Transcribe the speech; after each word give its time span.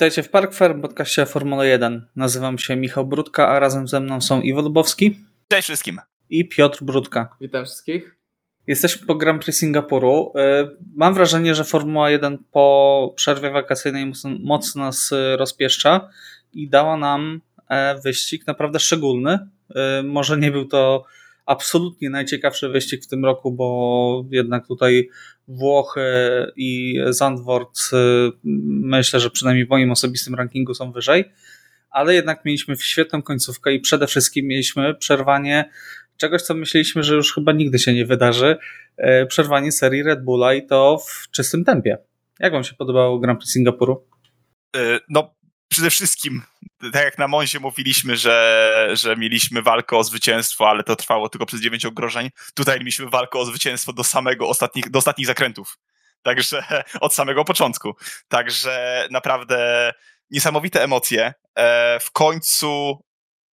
Witajcie 0.00 0.22
w 0.22 0.30
Park 0.30 0.54
Fair, 0.54 0.80
podcaście 0.80 1.26
Formuły 1.26 1.68
1. 1.68 2.06
Nazywam 2.16 2.58
się 2.58 2.76
Michał 2.76 3.06
Brudka, 3.06 3.48
a 3.48 3.58
razem 3.58 3.88
ze 3.88 4.00
mną 4.00 4.20
są 4.20 4.40
Iwo 4.40 4.60
Lubowski. 4.60 5.20
Cześć 5.48 5.64
wszystkim. 5.64 5.98
I 6.30 6.48
Piotr 6.48 6.84
Brudka. 6.84 7.36
Witam 7.40 7.64
wszystkich. 7.64 8.16
Jesteśmy 8.66 9.06
po 9.06 9.14
Grand 9.14 9.44
Prix 9.44 9.58
Singapuru. 9.58 10.32
E, 10.36 10.68
mam 10.96 11.14
wrażenie, 11.14 11.54
że 11.54 11.64
Formuła 11.64 12.10
1 12.10 12.38
po 12.52 13.12
przerwie 13.16 13.50
wakacyjnej 13.50 14.12
mocno 14.40 14.84
nas 14.84 15.12
e, 15.12 15.36
rozpieszcza 15.36 16.08
i 16.52 16.68
dała 16.68 16.96
nam 16.96 17.40
e, 17.68 18.00
wyścig 18.00 18.46
naprawdę 18.46 18.78
szczególny. 18.78 19.38
Może 20.04 20.38
nie 20.38 20.50
był 20.50 20.64
to 20.64 21.04
absolutnie 21.50 22.10
najciekawszy 22.10 22.68
wyścig 22.68 23.04
w 23.04 23.06
tym 23.06 23.24
roku, 23.24 23.52
bo 23.52 24.24
jednak 24.30 24.66
tutaj 24.66 25.08
Włochy 25.48 26.00
i 26.56 27.00
Zandvoort 27.08 27.80
myślę, 28.44 29.20
że 29.20 29.30
przynajmniej 29.30 29.66
w 29.66 29.68
moim 29.68 29.90
osobistym 29.90 30.34
rankingu 30.34 30.74
są 30.74 30.92
wyżej, 30.92 31.24
ale 31.90 32.14
jednak 32.14 32.44
mieliśmy 32.44 32.76
świetną 32.76 33.22
końcówkę 33.22 33.72
i 33.72 33.80
przede 33.80 34.06
wszystkim 34.06 34.46
mieliśmy 34.46 34.94
przerwanie 34.94 35.70
czegoś, 36.16 36.42
co 36.42 36.54
myśleliśmy, 36.54 37.02
że 37.02 37.14
już 37.14 37.34
chyba 37.34 37.52
nigdy 37.52 37.78
się 37.78 37.94
nie 37.94 38.06
wydarzy, 38.06 38.56
e, 38.96 39.26
przerwanie 39.26 39.72
serii 39.72 40.02
Red 40.02 40.24
Bulla 40.24 40.54
i 40.54 40.66
to 40.66 40.98
w 41.08 41.30
czystym 41.30 41.64
tempie. 41.64 41.98
Jak 42.40 42.52
wam 42.52 42.64
się 42.64 42.74
podobało 42.74 43.18
Grand 43.18 43.38
Prix 43.38 43.52
Singapuru? 43.52 44.06
E, 44.76 45.00
no, 45.08 45.34
przede 45.68 45.90
wszystkim, 45.90 46.42
tak 46.92 47.04
jak 47.04 47.18
na 47.18 47.28
Monzie 47.28 47.60
mówiliśmy, 47.60 48.16
że, 48.16 48.88
że 48.92 49.16
mieliśmy 49.16 49.62
walkę 49.62 49.96
o 49.96 50.04
zwycięstwo, 50.04 50.68
ale 50.68 50.82
to 50.82 50.96
trwało 50.96 51.28
tylko 51.28 51.46
przez 51.46 51.60
dziewięć 51.60 51.84
ogrożeń, 51.84 52.30
tutaj 52.54 52.78
mieliśmy 52.78 53.10
walkę 53.10 53.38
o 53.38 53.44
zwycięstwo 53.44 53.92
do 53.92 54.04
samego 54.04 54.48
ostatnich, 54.48 54.90
do 54.90 54.98
ostatnich 54.98 55.26
zakrętów. 55.26 55.78
Także 56.22 56.64
od 57.00 57.14
samego 57.14 57.44
początku. 57.44 57.96
Także 58.28 59.06
naprawdę 59.10 59.92
niesamowite 60.30 60.82
emocje. 60.82 61.34
E, 61.54 62.00
w 62.00 62.10
końcu 62.10 63.00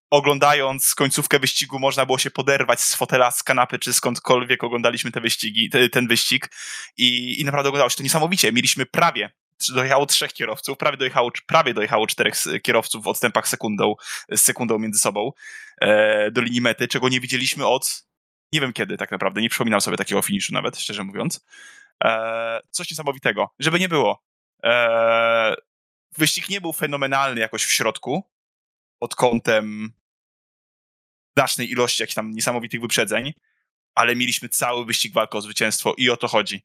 oglądając 0.09 0.95
końcówkę 0.95 1.39
wyścigu 1.39 1.79
można 1.79 2.05
było 2.05 2.17
się 2.17 2.31
poderwać 2.31 2.81
z 2.81 2.95
fotela, 2.95 3.31
z 3.31 3.43
kanapy, 3.43 3.79
czy 3.79 3.93
skądkolwiek 3.93 4.63
oglądaliśmy 4.63 5.11
te 5.11 5.21
wyścigi, 5.21 5.69
te, 5.69 5.89
ten 5.89 6.07
wyścig 6.07 6.51
i, 6.97 7.41
i 7.41 7.45
naprawdę 7.45 7.69
oglądało 7.69 7.89
się 7.89 7.95
to 7.95 8.03
niesamowicie. 8.03 8.51
Mieliśmy 8.51 8.85
prawie 8.85 9.31
dojechało 9.69 10.05
trzech 10.05 10.33
kierowców, 10.33 10.77
prawie 10.77 10.97
dojechało, 10.97 11.31
prawie 11.45 11.73
dojechało 11.73 12.07
czterech 12.07 12.35
kierowców 12.63 13.03
w 13.03 13.07
odstępach 13.07 13.47
sekundą, 13.47 13.95
z 14.31 14.41
sekundą 14.41 14.79
między 14.79 14.99
sobą 14.99 15.31
e, 15.81 16.31
do 16.31 16.41
linii 16.41 16.61
mety, 16.61 16.87
czego 16.87 17.09
nie 17.09 17.19
widzieliśmy 17.19 17.67
od 17.67 18.07
nie 18.51 18.61
wiem 18.61 18.73
kiedy 18.73 18.97
tak 18.97 19.11
naprawdę, 19.11 19.41
nie 19.41 19.49
przypominam 19.49 19.81
sobie 19.81 19.97
takiego 19.97 20.21
finiszu 20.21 20.53
nawet, 20.53 20.79
szczerze 20.79 21.03
mówiąc. 21.03 21.45
E, 22.03 22.59
coś 22.71 22.91
niesamowitego. 22.91 23.53
Żeby 23.59 23.79
nie 23.79 23.89
było. 23.89 24.23
E, 24.63 25.55
wyścig 26.17 26.49
nie 26.49 26.61
był 26.61 26.73
fenomenalny 26.73 27.41
jakoś 27.41 27.65
w 27.65 27.71
środku, 27.71 28.23
pod 28.99 29.15
kątem 29.15 29.93
znacznej 31.37 31.71
ilości 31.71 32.03
jakichś 32.03 32.15
tam 32.15 32.31
niesamowitych 32.31 32.81
wyprzedzeń, 32.81 33.33
ale 33.95 34.15
mieliśmy 34.15 34.49
cały 34.49 34.85
wyścig 34.85 35.13
walki 35.13 35.37
o 35.37 35.41
zwycięstwo 35.41 35.93
i 35.97 36.09
o 36.09 36.17
to 36.17 36.27
chodzi. 36.27 36.63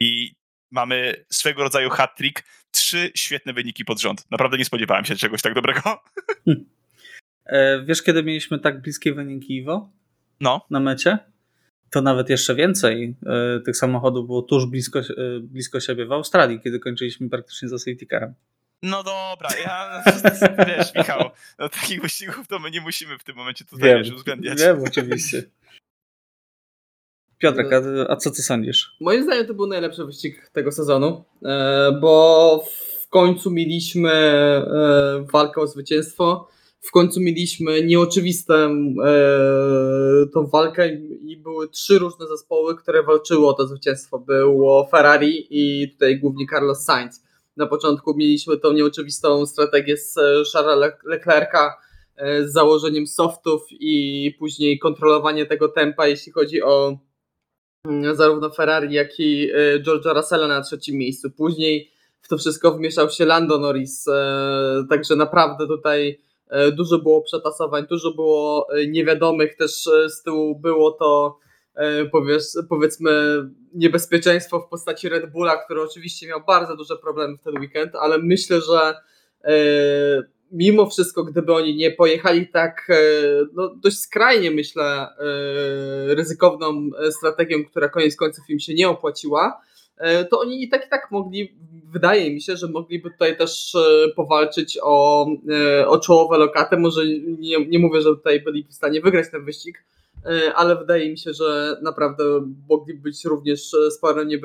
I 0.00 0.34
mamy 0.74 1.24
swego 1.30 1.62
rodzaju 1.62 1.90
hat-trick, 1.90 2.42
trzy 2.70 3.10
świetne 3.14 3.52
wyniki 3.52 3.84
pod 3.84 4.00
rząd. 4.00 4.30
Naprawdę 4.30 4.58
nie 4.58 4.64
spodziewałem 4.64 5.04
się 5.04 5.16
czegoś 5.16 5.42
tak 5.42 5.54
dobrego. 5.54 5.80
Hmm. 6.44 6.64
E, 7.46 7.82
wiesz, 7.84 8.02
kiedy 8.02 8.22
mieliśmy 8.22 8.58
tak 8.58 8.82
bliskie 8.82 9.14
wyniki, 9.14 9.56
Iwo? 9.56 9.90
No. 10.40 10.66
Na 10.70 10.80
mecie? 10.80 11.18
To 11.90 12.02
nawet 12.02 12.30
jeszcze 12.30 12.54
więcej 12.54 13.14
e, 13.26 13.60
tych 13.60 13.76
samochodów 13.76 14.26
było 14.26 14.42
tuż 14.42 14.66
blisko, 14.66 14.98
e, 14.98 15.04
blisko 15.40 15.80
siebie 15.80 16.06
w 16.06 16.12
Australii, 16.12 16.60
kiedy 16.60 16.78
kończyliśmy 16.78 17.30
praktycznie 17.30 17.68
za 17.68 17.78
safety 17.78 18.06
carem. 18.06 18.34
No 18.82 19.02
dobra, 19.02 19.48
ja, 19.64 20.02
wiesz 20.68 20.94
Michał, 20.94 21.30
no, 21.58 21.68
takich 21.68 22.02
wyścigów 22.02 22.46
to 22.48 22.58
my 22.58 22.70
nie 22.70 22.80
musimy 22.80 23.18
w 23.18 23.24
tym 23.24 23.36
momencie 23.36 23.64
tutaj 23.64 23.88
wiem, 23.88 23.98
wiesz, 23.98 24.12
uwzględniać. 24.12 24.58
Wiem, 24.60 24.82
oczywiście. 24.86 25.42
Piotrek, 27.38 27.72
a, 27.72 28.10
a, 28.12 28.16
co 28.16 28.30
ty 28.30 28.42
sądzisz? 28.42 28.96
Moim 29.00 29.22
zdaniem 29.22 29.46
to 29.46 29.54
był 29.54 29.66
najlepszy 29.66 30.04
wyścig 30.04 30.50
tego 30.52 30.72
sezonu, 30.72 31.24
e, 31.44 31.98
bo 32.00 32.64
w 33.00 33.08
końcu 33.08 33.50
mieliśmy 33.50 34.10
e, 34.10 35.26
walkę 35.32 35.60
o 35.60 35.66
zwycięstwo, 35.66 36.48
w 36.80 36.90
końcu 36.90 37.20
mieliśmy 37.20 37.82
nieoczywistą 37.82 38.54
e, 38.54 40.26
tą 40.34 40.46
walkę 40.46 40.94
i 41.22 41.36
były 41.36 41.68
trzy 41.68 41.98
różne 41.98 42.26
zespoły, 42.26 42.76
które 42.76 43.02
walczyły 43.02 43.46
o 43.48 43.52
to 43.52 43.66
zwycięstwo. 43.66 44.18
Było 44.18 44.88
Ferrari 44.90 45.46
i 45.50 45.90
tutaj 45.92 46.18
głównie 46.18 46.46
Carlos 46.50 46.84
Sainz 46.84 47.24
na 47.56 47.66
początku 47.66 48.14
mieliśmy 48.16 48.56
tą 48.58 48.72
nieoczywistą 48.72 49.46
strategię 49.46 49.96
z 49.96 50.14
Charlesa 50.52 50.96
Leclerca 51.04 51.74
z 52.44 52.52
założeniem 52.52 53.06
softów 53.06 53.62
i 53.70 54.34
później 54.38 54.78
kontrolowanie 54.78 55.46
tego 55.46 55.68
tempa, 55.68 56.06
jeśli 56.06 56.32
chodzi 56.32 56.62
o 56.62 56.98
zarówno 58.12 58.50
Ferrari, 58.50 58.94
jak 58.94 59.20
i 59.20 59.50
e, 59.54 59.80
George'a 59.80 60.14
Russella 60.14 60.48
na 60.48 60.62
trzecim 60.62 60.96
miejscu. 60.96 61.30
Później 61.30 61.90
w 62.22 62.28
to 62.28 62.38
wszystko 62.38 62.72
wmieszał 62.72 63.10
się 63.10 63.24
Lando 63.24 63.58
Norris, 63.58 64.04
także 64.90 65.16
naprawdę 65.16 65.66
tutaj 65.66 66.20
dużo 66.72 66.98
było 66.98 67.22
przetasowań, 67.22 67.86
dużo 67.90 68.10
było 68.10 68.68
niewiadomych, 68.88 69.56
też 69.56 69.88
z 70.08 70.22
tyłu 70.22 70.58
było 70.58 70.90
to 70.90 71.38
E, 71.74 72.04
powiedzmy 72.68 73.10
niebezpieczeństwo 73.74 74.60
w 74.60 74.68
postaci 74.68 75.08
Red 75.08 75.30
Bulla, 75.30 75.56
który 75.56 75.82
oczywiście 75.82 76.26
miał 76.26 76.40
bardzo 76.46 76.76
duże 76.76 76.96
problemy 76.96 77.36
w 77.36 77.40
ten 77.40 77.58
weekend, 77.58 77.94
ale 77.94 78.18
myślę, 78.18 78.60
że 78.60 78.94
e, 79.44 79.54
mimo 80.54 80.90
wszystko, 80.90 81.24
gdyby 81.24 81.54
oni 81.54 81.76
nie 81.76 81.90
pojechali 81.90 82.48
tak 82.48 82.86
e, 82.90 82.94
no, 83.54 83.74
dość 83.76 83.98
skrajnie, 83.98 84.50
myślę, 84.50 85.08
ryzykowną 86.08 86.90
strategią, 87.10 87.64
która 87.64 87.88
koniec 87.88 88.16
końców 88.16 88.50
im 88.50 88.60
się 88.60 88.74
nie 88.74 88.88
opłaciła, 88.88 89.60
to 90.30 90.40
oni 90.40 90.62
i 90.62 90.68
tak 90.68 90.86
i 90.86 90.88
tak 90.90 91.10
mogli, 91.10 91.54
wydaje 91.92 92.34
mi 92.34 92.42
się, 92.42 92.56
że 92.56 92.68
mogliby 92.68 93.10
tutaj 93.10 93.36
też 93.36 93.76
powalczyć 94.16 94.78
o, 94.82 95.26
o 95.86 95.98
czołowe 95.98 96.38
lokaty. 96.38 96.76
Może 96.76 97.06
nie, 97.38 97.66
nie 97.66 97.78
mówię, 97.78 98.00
że 98.00 98.08
tutaj 98.08 98.40
byli 98.40 98.66
w 98.70 98.74
stanie 98.74 99.00
wygrać 99.00 99.30
ten 99.30 99.44
wyścig, 99.44 99.84
E, 100.26 100.54
ale 100.54 100.76
wydaje 100.76 101.10
mi 101.10 101.18
się, 101.18 101.32
że 101.32 101.76
naprawdę 101.82 102.24
mogli 102.68 102.94
być 102.94 103.24
również 103.24 103.74
e, 103.74 103.90
sporym 103.90 104.28
e, 104.28 104.40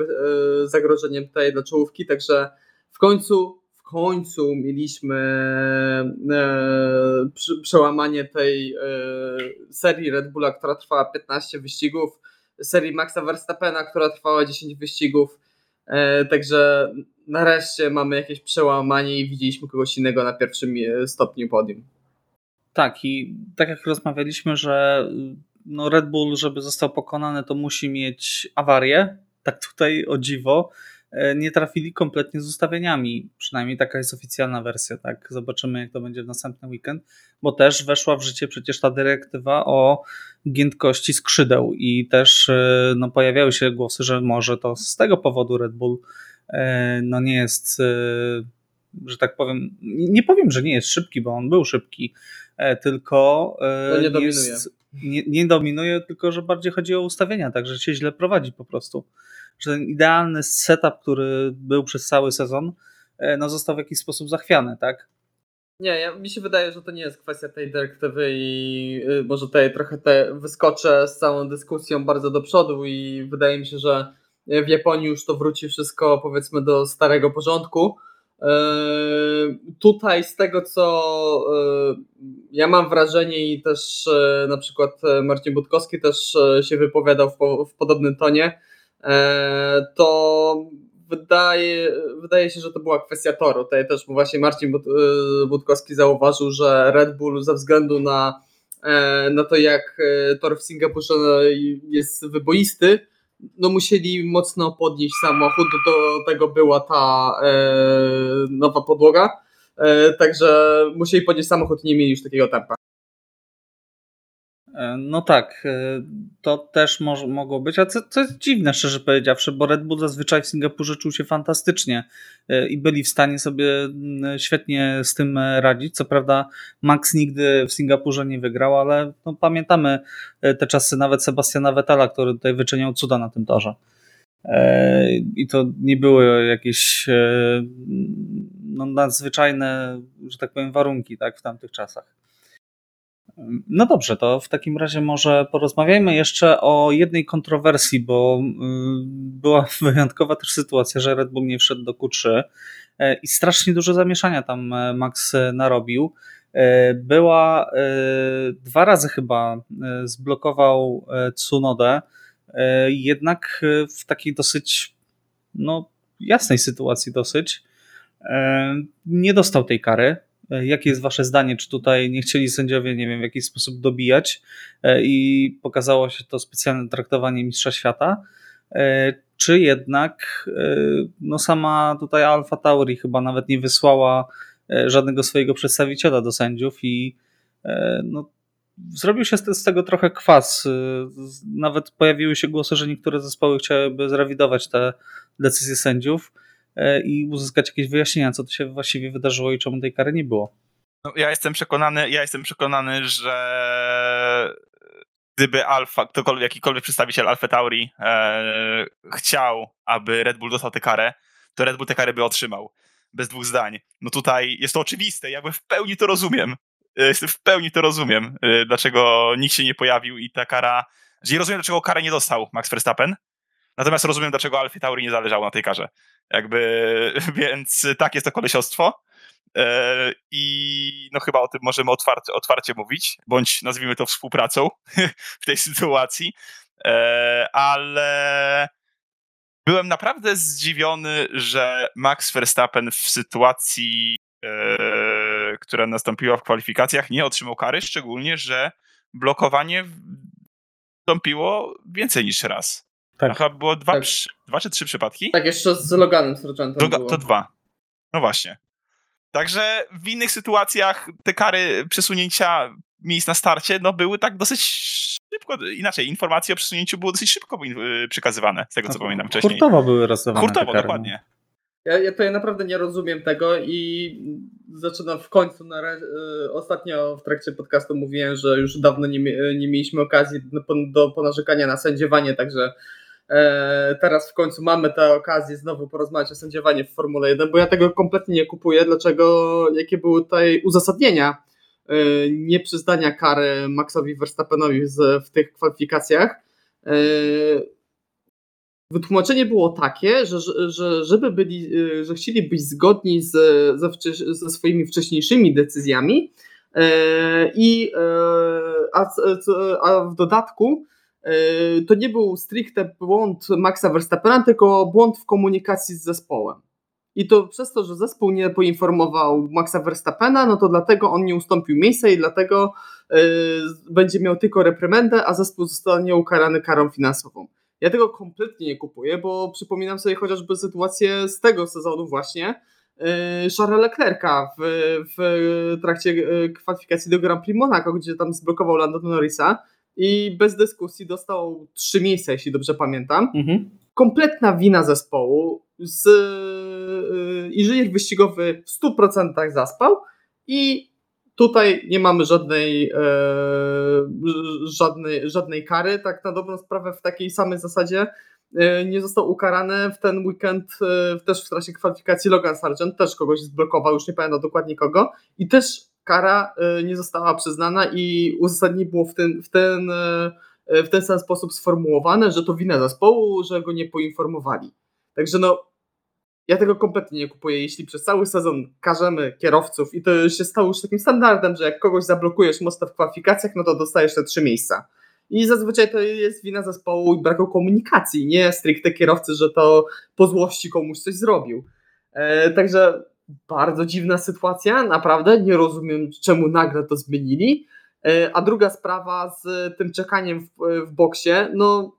zagrożeniem 0.68 1.28
tutaj 1.28 1.52
dla 1.52 1.62
czołówki, 1.62 2.06
także 2.06 2.50
w 2.90 2.98
końcu 2.98 3.59
końcu 3.90 4.54
mieliśmy 4.54 5.20
przełamanie 7.62 8.24
tej 8.24 8.74
serii 9.70 10.10
Red 10.10 10.32
Bulla, 10.32 10.52
która 10.52 10.74
trwała 10.74 11.04
15 11.04 11.60
wyścigów, 11.60 12.20
serii 12.62 12.92
Maxa 12.92 13.22
Verstappena, 13.22 13.84
która 13.84 14.10
trwała 14.10 14.44
10 14.44 14.74
wyścigów. 14.74 15.38
Także 16.30 16.92
nareszcie 17.26 17.90
mamy 17.90 18.16
jakieś 18.16 18.40
przełamanie 18.40 19.18
i 19.18 19.28
widzieliśmy 19.28 19.68
kogoś 19.68 19.98
innego 19.98 20.24
na 20.24 20.32
pierwszym 20.32 20.74
stopniu 21.06 21.48
podium. 21.48 21.82
Tak, 22.72 23.04
i 23.04 23.34
tak 23.56 23.68
jak 23.68 23.86
rozmawialiśmy, 23.86 24.56
że 24.56 25.08
no 25.66 25.88
Red 25.88 26.10
Bull, 26.10 26.36
żeby 26.36 26.60
został 26.60 26.90
pokonany, 26.90 27.42
to 27.42 27.54
musi 27.54 27.88
mieć 27.88 28.48
awarię. 28.54 29.16
Tak 29.42 29.66
tutaj 29.66 30.04
o 30.06 30.18
dziwo. 30.18 30.70
E, 31.12 31.34
nie 31.34 31.50
trafili 31.50 31.92
kompletnie 31.92 32.40
z 32.40 32.48
ustawieniami. 32.48 33.28
Przynajmniej 33.38 33.76
taka 33.76 33.98
jest 33.98 34.14
oficjalna 34.14 34.62
wersja. 34.62 34.98
Tak, 34.98 35.28
zobaczymy, 35.30 35.80
jak 35.80 35.92
to 35.92 36.00
będzie 36.00 36.22
w 36.22 36.26
następny 36.26 36.68
weekend, 36.68 37.02
bo 37.42 37.52
też 37.52 37.84
weszła 37.84 38.16
w 38.16 38.22
życie 38.22 38.48
przecież 38.48 38.80
ta 38.80 38.90
dyrektywa 38.90 39.64
o 39.66 40.02
giętkości 40.52 41.12
skrzydeł 41.12 41.72
i 41.74 42.08
też 42.08 42.48
e, 42.48 42.94
no, 42.96 43.10
pojawiały 43.10 43.52
się 43.52 43.70
głosy, 43.70 44.04
że 44.04 44.20
może 44.20 44.58
to 44.58 44.76
z 44.76 44.96
tego 44.96 45.16
powodu 45.16 45.58
Red 45.58 45.72
Bull 45.72 45.98
e, 46.48 47.00
no, 47.04 47.20
nie 47.20 47.34
jest, 47.34 47.78
że 49.06 49.16
tak 49.18 49.36
powiem, 49.36 49.76
nie 49.82 50.22
powiem, 50.22 50.50
że 50.50 50.62
nie 50.62 50.72
jest 50.72 50.88
szybki, 50.88 51.20
bo 51.20 51.34
on 51.34 51.50
był 51.50 51.64
szybki, 51.64 52.14
tylko 52.82 53.56
no 54.12 54.20
nie, 54.20 54.26
jest 54.26 54.70
nie, 54.92 55.22
nie 55.26 55.46
dominuje, 55.46 56.00
tylko 56.00 56.32
że 56.32 56.42
bardziej 56.42 56.72
chodzi 56.72 56.94
o 56.94 57.00
ustawienia, 57.00 57.50
także 57.50 57.78
się 57.78 57.94
źle 57.94 58.12
prowadzi 58.12 58.52
po 58.52 58.64
prostu. 58.64 59.04
Że 59.60 59.70
ten 59.70 59.82
idealny 59.82 60.42
setup, 60.42 60.94
który 61.02 61.50
był 61.54 61.84
przez 61.84 62.06
cały 62.06 62.32
sezon, 62.32 62.72
e, 63.18 63.36
no 63.36 63.48
został 63.48 63.74
w 63.74 63.78
jakiś 63.78 63.98
sposób 63.98 64.28
zachwiany, 64.28 64.76
tak? 64.80 65.08
Nie, 65.80 66.00
ja, 66.00 66.14
mi 66.14 66.30
się 66.30 66.40
wydaje, 66.40 66.72
że 66.72 66.82
to 66.82 66.90
nie 66.90 67.02
jest 67.02 67.22
kwestia 67.22 67.48
tej 67.48 67.70
dyrektywy 67.70 68.28
i 68.32 69.02
y, 69.08 69.24
może 69.24 69.46
tutaj 69.46 69.72
trochę 69.72 69.98
te 69.98 70.34
wyskoczę 70.34 71.08
z 71.08 71.18
całą 71.18 71.48
dyskusją 71.48 72.04
bardzo 72.04 72.30
do 72.30 72.42
przodu 72.42 72.84
i 72.84 73.26
wydaje 73.30 73.58
mi 73.58 73.66
się, 73.66 73.78
że 73.78 74.14
w 74.46 74.68
Japonii 74.68 75.06
już 75.06 75.24
to 75.24 75.36
wróci 75.36 75.68
wszystko 75.68 76.18
powiedzmy 76.18 76.62
do 76.62 76.86
starego 76.86 77.30
porządku. 77.30 77.96
Yy, 78.42 79.58
tutaj 79.78 80.24
z 80.24 80.36
tego, 80.36 80.62
co 80.62 81.44
yy, 82.20 82.26
ja 82.52 82.66
mam 82.66 82.88
wrażenie 82.88 83.52
i 83.52 83.62
też 83.62 84.08
na 84.48 84.56
przykład 84.56 84.90
Marcin 85.22 85.54
Budkowski 85.54 86.00
też 86.00 86.36
się 86.62 86.76
wypowiadał 86.76 87.30
w, 87.30 87.36
w 87.70 87.74
podobnym 87.74 88.16
tonie, 88.16 88.60
to 89.94 90.70
wydaje, 91.10 91.92
wydaje 92.20 92.50
się, 92.50 92.60
że 92.60 92.72
to 92.72 92.80
była 92.80 93.06
kwestia 93.06 93.32
toru. 93.32 93.64
Tutaj 93.64 93.88
też 93.88 94.06
właśnie 94.06 94.40
Marcin 94.40 94.74
e, 94.74 94.80
Budkowski 95.46 95.94
zauważył, 95.94 96.50
że 96.50 96.92
Red 96.94 97.16
Bull 97.16 97.42
ze 97.42 97.54
względu 97.54 98.00
na, 98.00 98.40
e, 98.82 99.30
na 99.30 99.44
to, 99.44 99.56
jak 99.56 100.00
tor 100.40 100.58
w 100.58 100.62
Singapurze 100.62 101.14
jest 101.88 102.30
wyboisty, 102.30 102.98
no 103.58 103.68
musieli 103.68 104.30
mocno 104.30 104.76
podnieść 104.78 105.14
samochód, 105.20 105.66
do 105.86 105.92
tego 106.32 106.48
była 106.48 106.80
ta 106.80 107.32
nowa 108.50 108.82
podłoga, 108.82 109.30
także 110.18 110.80
musieli 110.96 111.24
podnieść 111.24 111.48
samochód 111.48 111.84
nie 111.84 111.96
mieli 111.96 112.10
już 112.10 112.22
takiego 112.22 112.48
tempa. 112.48 112.79
E, 114.80 114.96
no 114.96 115.22
tak, 115.22 115.62
e, 115.64 116.02
to 116.42 116.58
też 116.58 117.00
może, 117.00 117.26
mogło 117.26 117.60
być, 117.60 117.78
a 117.78 117.86
co, 117.86 118.00
co 118.08 118.20
jest 118.20 118.38
dziwne, 118.38 118.74
szczerze 118.74 119.00
powiedziawszy, 119.00 119.52
bo 119.52 119.66
Red 119.66 119.84
Bull 119.84 119.98
zazwyczaj 119.98 120.42
w 120.42 120.46
Singapurze 120.46 120.96
czuł 120.96 121.12
się 121.12 121.24
fantastycznie 121.24 122.04
e, 122.48 122.68
i 122.68 122.78
byli 122.78 123.02
w 123.02 123.08
stanie 123.08 123.38
sobie 123.38 123.66
świetnie 124.36 125.00
z 125.02 125.14
tym 125.14 125.38
radzić. 125.38 125.94
Co 125.94 126.04
prawda, 126.04 126.48
Max 126.82 127.14
nigdy 127.14 127.66
w 127.68 127.72
Singapurze 127.72 128.26
nie 128.26 128.40
wygrał, 128.40 128.80
ale 128.80 129.12
no, 129.26 129.34
pamiętamy 129.34 129.98
te 130.40 130.66
czasy 130.66 130.96
nawet 130.96 131.24
Sebastiana 131.24 131.72
Vettela, 131.72 132.08
który 132.08 132.32
tutaj 132.32 132.54
wyczyniał 132.54 132.92
cuda 132.92 133.18
na 133.18 133.30
tym 133.30 133.46
torze. 133.46 133.74
I 135.36 135.46
to 135.46 135.66
nie 135.82 135.96
były 135.96 136.46
jakieś 136.46 137.06
no, 138.64 138.86
nadzwyczajne, 138.86 140.00
że 140.28 140.38
tak 140.38 140.52
powiem, 140.52 140.72
warunki 140.72 141.18
tak, 141.18 141.38
w 141.38 141.42
tamtych 141.42 141.70
czasach. 141.70 142.19
No 143.68 143.86
dobrze, 143.86 144.16
to 144.16 144.40
w 144.40 144.48
takim 144.48 144.76
razie 144.76 145.00
może 145.00 145.46
porozmawiajmy 145.52 146.14
jeszcze 146.14 146.60
o 146.60 146.92
jednej 146.92 147.24
kontrowersji, 147.24 148.00
bo 148.00 148.40
y, 148.42 148.46
była 149.16 149.66
wyjątkowa 149.80 150.36
też 150.36 150.50
sytuacja, 150.50 151.00
że 151.00 151.14
Red 151.14 151.30
Bull 151.30 151.46
nie 151.46 151.58
wszedł 151.58 151.82
do 151.82 151.92
Q3 151.92 152.42
e, 152.98 153.14
i 153.14 153.26
strasznie 153.26 153.74
dużo 153.74 153.94
zamieszania 153.94 154.42
tam 154.42 154.72
e, 154.72 154.94
Max 154.94 155.36
narobił. 155.52 156.14
E, 156.52 156.94
była 156.94 157.70
dwa 158.64 158.84
razy 158.84 159.08
chyba 159.08 159.60
zblokował 160.04 161.06
Tsunodę, 161.34 162.02
jednak 162.88 163.64
w 163.98 164.04
takiej 164.04 164.34
dosyć 164.34 164.94
no, 165.54 165.90
jasnej 166.20 166.58
sytuacji 166.58 167.12
dosyć 167.12 167.62
nie 169.06 169.34
dostał 169.34 169.64
tej 169.64 169.80
kary. 169.80 170.16
E, 170.50 170.66
jakie 170.66 170.90
jest 170.90 171.02
Wasze 171.02 171.24
zdanie? 171.24 171.56
Czy 171.56 171.70
tutaj 171.70 172.10
nie 172.10 172.22
chcieli 172.22 172.48
sędziowie, 172.48 172.96
nie 172.96 173.08
wiem, 173.08 173.18
w 173.20 173.22
jakiś 173.22 173.44
sposób 173.44 173.80
dobijać 173.80 174.42
e, 174.82 175.02
i 175.02 175.50
pokazało 175.62 176.10
się 176.10 176.24
to 176.24 176.38
specjalne 176.38 176.88
traktowanie 176.88 177.44
Mistrza 177.44 177.72
Świata? 177.72 178.22
E, 178.72 179.14
czy 179.36 179.60
jednak 179.60 180.48
no 181.20 181.38
sama 181.38 181.96
tutaj 182.00 182.24
Alfa 182.24 182.56
Tauri 182.56 182.96
chyba 182.96 183.20
nawet 183.20 183.48
nie 183.48 183.60
wysłała 183.60 184.28
żadnego 184.86 185.22
swojego 185.22 185.54
przedstawiciela 185.54 186.20
do 186.22 186.32
sędziów 186.32 186.78
i 186.82 187.16
no, 188.04 188.30
zrobił 188.88 189.24
się 189.24 189.36
z 189.36 189.64
tego 189.64 189.82
trochę 189.82 190.10
kwas. 190.10 190.68
Nawet 191.54 191.90
pojawiły 191.90 192.36
się 192.36 192.48
głosy, 192.48 192.76
że 192.76 192.86
niektóre 192.86 193.20
zespoły 193.20 193.58
chciałyby 193.58 194.08
zrewidować 194.08 194.68
te 194.68 194.92
decyzje 195.38 195.76
sędziów. 195.76 196.32
E, 196.76 197.00
i 197.00 197.26
uzyskać 197.26 197.68
jakieś 197.68 197.88
wyjaśnienia, 197.88 198.32
co 198.32 198.44
to 198.44 198.50
się 198.50 198.66
właściwie 198.66 199.10
wydarzyło 199.10 199.52
i 199.52 199.58
czemu 199.58 199.80
tej 199.80 199.92
kary 199.92 200.12
nie 200.12 200.24
było. 200.24 200.56
No, 201.04 201.12
ja 201.16 201.30
jestem 201.30 201.52
przekonany, 201.52 202.10
ja 202.10 202.22
jestem 202.22 202.42
przekonany, 202.42 203.04
że 203.04 204.54
gdyby 205.36 205.66
Alfa, 205.66 206.06
ktokolwiek, 206.06 206.42
jakikolwiek 206.42 206.82
przedstawiciel 206.82 207.28
Alfa 207.28 207.48
Tauri 207.48 207.90
e, 207.98 208.86
chciał, 209.16 209.66
aby 209.84 210.24
Red 210.24 210.38
Bull 210.38 210.50
dostał 210.50 210.70
tę 210.70 210.80
karę, 210.80 211.12
to 211.54 211.64
Red 211.64 211.76
Bull 211.76 211.86
tę 211.86 211.94
karę 211.94 212.12
by 212.12 212.24
otrzymał. 212.24 212.72
Bez 213.12 213.28
dwóch 213.28 213.44
zdań. 213.44 213.78
No 214.00 214.10
tutaj 214.10 214.56
jest 214.60 214.74
to 214.74 214.80
oczywiste, 214.80 215.30
jakby 215.30 215.52
w 215.52 215.62
pełni 215.62 215.96
to 215.96 216.06
rozumiem. 216.06 216.56
E, 216.96 217.14
w 217.14 217.42
pełni 217.42 217.70
to 217.70 217.80
rozumiem, 217.80 218.36
e, 218.42 218.66
dlaczego 218.66 219.32
nikt 219.38 219.54
się 219.54 219.64
nie 219.64 219.74
pojawił 219.74 220.18
i 220.18 220.30
ta 220.30 220.46
kara. 220.46 220.84
Nie 221.30 221.38
rozumiem, 221.38 221.58
dlaczego 221.58 221.80
karę 221.80 222.02
nie 222.02 222.10
dostał 222.10 222.48
Max 222.52 222.70
Verstappen. 222.70 223.16
Natomiast 223.78 224.04
rozumiem, 224.04 224.30
dlaczego 224.30 224.60
Alfa 224.60 224.80
Tauri 224.80 225.02
nie 225.02 225.10
zależało 225.10 225.44
na 225.44 225.50
tej 225.50 225.62
karze. 225.62 225.88
Jakby, 226.30 227.14
więc 227.36 227.86
tak 227.98 228.14
jest 228.14 228.24
to 228.24 228.32
kolesiostwo. 228.32 229.02
E, 229.56 230.12
I 230.30 231.08
no 231.12 231.20
chyba 231.20 231.40
o 231.40 231.48
tym 231.48 231.60
możemy 231.62 231.90
otwarcie, 231.90 232.32
otwarcie 232.32 232.72
mówić, 232.76 233.18
bądź 233.26 233.62
nazwijmy 233.62 233.96
to 233.96 234.06
współpracą 234.06 234.68
w 235.42 235.46
tej 235.46 235.56
sytuacji. 235.56 236.32
E, 236.84 237.48
ale 237.52 238.68
byłem 239.66 239.88
naprawdę 239.88 240.36
zdziwiony, 240.36 241.28
że 241.32 241.88
Max 241.96 242.32
Verstappen 242.32 242.90
w 242.90 242.94
sytuacji, 242.94 244.18
e, 244.44 245.58
która 245.60 245.86
nastąpiła 245.86 246.36
w 246.36 246.42
kwalifikacjach, 246.42 247.10
nie 247.10 247.24
otrzymał 247.24 247.56
kary, 247.56 247.80
szczególnie, 247.80 248.36
że 248.36 248.72
blokowanie 249.14 249.84
nastąpiło 251.00 251.74
więcej 251.92 252.24
niż 252.24 252.42
raz. 252.42 252.89
Tak. 253.20 253.38
chyba 253.38 253.50
było 253.50 253.76
dwa, 253.76 253.92
tak. 253.92 254.02
przy, 254.02 254.28
dwa 254.48 254.60
czy 254.60 254.70
trzy 254.70 254.84
przypadki? 254.84 255.30
Tak, 255.30 255.44
jeszcze 255.44 255.74
z 255.74 255.92
Loganem 255.92 256.36
Sargentem 256.36 256.90
To 256.90 257.18
dwa. 257.18 257.48
No 258.12 258.20
właśnie. 258.20 258.56
Także 259.30 259.84
w 259.92 260.08
innych 260.08 260.30
sytuacjach 260.30 261.08
te 261.24 261.34
kary 261.34 261.86
przesunięcia 261.90 262.74
miejsc 263.02 263.28
na 263.28 263.34
starcie 263.34 263.78
no 263.82 263.92
były 263.92 264.18
tak 264.18 264.36
dosyć 264.36 264.60
szybko, 265.32 265.64
inaczej, 265.64 266.08
informacje 266.08 266.52
o 266.52 266.56
przesunięciu 266.56 266.98
były 266.98 267.12
dosyć 267.12 267.30
szybko 267.30 267.58
y, 268.04 268.08
przekazywane, 268.08 268.66
z 268.70 268.74
tego 268.74 268.88
co 268.88 268.98
no, 268.98 269.04
pamiętam 269.04 269.28
wcześniej. 269.28 269.52
Hurtowo 269.52 269.82
były 269.82 270.06
rozdawane 270.06 270.46
Hurtowo, 270.46 270.72
no. 270.72 270.82
dokładnie. 270.82 271.20
Ja, 271.84 271.98
ja 271.98 272.12
to 272.12 272.22
ja 272.22 272.30
naprawdę 272.30 272.64
nie 272.64 272.78
rozumiem 272.78 273.22
tego 273.22 273.58
i 273.58 274.16
zaczynam 274.74 275.18
w 275.18 275.28
końcu, 275.28 275.64
na 275.64 275.80
razie, 275.80 276.04
y, 276.04 276.52
ostatnio 276.52 277.16
w 277.16 277.22
trakcie 277.22 277.52
podcastu 277.52 277.94
mówiłem, 277.94 278.36
że 278.36 278.58
już 278.58 278.78
dawno 278.78 279.06
nie, 279.06 279.18
nie 279.58 279.68
mieliśmy 279.68 280.00
okazji 280.00 280.40
do, 280.52 280.60
do 280.92 281.10
ponarzekania 281.10 281.66
na 281.66 281.76
sędziowanie, 281.76 282.34
także 282.34 282.72
teraz 284.00 284.30
w 284.30 284.34
końcu 284.34 284.62
mamy 284.62 284.92
tę 284.92 285.14
okazję 285.14 285.56
znowu 285.56 285.88
porozmawiać 285.88 286.32
o 286.32 286.34
sędziowaniu 286.34 286.84
w 286.84 286.94
Formule 286.94 287.28
1, 287.28 287.50
bo 287.50 287.58
ja 287.58 287.66
tego 287.66 287.90
kompletnie 287.90 288.34
nie 288.34 288.46
kupuję. 288.46 288.84
Dlaczego, 288.84 289.66
jakie 289.74 289.98
były 289.98 290.22
tutaj 290.22 290.62
uzasadnienia 290.64 291.36
e, 291.88 291.94
nieprzyznania 292.30 293.12
kary 293.12 293.68
Maxowi 293.68 294.16
Verstappenowi 294.16 294.82
w 295.26 295.30
tych 295.30 295.52
kwalifikacjach? 295.52 296.34
E, 296.86 296.92
wytłumaczenie 298.90 299.46
było 299.46 299.68
takie, 299.68 300.26
że, 300.26 300.40
że, 300.70 301.04
żeby 301.04 301.32
byli, 301.32 301.70
że 302.02 302.14
chcieli 302.14 302.42
być 302.42 302.60
zgodni 302.60 303.22
z, 303.22 303.32
ze, 303.80 303.90
ze 304.34 304.50
swoimi 304.50 304.86
wcześniejszymi 304.86 305.54
decyzjami 305.54 306.32
i 307.54 307.92
a, 308.92 309.06
a 309.82 310.04
w 310.04 310.14
dodatku 310.14 310.84
E, 310.84 310.99
to 311.88 311.94
nie 311.94 312.08
był 312.08 312.36
stricte 312.36 312.96
błąd 313.00 313.48
Maxa 313.48 313.90
Verstappena, 313.90 314.42
tylko 314.42 314.86
błąd 314.86 315.18
w 315.18 315.26
komunikacji 315.26 315.94
z 315.94 316.02
zespołem. 316.02 316.60
I 317.14 317.26
to 317.26 317.46
przez 317.46 317.72
to, 317.72 317.84
że 317.84 317.96
zespół 317.96 318.30
nie 318.30 318.50
poinformował 318.50 319.48
Maxa 319.50 319.82
Verstappena, 319.82 320.46
no 320.46 320.56
to 320.56 320.68
dlatego 320.68 321.10
on 321.10 321.24
nie 321.24 321.34
ustąpił 321.34 321.76
miejsca 321.76 322.08
i 322.08 322.16
dlatego 322.16 322.72
yy, 323.10 323.18
będzie 323.90 324.20
miał 324.20 324.36
tylko 324.36 324.62
reprymendę, 324.62 325.26
a 325.26 325.34
zespół 325.34 325.66
zostanie 325.66 326.16
ukarany 326.16 326.60
karą 326.60 326.90
finansową. 326.90 327.46
Ja 327.80 327.90
tego 327.90 328.08
kompletnie 328.08 328.66
nie 328.66 328.76
kupuję, 328.76 329.18
bo 329.18 329.50
przypominam 329.54 329.98
sobie 329.98 330.14
chociażby 330.14 330.56
sytuację 330.56 331.28
z 331.28 331.40
tego 331.40 331.66
sezonu 331.66 332.06
właśnie, 332.06 332.62
yy, 332.96 333.04
Charlesa 333.58 333.80
Leclerca 333.80 334.48
w, 334.58 334.62
w 335.18 335.80
trakcie 335.82 336.14
kwalifikacji 336.52 337.10
do 337.10 337.18
Grand 337.18 337.44
Prix 337.44 337.58
Monaco, 337.58 337.92
gdzie 337.92 338.14
tam 338.14 338.32
zblokował 338.32 338.76
Lando 338.76 338.98
Norrisa 338.98 339.58
i 339.96 340.36
bez 340.38 340.56
dyskusji 340.56 341.06
dostał 341.06 341.66
trzy 341.74 342.00
miejsca, 342.00 342.32
jeśli 342.32 342.52
dobrze 342.52 342.74
pamiętam. 342.74 343.28
Mhm. 343.34 343.70
Kompletna 343.94 344.56
wina 344.56 344.82
zespołu. 344.82 345.62
Z, 345.78 346.06
yy, 346.06 347.50
inżynier 347.52 347.92
wyścigowy 347.92 348.62
w 348.66 348.70
100% 348.70 349.50
zaspał 349.50 349.96
i 350.46 350.90
tutaj 351.34 351.86
nie 351.88 351.98
mamy 351.98 352.24
żadnej, 352.24 352.82
yy, 352.82 352.92
żadnej, 354.78 355.30
żadnej 355.30 355.64
kary. 355.64 355.98
Tak 355.98 356.24
na 356.24 356.32
dobrą 356.32 356.58
sprawę 356.58 356.92
w 356.92 357.02
takiej 357.02 357.30
samej 357.30 357.58
zasadzie 357.58 358.06
yy, 358.52 358.86
nie 358.86 359.00
został 359.00 359.30
ukarany 359.30 359.90
w 359.90 359.98
ten 359.98 360.26
weekend 360.26 360.64
yy, 360.80 361.20
też 361.20 361.46
w 361.46 361.48
trakcie 361.48 361.72
kwalifikacji 361.72 362.30
Logan 362.30 362.56
Sargent, 362.56 362.96
też 362.96 363.16
kogoś 363.16 363.40
zblokował, 363.40 363.94
już 363.94 364.08
nie 364.08 364.14
pamiętam 364.14 364.40
dokładnie 364.40 364.76
kogo 364.76 365.10
i 365.38 365.48
też 365.48 365.90
kara 366.10 366.54
y, 366.80 366.84
nie 366.84 366.96
została 366.96 367.34
przyznana 367.34 367.86
i 367.92 368.36
uzasadnienie 368.40 368.90
było 368.90 369.04
w 369.04 369.14
ten, 369.14 369.42
w 369.42 369.48
ten, 369.48 369.90
y, 369.90 370.82
w 370.82 370.88
ten 370.88 371.02
sam 371.02 371.18
sposób 371.18 371.52
sformułowane, 371.52 372.32
że 372.32 372.44
to 372.44 372.54
wina 372.54 372.78
zespołu, 372.78 373.44
że 373.44 373.62
go 373.62 373.72
nie 373.72 373.88
poinformowali. 373.88 374.70
Także 375.14 375.38
no, 375.38 375.66
ja 376.48 376.56
tego 376.56 376.76
kompletnie 376.76 377.18
nie 377.18 377.28
kupuję. 377.28 377.62
Jeśli 377.62 377.86
przez 377.86 378.04
cały 378.04 378.26
sezon 378.26 378.66
karzemy 378.80 379.32
kierowców 379.38 379.94
i 379.94 380.02
to 380.02 380.28
się 380.28 380.44
stało 380.44 380.68
już 380.68 380.80
takim 380.80 380.98
standardem, 380.98 381.56
że 381.56 381.64
jak 381.64 381.78
kogoś 381.78 382.04
zablokujesz 382.04 382.60
mocno 382.60 382.86
w 382.86 382.92
kwalifikacjach, 382.92 383.52
no 383.56 383.64
to 383.64 383.74
dostajesz 383.74 384.14
te 384.14 384.24
trzy 384.24 384.42
miejsca. 384.42 384.86
I 385.30 385.46
zazwyczaj 385.46 385.90
to 385.90 386.00
jest 386.00 386.44
wina 386.44 386.62
zespołu 386.62 387.14
i 387.14 387.22
braku 387.22 387.46
komunikacji, 387.46 388.26
nie 388.26 388.52
stricte 388.52 388.90
kierowcy, 388.90 389.34
że 389.34 389.50
to 389.50 389.86
po 390.16 390.26
złości 390.26 390.70
komuś 390.70 390.98
coś 390.98 391.14
zrobił. 391.14 391.64
E, 392.12 392.50
także 392.50 393.09
bardzo 393.48 393.86
dziwna 393.86 394.18
sytuacja, 394.18 394.82
naprawdę. 394.82 395.40
Nie 395.40 395.56
rozumiem, 395.56 396.10
czemu 396.22 396.48
nagle 396.48 396.82
to 396.82 396.96
zmienili. 396.96 397.66
E, 398.04 398.30
a 398.34 398.42
druga 398.42 398.70
sprawa 398.70 399.36
z 399.42 399.76
tym 399.78 399.92
czekaniem 399.92 400.40
w, 400.40 400.86
w 400.86 400.92
boksie, 400.92 401.30
no 401.54 401.92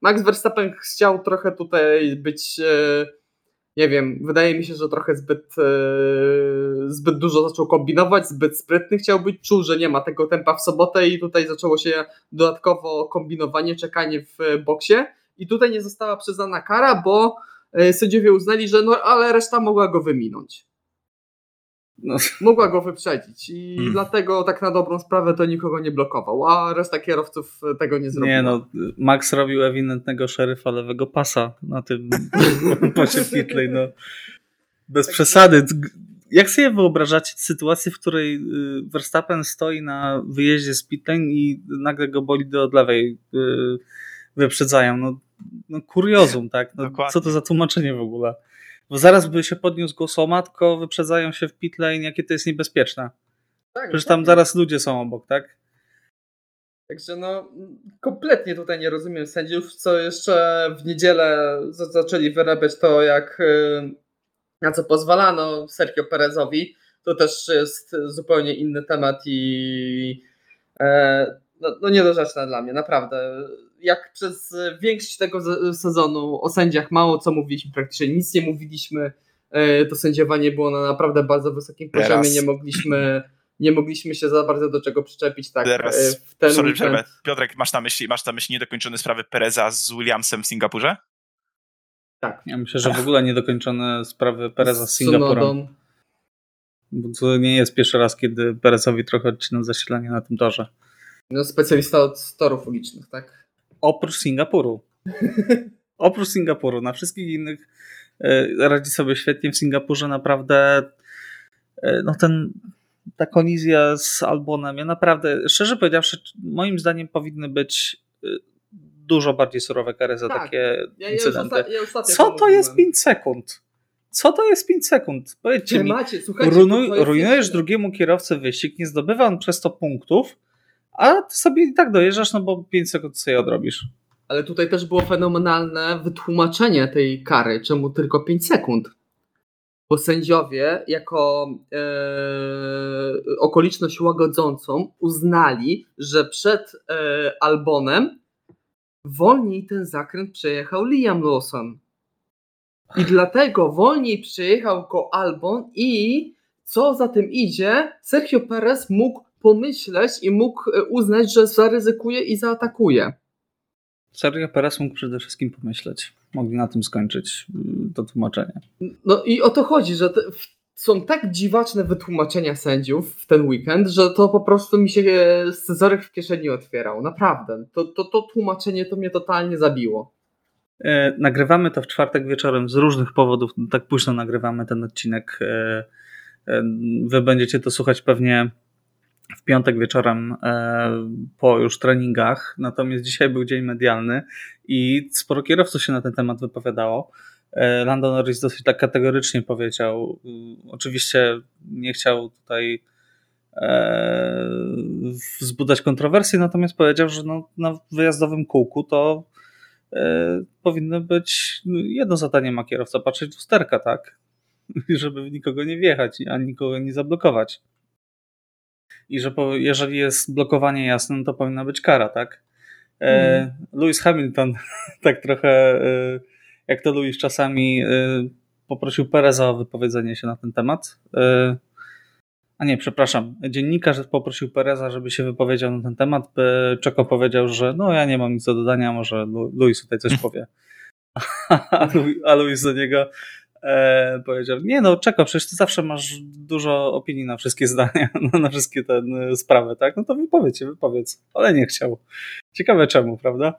Max 0.00 0.22
Verstappen 0.22 0.72
chciał 0.82 1.22
trochę 1.22 1.52
tutaj 1.52 2.16
być, 2.16 2.60
e, 2.60 3.06
nie 3.76 3.88
wiem, 3.88 4.18
wydaje 4.22 4.58
mi 4.58 4.64
się, 4.64 4.74
że 4.74 4.88
trochę 4.88 5.16
zbyt, 5.16 5.46
e, 5.58 5.62
zbyt 6.86 7.18
dużo 7.18 7.48
zaczął 7.48 7.66
kombinować, 7.66 8.28
zbyt 8.28 8.58
sprytny 8.58 8.98
chciał 8.98 9.20
być, 9.20 9.40
czuł, 9.40 9.62
że 9.62 9.78
nie 9.78 9.88
ma 9.88 10.00
tego 10.00 10.26
tempa 10.26 10.54
w 10.54 10.62
sobotę 10.62 11.08
i 11.08 11.18
tutaj 11.18 11.46
zaczęło 11.46 11.78
się 11.78 12.04
dodatkowo 12.32 13.04
kombinowanie, 13.04 13.76
czekanie 13.76 14.20
w 14.22 14.64
boksie 14.64 14.94
i 15.38 15.46
tutaj 15.46 15.70
nie 15.70 15.82
została 15.82 16.16
przyznana 16.16 16.62
kara, 16.62 17.02
bo 17.04 17.36
sędziowie 17.92 18.32
uznali, 18.32 18.68
że 18.68 18.82
no 18.82 19.02
ale 19.02 19.32
reszta 19.32 19.60
mogła 19.60 19.88
go 19.88 20.00
wyminąć. 20.02 20.69
No. 22.02 22.16
Mogła 22.40 22.68
go 22.68 22.82
wyprzedzić 22.82 23.50
i 23.50 23.76
hmm. 23.76 23.92
dlatego 23.92 24.42
tak 24.42 24.62
na 24.62 24.70
dobrą 24.70 24.98
sprawę 24.98 25.34
to 25.34 25.44
nikogo 25.44 25.80
nie 25.80 25.90
blokował, 25.90 26.46
a 26.46 26.74
reszta 26.74 26.98
kierowców 26.98 27.60
tego 27.78 27.98
nie 27.98 28.10
zrobiła. 28.10 28.36
Nie 28.36 28.42
no, 28.42 28.66
Max 28.98 29.32
robił 29.32 29.62
ewidentnego 29.64 30.28
szeryfa 30.28 30.70
lewego 30.70 31.06
pasa 31.06 31.52
na 31.62 31.82
tym 31.82 32.10
pasie 32.94 33.24
pitley, 33.24 33.68
no. 33.68 33.80
Bez 34.88 35.06
tak 35.06 35.14
przesady. 35.14 35.64
Jak 36.30 36.50
sobie 36.50 36.70
wyobrażacie 36.70 37.32
sytuację, 37.36 37.92
w 37.92 37.98
której 37.98 38.36
y, 38.36 38.40
Verstappen 38.82 39.44
stoi 39.44 39.82
na 39.82 40.22
wyjeździe 40.26 40.74
z 40.74 40.82
pitlane 40.82 41.24
i 41.24 41.62
nagle 41.68 42.08
go 42.08 42.22
bolidy 42.22 42.60
od 42.60 42.74
lewej 42.74 43.18
y, 43.34 43.38
wyprzedzają? 44.36 44.96
No, 44.96 45.18
no 45.68 45.82
kuriozum, 45.82 46.50
tak? 46.50 46.74
No, 46.74 46.90
co 47.12 47.20
to 47.20 47.30
za 47.30 47.40
tłumaczenie 47.40 47.94
w 47.94 48.00
ogóle? 48.00 48.34
Bo 48.90 48.98
zaraz 48.98 49.26
by 49.26 49.44
się 49.44 49.56
podniósł 49.56 49.94
głosoma, 49.94 50.42
tylko 50.42 50.76
wyprzedzają 50.76 51.32
się 51.32 51.48
w 51.48 51.52
pitlane, 51.52 51.96
jakie 51.96 52.24
to 52.24 52.32
jest 52.32 52.46
niebezpieczne. 52.46 53.10
Tak, 53.72 53.88
Przecież 53.88 54.04
tam 54.04 54.26
zaraz 54.26 54.54
ludzie 54.54 54.80
są 54.80 55.00
obok, 55.00 55.26
tak? 55.26 55.56
Także 56.88 57.16
no, 57.16 57.52
kompletnie 58.00 58.54
tutaj 58.54 58.80
nie 58.80 58.90
rozumiem 58.90 59.26
sędziów, 59.26 59.74
co 59.74 59.98
jeszcze 59.98 60.66
w 60.78 60.84
niedzielę 60.84 61.58
zaczęli 61.70 62.30
wyrabiać 62.30 62.78
to, 62.78 63.02
jak 63.02 63.40
y, 63.40 63.94
na 64.62 64.72
co 64.72 64.84
pozwalano 64.84 65.68
Sergio 65.68 66.04
Perezowi. 66.04 66.76
To 67.04 67.14
też 67.14 67.48
jest 67.48 67.96
zupełnie 68.06 68.54
inny 68.54 68.82
temat 68.82 69.22
i 69.26 70.22
e, 70.80 71.40
no, 71.60 71.76
no 71.82 71.88
niedorzeczne 71.88 72.46
dla 72.46 72.62
mnie, 72.62 72.72
naprawdę 72.72 73.48
jak 73.82 74.12
przez 74.12 74.56
większość 74.82 75.16
tego 75.16 75.40
sezonu 75.74 76.42
o 76.42 76.48
sędziach 76.48 76.90
mało 76.90 77.18
co 77.18 77.32
mówiliśmy, 77.32 77.72
praktycznie 77.72 78.08
nic 78.08 78.34
nie 78.34 78.42
mówiliśmy, 78.42 79.12
e, 79.50 79.86
to 79.86 79.96
sędziowanie 79.96 80.52
było 80.52 80.70
na 80.70 80.80
naprawdę 80.82 81.24
bardzo 81.24 81.52
wysokim 81.52 81.90
poziomie, 81.90 82.08
Teraz. 82.08 82.34
nie 82.34 82.42
mogliśmy 82.42 83.22
nie 83.60 83.72
mogliśmy 83.72 84.14
się 84.14 84.28
za 84.28 84.44
bardzo 84.44 84.68
do 84.68 84.80
czego 84.80 85.02
przyczepić. 85.02 85.52
Tak, 85.52 85.64
Teraz, 85.64 85.96
e, 85.96 86.20
w 86.26 86.34
ten 86.34 86.52
sorry, 86.52 86.70
weekend... 86.70 87.06
Piotrek, 87.22 87.56
masz 87.56 87.72
na 87.72 87.80
myśli, 87.80 88.08
masz 88.08 88.26
na 88.26 88.32
myśli 88.32 88.52
niedokończone 88.52 88.98
sprawy 88.98 89.24
Pereza 89.24 89.70
z 89.70 89.90
Williamsem 89.92 90.42
w 90.42 90.46
Singapurze? 90.46 90.96
Tak. 92.20 92.42
Ja 92.46 92.58
myślę, 92.58 92.80
że 92.80 92.92
w 92.92 93.00
ogóle 93.00 93.22
niedokończone 93.22 94.04
sprawy 94.04 94.50
Pereza 94.50 94.86
z 94.86 94.96
Singapurem. 94.96 95.66
Bo 96.92 97.08
to 97.20 97.36
nie 97.36 97.56
jest 97.56 97.74
pierwszy 97.74 97.98
raz, 97.98 98.16
kiedy 98.16 98.54
Perezowi 98.54 99.04
trochę 99.04 99.28
odcina 99.28 99.62
zasilanie 99.64 100.10
na 100.10 100.20
tym 100.20 100.36
torze. 100.36 100.66
No 101.30 101.44
specjalista 101.44 102.02
od 102.02 102.36
torów 102.36 102.66
ulicznych, 102.66 103.08
tak? 103.08 103.48
Oprócz 103.80 104.18
Singapuru. 104.18 104.80
Oprócz 105.98 106.28
Singapuru. 106.28 106.80
Na 106.80 106.92
wszystkich 106.92 107.28
innych 107.28 107.68
e, 108.20 108.68
radzi 108.68 108.90
sobie 108.90 109.16
świetnie 109.16 109.52
w 109.52 109.56
Singapurze. 109.56 110.08
Naprawdę 110.08 110.82
e, 111.82 112.02
no 112.04 112.14
ten, 112.20 112.52
ta 113.16 113.26
kolizja 113.26 113.96
z 113.96 114.22
Albonem, 114.22 114.78
ja 114.78 114.84
naprawdę, 114.84 115.48
szczerze 115.48 115.76
powiedziawszy, 115.76 116.22
moim 116.42 116.78
zdaniem 116.78 117.08
powinny 117.08 117.48
być 117.48 117.96
e, 118.24 118.28
dużo 119.06 119.34
bardziej 119.34 119.60
surowe 119.60 119.94
kary 119.94 120.18
za 120.18 120.28
tak. 120.28 120.42
takie 120.42 120.86
ja, 120.98 121.10
incydenty. 121.10 121.56
Ja 121.56 121.80
ja 121.96 122.02
Co 122.02 122.30
to 122.30 122.48
jest 122.48 122.76
5 122.76 122.98
sekund? 122.98 123.62
Co 124.10 124.32
to 124.32 124.48
jest 124.48 124.66
5 124.66 124.86
sekund? 124.86 125.36
Powiedzcie 125.42 125.84
mi, 125.84 125.90
macie, 125.90 126.20
runuj, 126.38 126.90
rujnujesz 126.94 127.50
drugiemu 127.50 127.92
kierowcy 127.92 128.36
wyścig, 128.36 128.78
nie 128.78 128.86
zdobywa 128.86 129.26
on 129.26 129.38
przez 129.38 129.60
to 129.60 129.70
punktów, 129.70 130.36
a 130.92 131.22
ty 131.22 131.34
sobie 131.34 131.64
i 131.64 131.74
tak 131.74 131.92
dojeżdżasz, 131.92 132.32
no 132.32 132.40
bo 132.40 132.64
5 132.64 132.90
sekund 132.90 133.18
sobie 133.18 133.40
odrobisz. 133.40 133.86
Ale 134.28 134.44
tutaj 134.44 134.70
też 134.70 134.86
było 134.86 135.00
fenomenalne 135.00 136.00
wytłumaczenie 136.04 136.88
tej 136.88 137.22
kary, 137.22 137.60
czemu 137.60 137.90
tylko 137.90 138.20
5 138.20 138.46
sekund. 138.46 138.88
Bo 139.90 139.98
sędziowie, 139.98 140.84
jako 140.88 141.48
e, 141.72 141.78
okoliczność 143.38 144.00
łagodzącą, 144.00 144.92
uznali, 144.98 145.86
że 145.98 146.24
przed 146.24 146.72
e, 146.90 147.32
Albonem 147.40 148.20
wolniej 149.04 149.66
ten 149.66 149.86
zakręt 149.86 150.32
przejechał 150.32 150.84
Liam 150.84 151.22
Lawson. 151.22 151.78
I 152.96 153.04
dlatego 153.04 153.72
wolniej 153.72 154.22
przejechał 154.22 154.88
go 154.88 155.14
Albon 155.14 155.70
i 155.74 156.34
co 156.64 156.94
za 156.94 157.08
tym 157.08 157.30
idzie, 157.30 157.92
Sergio 158.02 158.40
Perez 158.40 158.90
mógł 158.90 159.24
pomyśleć 159.42 160.12
i 160.22 160.30
mógł 160.30 160.70
e, 160.70 160.84
uznać, 160.84 161.34
że 161.34 161.46
zaryzykuje 161.46 162.20
i 162.20 162.36
zaatakuje. 162.36 163.12
Sergio 164.12 164.48
Perez 164.48 164.80
mógł 164.80 164.94
przede 164.94 165.18
wszystkim 165.18 165.50
pomyśleć. 165.50 166.12
Mogli 166.34 166.56
na 166.56 166.68
tym 166.68 166.82
skończyć 166.82 167.46
mm, 167.54 167.92
to 167.94 168.02
tłumaczenie. 168.02 168.60
No 169.04 169.22
i 169.24 169.42
o 169.42 169.50
to 169.50 169.64
chodzi, 169.64 169.94
że 169.94 170.10
te, 170.10 170.20
są 170.74 171.06
tak 171.06 171.30
dziwaczne 171.30 171.84
wytłumaczenia 171.84 172.54
sędziów 172.54 173.14
w 173.14 173.26
ten 173.26 173.48
weekend, 173.48 173.88
że 173.88 174.10
to 174.10 174.28
po 174.28 174.40
prostu 174.40 174.78
mi 174.78 174.90
się 174.90 175.00
e, 175.00 175.52
scyzoryk 175.52 176.04
w 176.04 176.12
kieszeni 176.12 176.48
otwierał. 176.48 177.02
Naprawdę. 177.02 177.64
To, 177.74 177.84
to, 177.84 178.04
to 178.04 178.22
tłumaczenie 178.22 178.84
to 178.84 178.96
mnie 178.96 179.10
totalnie 179.10 179.58
zabiło. 179.58 180.14
E, 180.84 181.16
nagrywamy 181.18 181.70
to 181.70 181.82
w 181.82 181.86
czwartek 181.86 182.26
wieczorem 182.26 182.68
z 182.68 182.74
różnych 182.74 183.12
powodów. 183.12 183.50
Tak 183.70 183.86
późno 183.86 184.12
nagrywamy 184.12 184.66
ten 184.66 184.84
odcinek. 184.84 185.38
E, 185.40 185.84
e, 186.46 186.62
wy 187.06 187.22
będziecie 187.22 187.60
to 187.60 187.70
słuchać 187.70 188.02
pewnie 188.02 188.50
w 189.36 189.44
piątek 189.44 189.78
wieczorem 189.78 190.36
e, 190.42 190.90
po 191.38 191.58
już 191.58 191.78
treningach, 191.78 192.54
natomiast 192.58 193.04
dzisiaj 193.04 193.28
był 193.28 193.44
dzień 193.44 193.62
medialny 193.62 194.22
i 194.68 195.08
sporo 195.12 195.42
kierowców 195.42 195.82
się 195.82 195.92
na 195.92 196.02
ten 196.02 196.12
temat 196.12 196.40
wypowiadało. 196.40 197.10
E, 197.52 197.84
Lando 197.84 198.10
Norris 198.10 198.40
dosyć 198.40 198.62
tak 198.62 198.78
kategorycznie 198.78 199.42
powiedział. 199.42 200.20
Oczywiście 200.68 201.40
nie 201.70 201.92
chciał 201.92 202.30
tutaj 202.30 202.82
e, 203.56 204.50
wzbudzać 205.40 205.82
kontrowersji, 205.82 206.38
natomiast 206.38 206.76
powiedział, 206.76 207.08
że 207.08 207.22
no, 207.22 207.48
na 207.58 207.78
wyjazdowym 207.92 208.46
kółku 208.46 208.84
to 208.84 209.30
powinno 210.62 211.00
być 211.00 211.62
jedno 211.66 212.16
zadanie 212.16 212.52
ma 212.52 212.64
kierowca, 212.64 213.00
patrzeć 213.00 213.32
w 213.32 213.36
lusterka, 213.36 213.78
tak? 213.78 214.18
Żeby 214.88 215.30
nikogo 215.30 215.64
nie 215.64 215.76
wjechać, 215.76 216.18
a 216.30 216.38
nikogo 216.38 216.78
nie 216.78 216.92
zablokować 216.92 217.60
i 219.10 219.20
że 219.20 219.30
po, 219.30 219.56
jeżeli 219.56 219.98
jest 219.98 220.34
blokowanie 220.34 220.86
jasne, 220.86 221.16
no 221.16 221.24
to 221.24 221.34
powinna 221.34 221.64
być 221.64 221.80
kara, 221.80 222.08
tak? 222.08 222.42
Mm. 222.98 223.50
Lewis 223.72 224.00
Hamilton 224.00 224.52
tak 225.02 225.22
trochę, 225.22 225.48
e, 225.48 226.20
jak 226.68 226.82
to 226.82 226.92
Lewis 226.92 227.18
czasami 227.18 227.82
e, 227.82 227.88
poprosił 228.68 229.06
Pereza 229.06 229.48
o 229.48 229.56
wypowiedzenie 229.56 230.16
się 230.16 230.26
na 230.26 230.36
ten 230.36 230.52
temat. 230.52 230.98
A 232.58 232.64
nie, 232.64 232.76
przepraszam. 232.76 233.34
Dziennikarz 233.48 234.06
poprosił 234.10 234.50
Pereza, 234.50 234.90
żeby 234.90 235.10
się 235.10 235.24
wypowiedział 235.24 235.70
na 235.70 235.82
ten 235.82 235.96
temat. 235.96 236.30
Czeko 236.80 237.04
powiedział, 237.04 237.48
że 237.48 237.74
no 237.76 237.92
ja 237.92 238.04
nie 238.04 238.18
mam 238.18 238.32
nic 238.32 238.44
do 238.44 238.54
dodania, 238.54 238.92
może 238.92 239.26
Luis 239.56 239.82
tutaj 239.82 239.98
coś 239.98 240.16
powie. 240.22 240.46
A 242.26 242.34
Luis 242.34 242.62
do 242.62 242.72
niego, 242.72 243.10
e, 243.62 244.22
powiedział, 244.26 244.60
nie 244.64 244.80
no, 244.80 244.96
czekaj, 244.96 245.24
przecież 245.24 245.50
ty 245.50 245.56
zawsze 245.56 245.82
masz 245.82 246.20
dużo 246.22 246.94
opinii 246.94 247.24
na 247.24 247.36
wszystkie 247.36 247.66
zdania, 247.66 248.08
na 248.42 248.48
wszystkie 248.50 248.84
te 248.84 249.02
e, 249.30 249.36
sprawy, 249.36 249.76
tak? 249.76 249.96
No 249.96 250.04
to 250.04 250.14
wypowiedz 250.14 250.58
się, 250.58 250.66
wypowiedz. 250.66 251.24
Ale 251.34 251.54
nie 251.54 251.66
chciał. 251.66 251.98
Ciekawe 252.52 252.86
czemu, 252.86 253.18
prawda? 253.18 253.54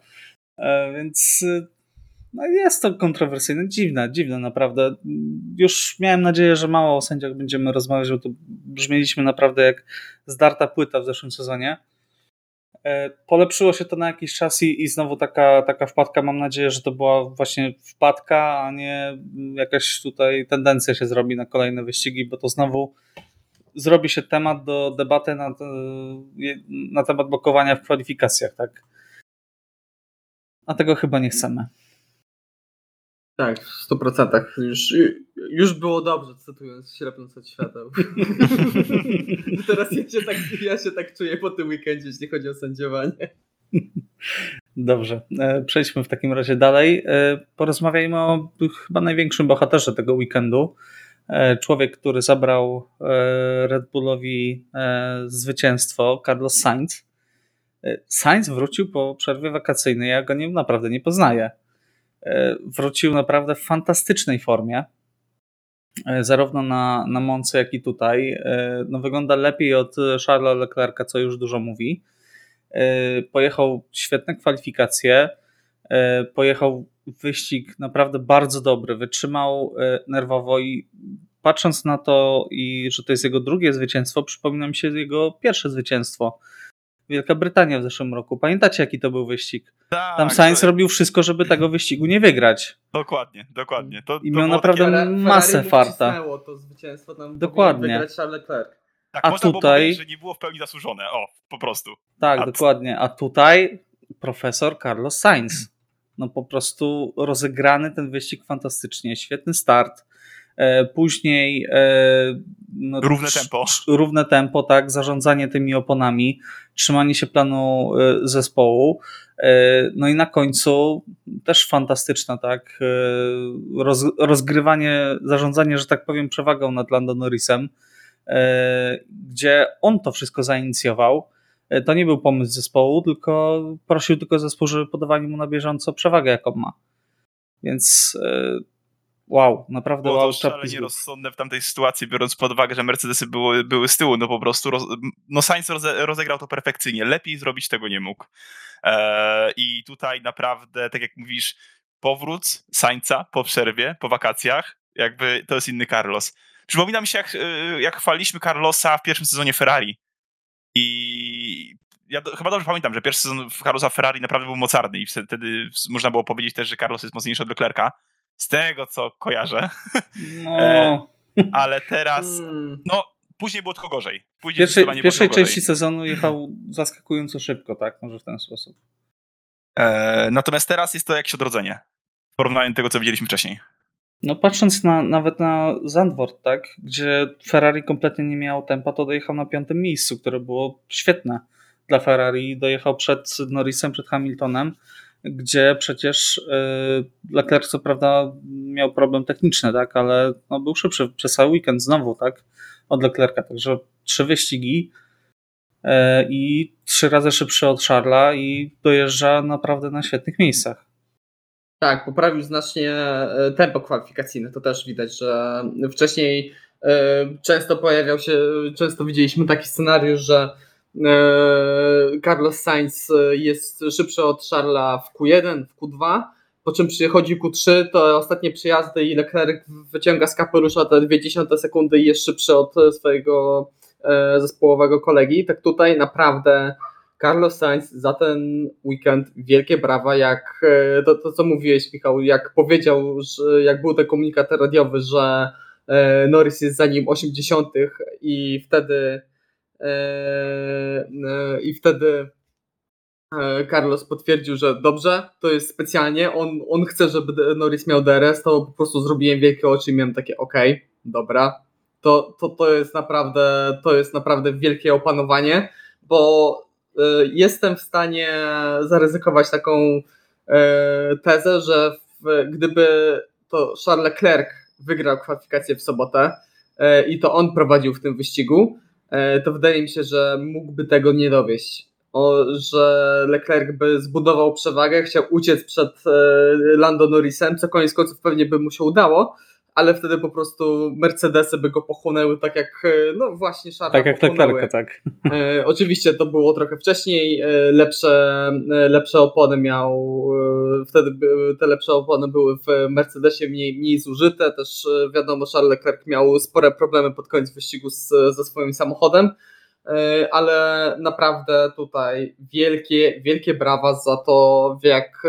E, 0.57 0.93
więc 0.93 1.45
e, 1.47 1.67
no 2.33 2.45
jest 2.45 2.81
to 2.81 2.93
kontrowersyjne, 2.93 3.69
dziwne, 3.69 4.11
dziwne 4.11 4.39
naprawdę. 4.39 4.95
Już 5.57 5.99
miałem 5.99 6.21
nadzieję, 6.21 6.55
że 6.55 6.67
mało 6.67 6.97
o 6.97 7.01
sędziach 7.01 7.33
będziemy 7.33 7.71
rozmawiać, 7.71 8.09
bo 8.09 8.17
to 8.17 8.29
brzmieliśmy 8.47 9.23
naprawdę 9.23 9.61
jak 9.61 9.85
zdarta 10.25 10.67
płyta 10.67 10.99
w 10.99 11.05
zeszłym 11.05 11.31
sezonie. 11.31 11.77
E, 12.85 13.09
polepszyło 13.09 13.73
się 13.73 13.85
to 13.85 13.95
na 13.95 14.07
jakiś 14.07 14.35
czas 14.35 14.63
i, 14.63 14.83
i 14.83 14.87
znowu 14.87 15.17
taka, 15.17 15.61
taka 15.61 15.85
wpadka. 15.85 16.21
Mam 16.21 16.37
nadzieję, 16.37 16.71
że 16.71 16.81
to 16.81 16.91
była 16.91 17.29
właśnie 17.29 17.73
wpadka, 17.81 18.61
a 18.61 18.71
nie 18.71 19.17
jakaś 19.53 20.01
tutaj 20.01 20.47
tendencja 20.47 20.93
się 20.93 21.05
zrobi 21.05 21.35
na 21.35 21.45
kolejne 21.45 21.83
wyścigi, 21.83 22.25
bo 22.25 22.37
to 22.37 22.49
znowu 22.49 22.93
zrobi 23.75 24.09
się 24.09 24.21
temat 24.21 24.63
do 24.63 24.91
debaty 24.91 25.35
na, 25.35 25.55
na 26.91 27.03
temat 27.03 27.29
blokowania 27.29 27.75
w 27.75 27.81
kwalifikacjach, 27.81 28.55
tak? 28.55 28.83
a 30.65 30.73
tego 30.73 30.95
chyba 30.95 31.19
nie 31.19 31.29
chcemy. 31.29 31.65
Tak, 33.41 33.59
w 33.59 33.89
100%. 33.91 34.43
Już, 34.57 34.93
już 35.49 35.73
było 35.73 36.01
dobrze, 36.01 36.35
cytując 36.35 36.95
ślepnąc 36.95 37.37
od 37.37 37.49
świateł. 37.49 37.91
Teraz 39.67 39.91
ja 39.91 40.09
się, 40.09 40.25
tak, 40.25 40.37
ja 40.61 40.77
się 40.77 40.91
tak 40.91 41.17
czuję 41.17 41.37
po 41.37 41.49
tym 41.49 41.67
weekendzie, 41.67 42.07
jeśli 42.07 42.27
chodzi 42.27 42.49
o 42.49 42.53
sędziowanie. 42.53 43.29
Dobrze, 44.77 45.21
e, 45.39 45.61
przejdźmy 45.61 46.03
w 46.03 46.07
takim 46.07 46.33
razie 46.33 46.55
dalej. 46.55 47.03
E, 47.05 47.39
porozmawiajmy 47.55 48.19
o 48.19 48.51
chyba 48.87 49.01
największym 49.01 49.47
bohaterze 49.47 49.93
tego 49.93 50.13
weekendu. 50.13 50.75
E, 51.29 51.57
człowiek, 51.57 51.97
który 51.97 52.21
zabrał 52.21 52.89
Red 53.67 53.91
Bullowi 53.91 54.65
zwycięstwo, 55.25 56.23
Carlos 56.25 56.59
Sainz. 56.59 57.07
Sainz 58.07 58.49
wrócił 58.49 58.91
po 58.91 59.15
przerwie 59.15 59.51
wakacyjnej, 59.51 60.09
ja 60.09 60.23
go 60.23 60.33
nie, 60.33 60.49
naprawdę 60.49 60.89
nie 60.89 60.99
poznaję. 60.99 61.51
Wrócił 62.65 63.13
naprawdę 63.13 63.55
w 63.55 63.63
fantastycznej 63.63 64.39
formie. 64.39 64.83
Zarówno 66.21 66.61
na, 66.61 67.05
na 67.07 67.19
Monce, 67.19 67.57
jak 67.57 67.73
i 67.73 67.81
tutaj. 67.81 68.37
No, 68.89 68.99
wygląda 68.99 69.35
lepiej 69.35 69.73
od 69.73 69.95
Charlesa 70.27 70.53
Leclerca, 70.53 71.05
co 71.05 71.19
już 71.19 71.37
dużo 71.37 71.59
mówi. 71.59 72.01
E, 72.71 73.21
pojechał 73.21 73.83
świetne 73.91 74.35
kwalifikacje, 74.35 75.29
e, 75.89 76.23
pojechał 76.23 76.85
wyścig 77.07 77.79
naprawdę 77.79 78.19
bardzo 78.19 78.61
dobry, 78.61 78.95
wytrzymał 78.95 79.75
e, 79.79 79.99
nerwowo 80.07 80.59
i 80.59 80.87
patrząc 81.41 81.85
na 81.85 81.97
to, 81.97 82.47
i 82.51 82.89
że 82.91 83.03
to 83.03 83.13
jest 83.13 83.23
jego 83.23 83.39
drugie 83.39 83.73
zwycięstwo, 83.73 84.23
przypomina 84.23 84.67
mi 84.67 84.75
się 84.75 84.87
jego 84.87 85.31
pierwsze 85.31 85.69
zwycięstwo. 85.69 86.39
Wielka 87.11 87.35
Brytania 87.35 87.79
w 87.79 87.83
zeszłym 87.83 88.13
roku. 88.13 88.37
Pamiętacie, 88.37 88.83
jaki 88.83 88.99
to 88.99 89.11
był 89.11 89.25
wyścig? 89.25 89.73
Tak, 89.89 90.17
Tam 90.17 90.29
Sainz 90.29 90.63
robił 90.63 90.87
wszystko, 90.87 91.23
żeby 91.23 91.45
tego 91.45 91.69
wyścigu 91.69 92.05
nie 92.05 92.19
wygrać. 92.19 92.77
Dokładnie, 92.93 93.47
dokładnie. 93.49 94.03
To, 94.05 94.19
I 94.23 94.31
to 94.31 94.39
miał 94.39 94.47
naprawdę 94.47 94.91
takie... 94.91 95.09
masę 95.09 95.63
farta. 95.63 96.23
to 96.45 96.57
zwycięstwo 96.57 97.15
tam 97.15 97.39
Dokładnie. 97.39 97.87
wygrać 97.93 98.15
Charles 98.15 98.41
Leclerc. 98.41 98.69
Tak, 99.11 99.25
A 99.25 99.29
można 99.29 99.51
tutaj... 99.51 99.91
Było 99.91 99.97
że 100.03 100.05
nie 100.05 100.17
było 100.17 100.33
w 100.33 100.37
pełni 100.39 100.59
zasłużone. 100.59 101.03
O, 101.11 101.27
po 101.49 101.57
prostu. 101.57 101.91
Tak, 102.19 102.39
A... 102.39 102.45
dokładnie. 102.45 102.99
A 102.99 103.09
tutaj 103.09 103.83
profesor 104.19 104.77
Carlos 104.83 105.19
Sainz. 105.19 105.71
No 106.17 106.29
po 106.29 106.43
prostu 106.43 107.13
rozegrany 107.17 107.91
ten 107.91 108.11
wyścig 108.11 108.45
fantastycznie. 108.45 109.15
Świetny 109.15 109.53
start. 109.53 110.05
E, 110.61 110.85
później 110.85 111.67
e, 111.69 112.41
no, 112.75 113.01
równe 113.01 113.27
tempo. 113.29 113.65
Równe 113.87 114.25
tempo, 114.25 114.63
tak, 114.63 114.91
zarządzanie 114.91 115.47
tymi 115.47 115.73
oponami, 115.73 116.39
trzymanie 116.73 117.15
się 117.15 117.27
planu 117.27 117.91
e, 117.99 118.19
zespołu. 118.23 118.99
No 119.95 120.07
i 120.07 120.15
na 120.15 120.25
końcu 120.25 121.03
też 121.43 121.67
fantastyczne, 121.67 122.37
tak, 122.37 122.79
roz, 123.77 124.05
rozgrywanie, 124.19 125.01
zarządzanie, 125.23 125.77
że 125.77 125.85
tak 125.85 126.05
powiem, 126.05 126.29
przewagą 126.29 126.71
nad 126.71 126.91
Lando 126.91 127.15
Norrisem 127.15 127.69
gdzie 129.29 129.67
on 129.81 129.99
to 129.99 130.11
wszystko 130.11 130.43
zainicjował. 130.43 131.27
To 131.85 131.93
nie 131.93 132.05
był 132.05 132.17
pomysł 132.17 132.51
zespołu, 132.51 133.01
tylko 133.01 133.63
prosił 133.87 134.17
tylko 134.17 134.39
zespół, 134.39 134.67
żeby 134.67 134.87
podawali 134.87 135.27
mu 135.27 135.37
na 135.37 135.47
bieżąco 135.47 135.93
przewagę, 135.93 136.31
jaką 136.31 136.55
ma. 136.55 136.73
Więc 137.63 138.17
wow, 139.31 139.65
naprawdę 139.69 140.03
Było 140.03 140.17
wow. 140.17 140.31
to 140.31 140.37
szalenie 140.37 140.79
rozsądne 140.79 141.31
w 141.31 141.35
tamtej 141.35 141.61
sytuacji, 141.61 142.07
biorąc 142.07 142.35
pod 142.35 142.51
uwagę, 142.51 142.75
że 142.75 142.83
Mercedesy 142.83 143.27
były, 143.27 143.63
były 143.63 143.87
z 143.87 143.97
tyłu, 143.97 144.17
no 144.17 144.27
po 144.27 144.39
prostu 144.39 144.71
roz, 144.71 144.83
no 145.29 145.41
Sainz 145.41 145.69
roze, 145.69 146.05
rozegrał 146.05 146.37
to 146.37 146.47
perfekcyjnie, 146.47 147.05
lepiej 147.05 147.37
zrobić 147.37 147.67
tego 147.67 147.87
nie 147.87 147.99
mógł. 147.99 148.25
I 149.57 149.83
tutaj 149.83 150.21
naprawdę, 150.21 150.89
tak 150.89 151.01
jak 151.01 151.17
mówisz, 151.17 151.55
powrót 151.99 152.63
Sainza 152.71 153.25
po 153.31 153.43
przerwie, 153.43 153.95
po 153.99 154.09
wakacjach, 154.09 154.77
jakby 154.95 155.45
to 155.47 155.55
jest 155.55 155.67
inny 155.67 155.85
Carlos. 155.85 156.35
Przypomina 156.67 157.01
mi 157.01 157.07
się, 157.07 157.17
jak, 157.17 157.35
e, 157.35 157.81
jak 157.81 157.95
chwaliliśmy 157.95 158.39
Carlosa 158.39 158.97
w 158.97 159.01
pierwszym 159.01 159.25
sezonie 159.25 159.53
Ferrari. 159.53 159.99
I 160.75 161.75
ja 162.09 162.21
do, 162.21 162.35
chyba 162.35 162.49
dobrze 162.49 162.65
pamiętam, 162.65 162.93
że 162.93 163.01
pierwszy 163.01 163.21
sezon 163.21 163.49
Carlosa 163.49 163.89
Ferrari 163.89 164.21
naprawdę 164.21 164.45
był 164.45 164.55
mocarny 164.55 164.99
i 164.99 165.05
wtedy 165.05 165.69
można 165.89 166.11
było 166.11 166.23
powiedzieć 166.23 166.53
też, 166.53 166.67
że 166.67 166.75
Carlos 166.75 167.03
jest 167.03 167.15
mocniejszy 167.15 167.43
od 167.43 167.49
Leclerca. 167.49 167.91
Z 168.37 168.47
tego, 168.47 168.87
co 168.87 169.11
kojarzę. 169.11 169.69
No. 170.43 170.59
E, 170.59 171.01
ale 171.51 171.81
teraz, 171.81 172.25
hmm. 172.37 172.81
no, 172.85 173.03
później 173.37 173.63
było 173.63 173.73
tylko 173.73 173.89
gorzej. 173.89 174.23
Później 174.41 174.57
Pierwszej, 174.57 174.85
w 174.85 175.01
pierwszej 175.01 175.29
części 175.29 175.61
sezonu 175.61 176.05
jechał 176.05 176.49
zaskakująco 176.69 177.39
szybko, 177.39 177.75
tak? 177.75 178.01
Może 178.01 178.19
w 178.19 178.23
ten 178.23 178.39
sposób. 178.39 178.77
E, 179.75 180.31
natomiast 180.31 180.67
teraz 180.67 180.93
jest 180.93 181.07
to 181.07 181.15
jakieś 181.15 181.35
odrodzenie 181.35 181.79
w 182.33 182.35
porównaniu 182.35 182.69
do 182.69 182.75
tego, 182.75 182.89
co 182.89 182.99
widzieliśmy 182.99 183.27
wcześniej. 183.27 183.59
No 184.23 184.35
patrząc 184.35 184.83
na, 184.83 185.03
nawet 185.03 185.39
na 185.39 185.75
Zandvoort, 185.85 186.41
tak, 186.43 186.67
gdzie 186.83 187.27
Ferrari 187.47 187.83
kompletnie 187.83 188.25
nie 188.25 188.37
miało 188.37 188.61
tempa, 188.61 188.93
to 188.93 189.05
dojechał 189.05 189.35
na 189.35 189.45
piątym 189.45 189.81
miejscu, 189.81 190.19
które 190.19 190.39
było 190.39 190.79
świetne 190.89 191.39
dla 191.87 191.99
Ferrari. 191.99 192.57
Dojechał 192.57 192.95
przed 192.95 193.37
Norrisem, 193.49 193.91
przed 193.91 194.07
Hamiltonem, 194.07 194.75
gdzie 195.23 195.75
przecież 195.79 196.41
yy, 196.47 197.33
Leclerc 197.33 197.67
co 197.67 197.79
prawda 197.79 198.31
miał 198.45 198.93
problem 198.93 199.25
techniczny, 199.25 199.73
tak, 199.73 199.95
ale 199.95 200.33
no, 200.49 200.59
był 200.59 200.75
szybszy 200.75 201.09
przez 201.09 201.33
cały 201.33 201.51
weekend 201.51 201.83
znowu, 201.83 202.15
tak, 202.15 202.43
od 202.89 203.03
Leclerca. 203.03 203.43
Także 203.43 203.77
trzy 204.03 204.25
wyścigi 204.25 204.91
yy, 205.83 205.91
i 206.29 206.73
trzy 206.85 207.09
razy 207.09 207.31
szybszy 207.31 207.67
od 207.67 207.83
Charlesa 207.83 208.33
i 208.33 208.75
dojeżdża 208.83 209.41
naprawdę 209.41 209.91
na 209.91 210.03
świetnych 210.03 210.39
miejscach. 210.39 210.91
Tak, 211.83 212.05
poprawił 212.05 212.41
znacznie 212.41 212.91
e, 212.93 213.51
tempo 213.57 213.81
kwalifikacyjne. 213.81 214.51
To 214.51 214.61
też 214.61 214.85
widać, 214.85 215.19
że 215.19 215.63
wcześniej 215.91 216.53
często 217.41 217.77
pojawiał 217.77 218.19
się, 218.19 218.37
często 218.77 219.05
widzieliśmy 219.05 219.45
taki 219.45 219.67
scenariusz, 219.67 220.21
że 220.21 220.49
Carlos 222.25 222.59
Sainz 222.59 223.11
jest 223.31 223.83
szybszy 223.97 224.23
od 224.23 224.49
Charlesa 224.49 224.97
w 224.97 225.19
Q1, 225.19 225.65
w 225.65 225.81
Q2, 225.81 226.23
po 226.63 226.71
czym 226.71 226.87
przychodzi 226.87 227.39
Q3, 227.39 227.87
to 227.93 228.17
ostatnie 228.17 228.51
przyjazdy 228.51 229.03
i 229.03 229.15
Leclerc 229.15 229.63
wyciąga 229.91 230.27
z 230.27 230.35
kapelusza 230.35 230.85
te 230.85 230.95
0,2 230.95 231.57
sekundy 231.57 231.99
i 231.99 232.05
jest 232.05 232.25
szybszy 232.25 232.55
od 232.55 232.73
swojego 232.91 233.69
zespołowego 234.37 234.99
kolegi. 234.99 235.45
Tak 235.45 235.61
tutaj 235.61 235.97
naprawdę 235.97 236.75
Carlos 237.21 237.57
Sainz 237.57 237.91
za 237.91 238.13
ten 238.13 238.69
weekend 238.83 239.27
wielkie 239.35 239.77
brawa, 239.77 240.15
jak 240.15 240.61
e, 240.63 241.03
to, 241.03 241.15
to 241.15 241.31
co 241.31 241.43
mówiłeś 241.43 241.93
Michał, 241.93 242.21
jak 242.21 242.53
powiedział, 242.55 243.21
że 243.21 243.63
jak 243.63 243.81
był 243.81 243.93
ten 243.93 244.05
komunikat 244.05 244.51
radiowy, 244.51 244.99
że 244.99 245.51
e, 245.87 246.27
Norris 246.27 246.61
jest 246.61 246.77
za 246.77 246.85
nim 246.85 247.07
80 247.07 247.67
i 248.21 248.63
wtedy 248.67 248.93
e, 248.95 249.21
i 251.61 251.73
wtedy 251.73 252.29
Carlos 253.69 254.05
potwierdził, 254.05 254.57
że 254.57 254.81
dobrze, 254.81 255.29
to 255.39 255.51
jest 255.51 255.69
specjalnie, 255.69 256.31
on, 256.33 256.59
on 256.69 256.85
chce, 256.85 257.09
żeby 257.09 257.55
Norris 257.55 257.87
miał 257.87 258.01
DRS, 258.01 258.43
to 258.43 258.61
po 258.61 258.71
prostu 258.71 259.01
zrobiłem 259.01 259.39
wielkie 259.39 259.67
oczy 259.67 259.91
i 259.91 259.93
miałem 259.93 260.13
takie 260.13 260.37
ok, 260.37 260.53
dobra, 261.05 261.55
to, 262.01 262.37
to, 262.39 262.49
to 262.49 262.73
jest 262.73 262.93
naprawdę 262.93 263.77
to 263.83 263.95
jest 263.95 264.13
naprawdę 264.13 264.53
wielkie 264.53 264.93
opanowanie, 264.93 265.69
bo 266.01 266.71
E, 266.97 267.25
jestem 267.33 267.75
w 267.75 267.81
stanie 267.81 268.29
zaryzykować 268.81 269.51
taką 269.51 270.01
e, 270.47 271.17
tezę, 271.23 271.61
że 271.61 271.97
gdyby 272.51 272.87
to 273.49 273.73
Charles 273.85 274.03
Leclerc 274.03 274.47
wygrał 274.79 275.17
kwalifikację 275.17 275.75
w 275.75 275.81
sobotę 275.81 276.31
e, 276.77 277.07
i 277.07 277.19
to 277.19 277.33
on 277.33 277.53
prowadził 277.53 277.93
w 277.93 278.01
tym 278.01 278.17
wyścigu, 278.17 278.79
to 279.45 279.53
wydaje 279.53 279.81
mi 279.81 279.89
się, 279.89 280.03
że 280.03 280.37
mógłby 280.41 280.85
tego 280.85 281.11
nie 281.11 281.29
dowieść. 281.29 281.87
O, 282.13 282.45
że 282.53 283.25
Leclerc 283.29 283.77
by 283.77 284.01
zbudował 284.01 284.53
przewagę, 284.53 285.03
chciał 285.03 285.23
uciec 285.29 285.63
przed 285.63 286.03
Lando 286.77 287.09
Norrisem, 287.09 287.57
co 287.57 287.69
koniec 287.69 287.93
końców 287.93 288.19
pewnie 288.19 288.45
by 288.45 288.59
mu 288.59 288.71
się 288.71 288.83
udało, 288.83 289.35
ale 289.75 289.93
wtedy 289.93 290.17
po 290.17 290.29
prostu 290.29 290.91
Mercedesy 290.97 291.57
by 291.57 291.69
go 291.69 291.81
pochłonęły 291.81 292.37
tak 292.37 292.55
jak, 292.55 292.67
e, 292.83 293.13
no 293.17 293.35
właśnie 293.37 293.71
Charlesa 293.71 294.03
Tak 294.03 294.05
jak 294.05 294.37
Leclerca, 294.37 294.67
tak. 294.67 295.01
E, 295.33 295.65
oczywiście 295.65 296.13
to 296.13 296.25
było 296.25 296.53
trochę 296.53 296.77
wcześniej, 296.77 297.41
e, 297.41 297.47
lepsze, 297.71 298.47
e, 298.71 298.89
lepsze 298.89 299.19
opony 299.19 299.57
miał, 299.57 300.23
e, 300.81 300.85
wtedy 300.85 301.11
te 301.59 301.67
lepsze 301.67 301.93
opony 301.93 302.27
były 302.27 302.57
w 302.57 302.89
Mercedesie 302.89 303.49
mniej, 303.49 303.77
mniej 303.77 303.99
zużyte, 303.99 304.51
też 304.51 304.85
e, 304.85 305.09
wiadomo 305.15 305.45
Charles 305.53 305.69
Leclerc 305.69 306.07
miał 306.07 306.39
spore 306.39 306.71
problemy 306.71 307.11
pod 307.11 307.27
koniec 307.27 307.53
wyścigu 307.53 307.89
z, 307.89 308.07
ze 308.07 308.43
swoim 308.43 308.73
samochodem, 308.73 309.29
ale 310.31 310.97
naprawdę 310.99 311.71
tutaj 311.75 312.35
wielkie, 312.53 313.21
wielkie 313.25 313.53
brawa 313.53 313.93
za 313.93 314.17
to, 314.17 314.77
w 314.83 314.85
jak 314.85 315.27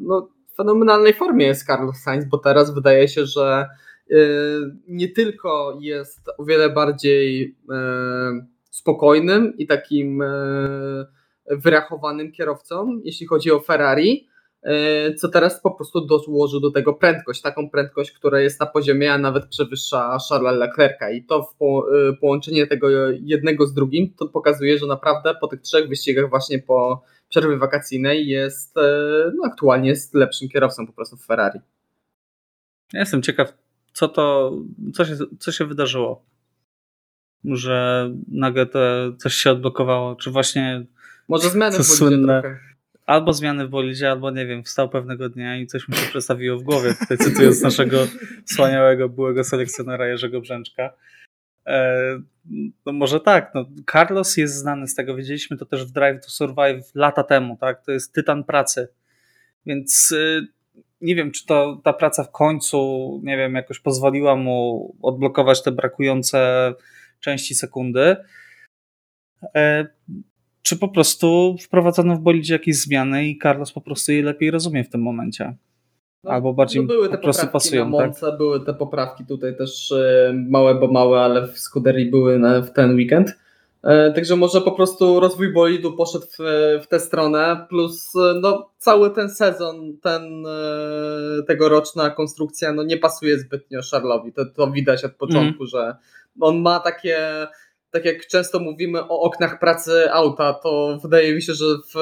no, 0.00 0.28
fenomenalnej 0.56 1.14
formie 1.14 1.46
jest 1.46 1.66
Carlos 1.66 1.96
Sainz, 1.96 2.24
bo 2.24 2.38
teraz 2.38 2.74
wydaje 2.74 3.08
się, 3.08 3.26
że 3.26 3.68
y, 4.10 4.16
nie 4.88 5.08
tylko 5.08 5.78
jest 5.80 6.20
o 6.38 6.44
wiele 6.44 6.70
bardziej 6.70 7.44
y, 7.44 7.74
spokojnym 8.70 9.56
i 9.58 9.66
takim 9.66 10.22
y, 10.22 11.06
wyrachowanym 11.50 12.32
kierowcą, 12.32 13.00
jeśli 13.04 13.26
chodzi 13.26 13.50
o 13.50 13.60
Ferrari, 13.60 14.28
co 15.18 15.28
teraz 15.28 15.62
po 15.62 15.70
prostu 15.70 16.06
dołożył 16.06 16.60
do 16.60 16.70
tego 16.70 16.94
prędkość, 16.94 17.42
taką 17.42 17.70
prędkość, 17.70 18.12
która 18.12 18.40
jest 18.40 18.60
na 18.60 18.66
poziomie, 18.66 19.12
a 19.12 19.18
nawet 19.18 19.46
przewyższa 19.46 20.18
Charlesa 20.28 20.56
Leclerca. 20.56 21.10
I 21.10 21.24
to 21.24 21.42
w 21.42 21.62
e, 21.62 22.12
połączenie 22.20 22.66
tego 22.66 22.88
jednego 23.10 23.66
z 23.66 23.74
drugim, 23.74 24.14
to 24.18 24.28
pokazuje, 24.28 24.78
że 24.78 24.86
naprawdę 24.86 25.34
po 25.40 25.46
tych 25.46 25.60
trzech 25.60 25.88
wyścigach 25.88 26.30
właśnie 26.30 26.58
po 26.58 27.02
przerwie 27.32 27.56
wakacyjnej 27.56 28.26
jest 28.26 28.74
no, 29.34 29.44
aktualnie 29.44 29.88
jest 29.88 30.14
lepszym 30.14 30.48
kierowcą 30.48 30.86
po 30.86 30.92
prostu 30.92 31.16
w 31.16 31.26
Ferrari. 31.26 31.60
Ja 32.92 33.00
jestem 33.00 33.22
ciekaw, 33.22 33.52
co 33.92 34.08
to, 34.08 34.52
co 34.94 35.04
się, 35.04 35.16
co 35.38 35.52
się 35.52 35.66
wydarzyło 35.66 36.24
że 37.44 38.10
nagle 38.28 38.66
coś 39.18 39.34
się 39.34 39.50
odblokowało, 39.50 40.16
czy 40.16 40.30
właśnie 40.30 40.84
może 41.28 41.50
zmiany 41.50 41.78
w 41.78 41.86
słynne, 41.86 42.40
trochę. 42.40 42.58
Albo 43.06 43.32
zmiany 43.32 43.66
w 43.66 43.70
bolidzie, 43.70 44.10
albo 44.10 44.30
nie 44.30 44.46
wiem, 44.46 44.62
wstał 44.62 44.88
pewnego 44.88 45.28
dnia 45.28 45.56
i 45.56 45.66
coś 45.66 45.88
mu 45.88 45.94
się 45.94 46.06
przestawiło 46.06 46.58
w 46.58 46.62
głowie. 46.62 46.94
Tutaj 47.00 47.18
cytując 47.18 47.62
naszego 47.62 48.06
wspaniałego 48.46 49.08
byłego 49.08 49.44
selekcjonera 49.44 50.08
Jerzego 50.08 50.40
Brzęczka. 50.40 50.92
E, 51.66 52.02
no 52.86 52.92
może 52.92 53.20
tak, 53.20 53.52
no, 53.54 53.64
Carlos 53.92 54.36
jest 54.36 54.54
znany 54.54 54.88
z 54.88 54.94
tego, 54.94 55.16
wiedzieliśmy 55.16 55.56
to 55.56 55.66
też 55.66 55.84
w 55.84 55.92
Drive 55.92 56.24
to 56.24 56.30
Survive 56.30 56.94
lata 56.94 57.24
temu, 57.24 57.56
tak? 57.56 57.84
To 57.84 57.92
jest 57.92 58.12
tytan 58.12 58.44
pracy. 58.44 58.88
Więc 59.66 60.10
y, 60.10 60.46
nie 61.00 61.14
wiem, 61.14 61.30
czy 61.30 61.46
to 61.46 61.80
ta 61.84 61.92
praca 61.92 62.24
w 62.24 62.30
końcu, 62.30 63.20
nie 63.24 63.36
wiem, 63.36 63.54
jakoś 63.54 63.80
pozwoliła 63.80 64.36
mu 64.36 64.96
odblokować 65.02 65.62
te 65.62 65.72
brakujące 65.72 66.72
części 67.20 67.54
sekundy. 67.54 68.16
E, 69.54 69.86
czy 70.62 70.78
po 70.78 70.88
prostu 70.88 71.56
wprowadzono 71.62 72.16
w 72.16 72.20
bolidzie 72.20 72.54
jakieś 72.54 72.76
zmiany 72.76 73.28
i 73.28 73.38
Carlos 73.38 73.72
po 73.72 73.80
prostu 73.80 74.12
je 74.12 74.22
lepiej 74.22 74.50
rozumie 74.50 74.84
w 74.84 74.90
tym 74.90 75.02
momencie? 75.02 75.54
No, 76.24 76.30
Albo 76.30 76.52
bardziej 76.52 76.82
no 76.82 76.88
były 76.88 77.08
te 77.08 77.16
po 77.16 77.22
prostu 77.22 77.46
pasują. 77.46 77.84
Na 77.84 77.90
Monce, 77.90 78.26
tak? 78.26 78.38
Były 78.38 78.64
te 78.64 78.74
poprawki 78.74 79.24
tutaj 79.24 79.56
też 79.56 79.92
e, 79.92 80.34
małe, 80.48 80.74
bo 80.74 80.88
małe, 80.88 81.20
ale 81.20 81.48
w 81.48 81.58
Scuderii 81.58 82.10
były 82.10 82.38
na, 82.38 82.60
w 82.60 82.72
ten 82.72 82.94
weekend. 82.94 83.38
E, 83.82 84.12
także 84.12 84.36
może 84.36 84.60
po 84.60 84.72
prostu 84.72 85.20
rozwój 85.20 85.52
bolidu 85.52 85.92
poszedł 85.92 86.26
w, 86.26 86.38
w 86.82 86.86
tę 86.86 87.00
stronę, 87.00 87.66
plus 87.68 88.12
no, 88.40 88.70
cały 88.78 89.10
ten 89.10 89.30
sezon, 89.30 89.98
ten 90.02 90.44
tegoroczna 91.46 92.10
konstrukcja 92.10 92.72
no, 92.72 92.82
nie 92.82 92.96
pasuje 92.96 93.38
zbytnio 93.38 93.80
Charlesowi. 93.90 94.32
To, 94.32 94.46
to 94.46 94.70
widać 94.70 95.04
od 95.04 95.12
początku, 95.12 95.62
mm. 95.62 95.66
że 95.66 95.96
on 96.40 96.60
ma 96.60 96.80
takie, 96.80 97.18
tak 97.90 98.04
jak 98.04 98.26
często 98.26 98.60
mówimy 98.60 99.02
o 99.02 99.20
oknach 99.20 99.58
pracy 99.58 100.12
auta, 100.12 100.52
to 100.52 100.98
wydaje 101.02 101.34
mi 101.34 101.42
się, 101.42 101.54
że 101.54 101.64
w 101.94 101.96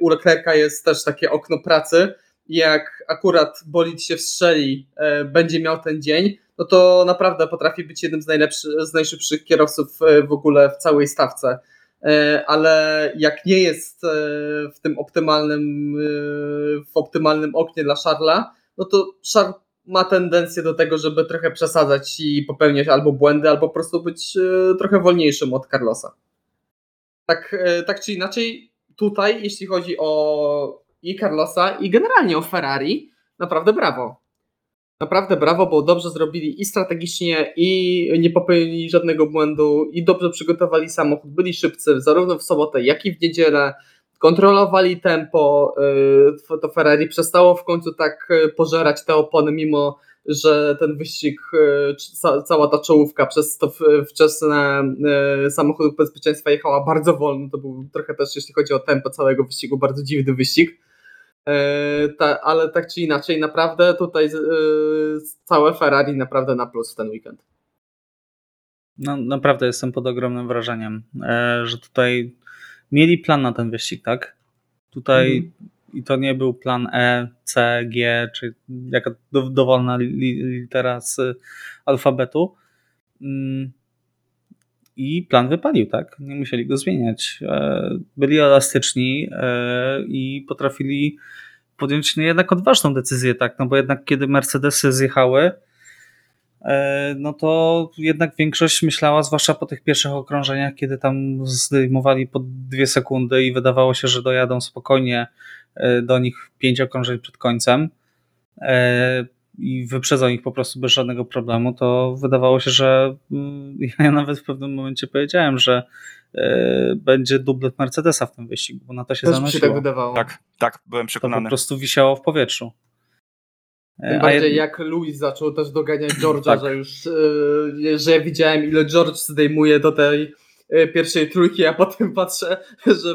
u 0.00 0.08
Leclerca 0.08 0.54
jest 0.54 0.84
też 0.84 1.04
takie 1.04 1.30
okno 1.30 1.58
pracy. 1.58 2.14
Jak 2.48 3.04
akurat 3.08 3.60
bolid 3.66 4.02
się 4.02 4.16
wstrzeli, 4.16 4.88
e, 4.96 5.24
będzie 5.24 5.60
miał 5.60 5.80
ten 5.80 6.02
dzień, 6.02 6.38
no 6.58 6.64
to 6.64 7.04
naprawdę 7.06 7.48
potrafi 7.48 7.84
być 7.84 8.02
jednym 8.02 8.22
z, 8.22 8.26
najlepszych, 8.26 8.72
z 8.82 8.94
najszybszych 8.94 9.44
kierowców 9.44 10.02
e, 10.02 10.22
w 10.22 10.32
ogóle 10.32 10.70
w 10.70 10.76
całej 10.76 11.06
stawce. 11.06 11.58
E, 12.02 12.44
ale 12.46 13.12
jak 13.16 13.46
nie 13.46 13.58
jest 13.58 14.02
w 14.74 14.80
tym 14.80 14.98
optymalnym, 14.98 15.94
w 16.92 16.96
optymalnym 16.96 17.54
oknie 17.54 17.84
dla 17.84 17.94
Charla, 17.94 18.54
no 18.78 18.84
to 18.84 19.14
Charles 19.32 19.54
ma 19.86 20.04
tendencję 20.04 20.62
do 20.62 20.74
tego, 20.74 20.98
żeby 20.98 21.24
trochę 21.24 21.50
przesadzać 21.50 22.20
i 22.20 22.42
popełniać 22.42 22.88
albo 22.88 23.12
błędy, 23.12 23.50
albo 23.50 23.68
po 23.68 23.74
prostu 23.74 24.02
być 24.02 24.38
trochę 24.78 25.00
wolniejszym 25.00 25.54
od 25.54 25.66
Carlosa. 25.66 26.14
Tak, 27.26 27.56
tak 27.86 28.00
czy 28.00 28.12
inaczej, 28.12 28.70
tutaj, 28.96 29.42
jeśli 29.42 29.66
chodzi 29.66 29.96
o 29.98 30.83
i 31.04 31.16
Carlosa, 31.18 31.70
i 31.70 31.90
generalnie 31.90 32.38
o 32.38 32.42
Ferrari, 32.42 33.10
naprawdę 33.38 33.72
brawo. 33.72 34.16
Naprawdę 35.00 35.36
brawo, 35.36 35.66
bo 35.66 35.82
dobrze 35.82 36.10
zrobili 36.10 36.60
i 36.60 36.64
strategicznie, 36.64 37.52
i 37.56 38.18
nie 38.18 38.30
popełnili 38.30 38.90
żadnego 38.90 39.26
błędu, 39.26 39.90
i 39.92 40.04
dobrze 40.04 40.30
przygotowali 40.30 40.88
samochód, 40.88 41.30
byli 41.30 41.54
szybcy 41.54 42.00
zarówno 42.00 42.38
w 42.38 42.42
sobotę, 42.42 42.82
jak 42.82 43.06
i 43.06 43.12
w 43.12 43.20
niedzielę 43.20 43.74
kontrolowali 44.18 45.00
tempo, 45.00 45.74
y, 46.54 46.58
to 46.60 46.68
Ferrari 46.68 47.08
przestało 47.08 47.54
w 47.54 47.64
końcu 47.64 47.94
tak 47.94 48.28
y, 48.30 48.48
pożerać 48.48 49.04
te 49.04 49.14
opony, 49.14 49.52
mimo 49.52 49.98
że 50.26 50.76
ten 50.80 50.96
wyścig, 50.96 51.40
y, 51.54 52.42
cała 52.44 52.68
ta 52.68 52.78
czołówka 52.78 53.26
przez 53.26 53.58
to 53.58 53.72
wczesne 54.08 54.82
samochody 55.50 55.90
bezpieczeństwa 55.98 56.50
jechała 56.50 56.84
bardzo 56.84 57.16
wolno. 57.16 57.48
To 57.52 57.58
był 57.58 57.88
trochę 57.92 58.14
też, 58.14 58.36
jeśli 58.36 58.54
chodzi 58.54 58.72
o 58.74 58.78
tempo 58.78 59.10
całego 59.10 59.44
wyścigu, 59.44 59.78
bardzo 59.78 60.02
dziwny 60.02 60.34
wyścig. 60.34 60.83
Ta, 62.18 62.40
ale 62.40 62.68
tak 62.68 62.88
czy 62.92 63.00
inaczej, 63.00 63.40
naprawdę 63.40 63.94
tutaj 63.94 64.30
całe 65.44 65.74
Ferrari 65.74 66.16
naprawdę 66.16 66.54
na 66.54 66.66
plus 66.66 66.92
w 66.92 66.96
ten 66.96 67.08
weekend. 67.08 67.44
No, 68.98 69.16
naprawdę 69.16 69.66
jestem 69.66 69.92
pod 69.92 70.06
ogromnym 70.06 70.48
wrażeniem, 70.48 71.02
e, 71.22 71.66
że 71.66 71.78
tutaj 71.78 72.34
mieli 72.92 73.18
plan 73.18 73.42
na 73.42 73.52
ten 73.52 73.70
wyścig, 73.70 74.04
tak? 74.04 74.36
Tutaj 74.90 75.36
mhm. 75.36 75.52
i 75.92 76.02
to 76.02 76.16
nie 76.16 76.34
był 76.34 76.54
plan 76.54 76.88
E, 76.92 77.28
C, 77.44 77.80
G, 77.84 78.28
czy 78.34 78.54
jaka 78.68 79.10
dowolna 79.32 79.96
litera 79.96 81.00
z 81.00 81.20
alfabetu. 81.84 82.54
Mm. 83.20 83.72
I 84.96 85.22
plan 85.22 85.48
wypalił, 85.48 85.86
tak? 85.86 86.16
Nie 86.20 86.34
musieli 86.34 86.66
go 86.66 86.76
zmieniać. 86.76 87.38
E, 87.42 87.90
byli 88.16 88.38
elastyczni 88.38 89.28
e, 89.32 90.02
i 90.08 90.44
potrafili 90.48 91.16
podjąć 91.76 92.16
jednak 92.16 92.52
odważną 92.52 92.94
decyzję, 92.94 93.34
tak? 93.34 93.58
No 93.58 93.66
bo 93.66 93.76
jednak 93.76 94.04
kiedy 94.04 94.26
Mercedesy 94.26 94.92
zjechały, 94.92 95.52
E, 96.64 97.14
no 97.18 97.32
to 97.32 97.90
jednak 97.98 98.36
większość 98.38 98.82
myślała, 98.82 99.22
zwłaszcza 99.22 99.54
po 99.54 99.66
tych 99.66 99.82
pierwszych 99.82 100.12
okrążeniach, 100.12 100.74
kiedy 100.74 100.98
tam 100.98 101.46
zdejmowali 101.46 102.26
po 102.26 102.40
dwie 102.44 102.86
sekundy 102.86 103.44
i 103.44 103.52
wydawało 103.52 103.94
się, 103.94 104.08
że 104.08 104.22
dojadą 104.22 104.60
spokojnie 104.60 105.26
do 106.02 106.18
nich 106.18 106.50
pięć 106.58 106.80
okrążeń 106.80 107.18
przed 107.18 107.36
końcem 107.36 107.88
i 109.58 109.86
wyprzedzą 109.86 110.28
ich 110.28 110.42
po 110.42 110.52
prostu 110.52 110.80
bez 110.80 110.92
żadnego 110.92 111.24
problemu, 111.24 111.74
to 111.74 112.16
wydawało 112.22 112.60
się, 112.60 112.70
że 112.70 113.16
mm, 113.32 113.78
ja 113.98 114.10
nawet 114.10 114.38
w 114.38 114.44
pewnym 114.44 114.74
momencie 114.74 115.06
powiedziałem, 115.06 115.58
że 115.58 115.82
będzie 116.96 117.38
dublet 117.38 117.78
Mercedesa 117.78 118.26
w 118.26 118.36
tym 118.36 118.48
wyścigu, 118.48 118.84
bo 118.84 118.92
na 118.92 119.04
to 119.04 119.14
się 119.14 119.26
Też 119.26 119.36
zanosiło. 119.36 119.60
Się 119.60 119.66
tak 119.66 119.74
wydawało. 119.74 120.14
Tak, 120.14 120.38
tak, 120.58 120.78
byłem 120.86 121.06
przekonany. 121.06 121.42
To 121.42 121.44
po 121.44 121.48
prostu 121.48 121.78
wisiało 121.78 122.16
w 122.16 122.22
powietrzu. 122.22 122.72
Tym 124.00 124.20
bardziej 124.20 124.54
jak 124.54 124.78
Louis 124.78 125.16
zaczął 125.16 125.52
też 125.52 125.70
doganiać 125.70 126.10
George'a, 126.10 126.44
tak. 126.44 126.60
że 126.60 126.74
już 126.74 127.06
e, 127.06 127.98
że 127.98 128.10
ja 128.10 128.20
widziałem 128.20 128.64
ile 128.64 128.84
George 128.84 129.16
zdejmuje 129.16 129.80
do 129.80 129.92
tej 129.92 130.22
e, 130.22 130.28
pierwszej 130.94 131.30
trójki, 131.30 131.66
a 131.66 131.74
potem 131.74 132.12
patrzę, 132.12 132.64
że, 133.02 133.14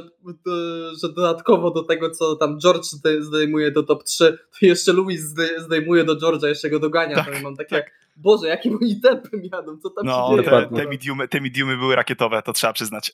że 1.02 1.14
dodatkowo 1.14 1.72
do 1.72 1.84
tego, 1.84 2.10
co 2.10 2.36
tam 2.36 2.60
George 2.60 2.86
zdejmuje 3.20 3.72
do 3.72 3.84
top 3.84 4.04
3, 4.04 4.38
to 4.60 4.66
jeszcze 4.66 4.94
Louis 4.94 5.22
zdejmuje 5.58 6.04
do 6.04 6.16
George'a, 6.16 6.48
jeszcze 6.48 6.70
go 6.70 6.80
dogania. 6.80 7.16
Tak, 7.16 7.36
to 7.36 7.42
mam 7.44 7.56
takie, 7.56 7.76
tak. 7.76 7.92
Boże, 8.16 8.48
jakim 8.48 8.78
oni 8.82 9.02
tempem 9.02 9.42
jadą, 9.52 9.78
co 9.78 9.90
tam 9.90 10.06
no, 10.06 10.30
się 10.30 10.44
dzieje? 10.44 10.50
Te, 10.50 10.76
te, 10.76 10.90
mediumy, 10.90 11.28
te 11.28 11.42
mediumy 11.42 11.78
były 11.78 11.96
rakietowe, 11.96 12.42
to 12.42 12.54
trzeba 12.54 12.74
przyznać. 12.74 13.14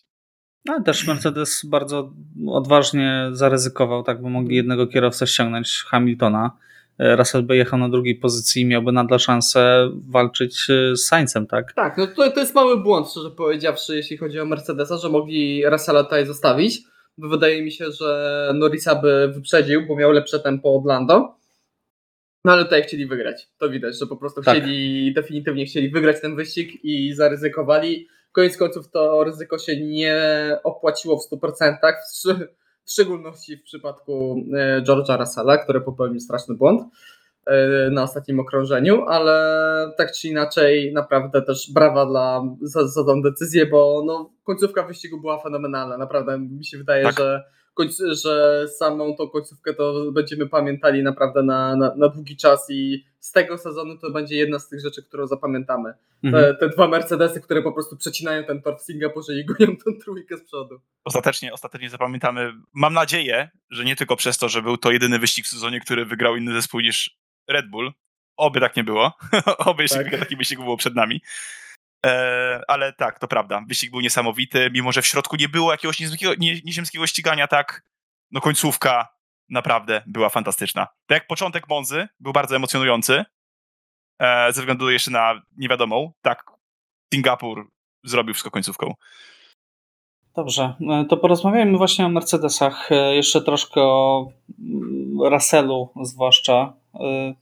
No, 0.65 0.81
też 0.81 1.07
Mercedes 1.07 1.65
bardzo 1.65 2.13
odważnie 2.47 3.29
zaryzykował, 3.31 4.03
tak, 4.03 4.21
bo 4.21 4.29
mogli 4.29 4.55
jednego 4.55 4.87
kierowcę 4.87 5.27
ściągnąć 5.27 5.83
Hamiltona 5.87 6.51
Russell 6.99 7.43
by 7.43 7.57
jechał 7.57 7.79
na 7.79 7.89
drugiej 7.89 8.15
pozycji 8.15 8.61
i 8.61 8.65
miałby 8.65 8.91
nadal 8.91 9.19
szansę 9.19 9.89
walczyć 10.09 10.67
e, 10.69 10.95
z 10.95 11.05
Saincem, 11.05 11.47
tak? 11.47 11.73
Tak, 11.73 11.97
no 11.97 12.07
to, 12.07 12.31
to 12.31 12.39
jest 12.39 12.55
mały 12.55 12.77
błąd, 12.77 13.09
szczerze 13.09 13.31
powiedziawszy, 13.31 13.95
jeśli 13.95 14.17
chodzi 14.17 14.39
o 14.39 14.45
Mercedesa, 14.45 14.97
że 14.97 15.09
mogli 15.09 15.65
Russella 15.65 16.03
tutaj 16.03 16.25
zostawić. 16.25 16.81
Bo 17.17 17.29
wydaje 17.29 17.61
mi 17.63 17.71
się, 17.71 17.91
że 17.91 18.51
Norrisa 18.55 18.95
by 18.95 19.31
wyprzedził, 19.33 19.87
bo 19.87 19.95
miał 19.95 20.11
lepsze 20.11 20.39
tempo 20.39 20.75
od 20.75 20.85
Lando. 20.85 21.35
No 22.45 22.51
ale 22.51 22.63
tutaj 22.63 22.83
chcieli 22.83 23.05
wygrać. 23.05 23.47
To 23.57 23.69
widać, 23.69 23.99
że 23.99 24.07
po 24.07 24.17
prostu 24.17 24.41
tak. 24.41 24.57
chcieli, 24.57 25.13
definitywnie 25.13 25.65
chcieli 25.65 25.89
wygrać 25.89 26.21
ten 26.21 26.35
wyścig 26.35 26.85
i 26.85 27.13
zaryzykowali. 27.13 28.07
Koniec 28.31 28.57
końców 28.57 28.91
to 28.91 29.23
ryzyko 29.23 29.57
się 29.57 29.81
nie 29.81 30.21
opłaciło 30.63 31.17
w 31.17 31.31
100% 31.31 31.75
w 32.85 32.91
szczególności 32.91 33.57
w 33.57 33.63
przypadku 33.63 34.35
e, 34.57 34.81
George'a 34.81 35.19
Russella, 35.19 35.57
który 35.57 35.81
popełnił 35.81 36.19
straszny 36.19 36.55
błąd 36.55 36.81
e, 37.45 37.89
na 37.89 38.03
ostatnim 38.03 38.39
okrążeniu, 38.39 39.05
ale 39.05 39.35
tak 39.97 40.11
czy 40.11 40.27
inaczej 40.27 40.93
naprawdę 40.93 41.41
też 41.41 41.71
brawa 41.73 42.05
dla, 42.05 42.43
za, 42.61 42.87
za 42.87 43.05
tą 43.05 43.21
decyzję, 43.21 43.65
bo 43.65 44.03
no, 44.05 44.31
końcówka 44.43 44.83
wyścigu 44.83 45.21
była 45.21 45.43
fenomenalna, 45.43 45.97
naprawdę 45.97 46.39
mi 46.39 46.65
się 46.65 46.77
wydaje, 46.77 47.03
tak. 47.03 47.15
że, 47.17 47.43
że 48.11 48.65
samą 48.67 49.15
tą 49.15 49.29
końcówkę 49.29 49.73
to 49.73 50.11
będziemy 50.11 50.49
pamiętali 50.49 51.03
naprawdę 51.03 51.43
na, 51.43 51.75
na, 51.75 51.95
na 51.95 52.09
długi 52.09 52.37
czas 52.37 52.67
i 52.69 53.03
z 53.25 53.31
tego 53.31 53.57
sezonu 53.57 53.97
to 53.97 54.11
będzie 54.11 54.35
jedna 54.35 54.59
z 54.59 54.69
tych 54.69 54.81
rzeczy, 54.81 55.03
którą 55.03 55.27
zapamiętamy. 55.27 55.93
Mhm. 56.23 56.43
Te, 56.43 56.55
te 56.55 56.69
dwa 56.69 56.87
Mercedesy, 56.87 57.41
które 57.41 57.61
po 57.61 57.71
prostu 57.71 57.97
przecinają 57.97 58.43
ten 58.43 58.61
tor 58.61 58.77
w 58.79 58.81
Singapurze 58.81 59.33
i 59.33 59.45
gonią 59.45 59.77
tą 59.85 59.91
trójkę 60.03 60.37
z 60.37 60.43
przodu. 60.43 60.79
Ostatecznie, 61.05 61.53
ostatecznie 61.53 61.89
zapamiętamy, 61.89 62.53
mam 62.73 62.93
nadzieję, 62.93 63.49
że 63.69 63.85
nie 63.85 63.95
tylko 63.95 64.15
przez 64.15 64.37
to, 64.37 64.49
że 64.49 64.61
był 64.61 64.77
to 64.77 64.91
jedyny 64.91 65.19
wyścig 65.19 65.45
w 65.45 65.49
sezonie, 65.49 65.79
który 65.79 66.05
wygrał 66.05 66.35
inny 66.35 66.53
zespół 66.53 66.79
niż 66.79 67.17
Red 67.49 67.69
Bull. 67.69 67.93
Oby 68.37 68.59
tak 68.59 68.75
nie 68.75 68.83
było. 68.83 69.13
Oby 69.57 69.83
jeszcze 69.83 69.97
Tak. 69.97 70.05
kilka 70.05 70.19
takich 70.19 70.37
wyścigów 70.37 70.65
było 70.65 70.77
przed 70.77 70.95
nami. 70.95 71.21
E, 72.05 72.61
ale 72.67 72.93
tak, 72.93 73.19
to 73.19 73.27
prawda. 73.27 73.61
Wyścig 73.67 73.91
był 73.91 74.01
niesamowity, 74.01 74.69
mimo 74.73 74.91
że 74.91 75.01
w 75.01 75.07
środku 75.07 75.35
nie 75.35 75.49
było 75.49 75.71
jakiegoś 75.71 75.99
nie, 75.99 76.61
nieziemskiego 76.65 77.07
ścigania, 77.07 77.47
tak. 77.47 77.83
No 78.31 78.41
końcówka 78.41 79.14
naprawdę 79.49 80.03
była 80.07 80.29
fantastyczna. 80.29 80.87
Tak 81.07 81.15
jak 81.15 81.27
początek 81.27 81.69
Monzy 81.69 82.07
był 82.19 82.33
bardzo 82.33 82.55
emocjonujący, 82.55 83.25
e, 84.19 84.53
ze 84.53 84.61
względu 84.61 84.89
jeszcze 84.89 85.11
na 85.11 85.41
niewiadomą, 85.57 86.11
tak 86.21 86.43
Singapur 87.13 87.67
zrobił 88.03 88.33
wszystko 88.33 88.51
końcówką. 88.51 88.93
Dobrze, 90.35 90.73
e, 90.89 91.05
to 91.09 91.17
porozmawiajmy 91.17 91.77
właśnie 91.77 92.05
o 92.05 92.09
Mercedesach. 92.09 92.91
E, 92.91 93.15
Jeszcze 93.15 93.41
troszkę 93.41 93.81
o 93.81 94.27
mm, 94.59 95.33
Russellu 95.33 95.89
zwłaszcza. 96.01 96.73
E, 96.99 97.33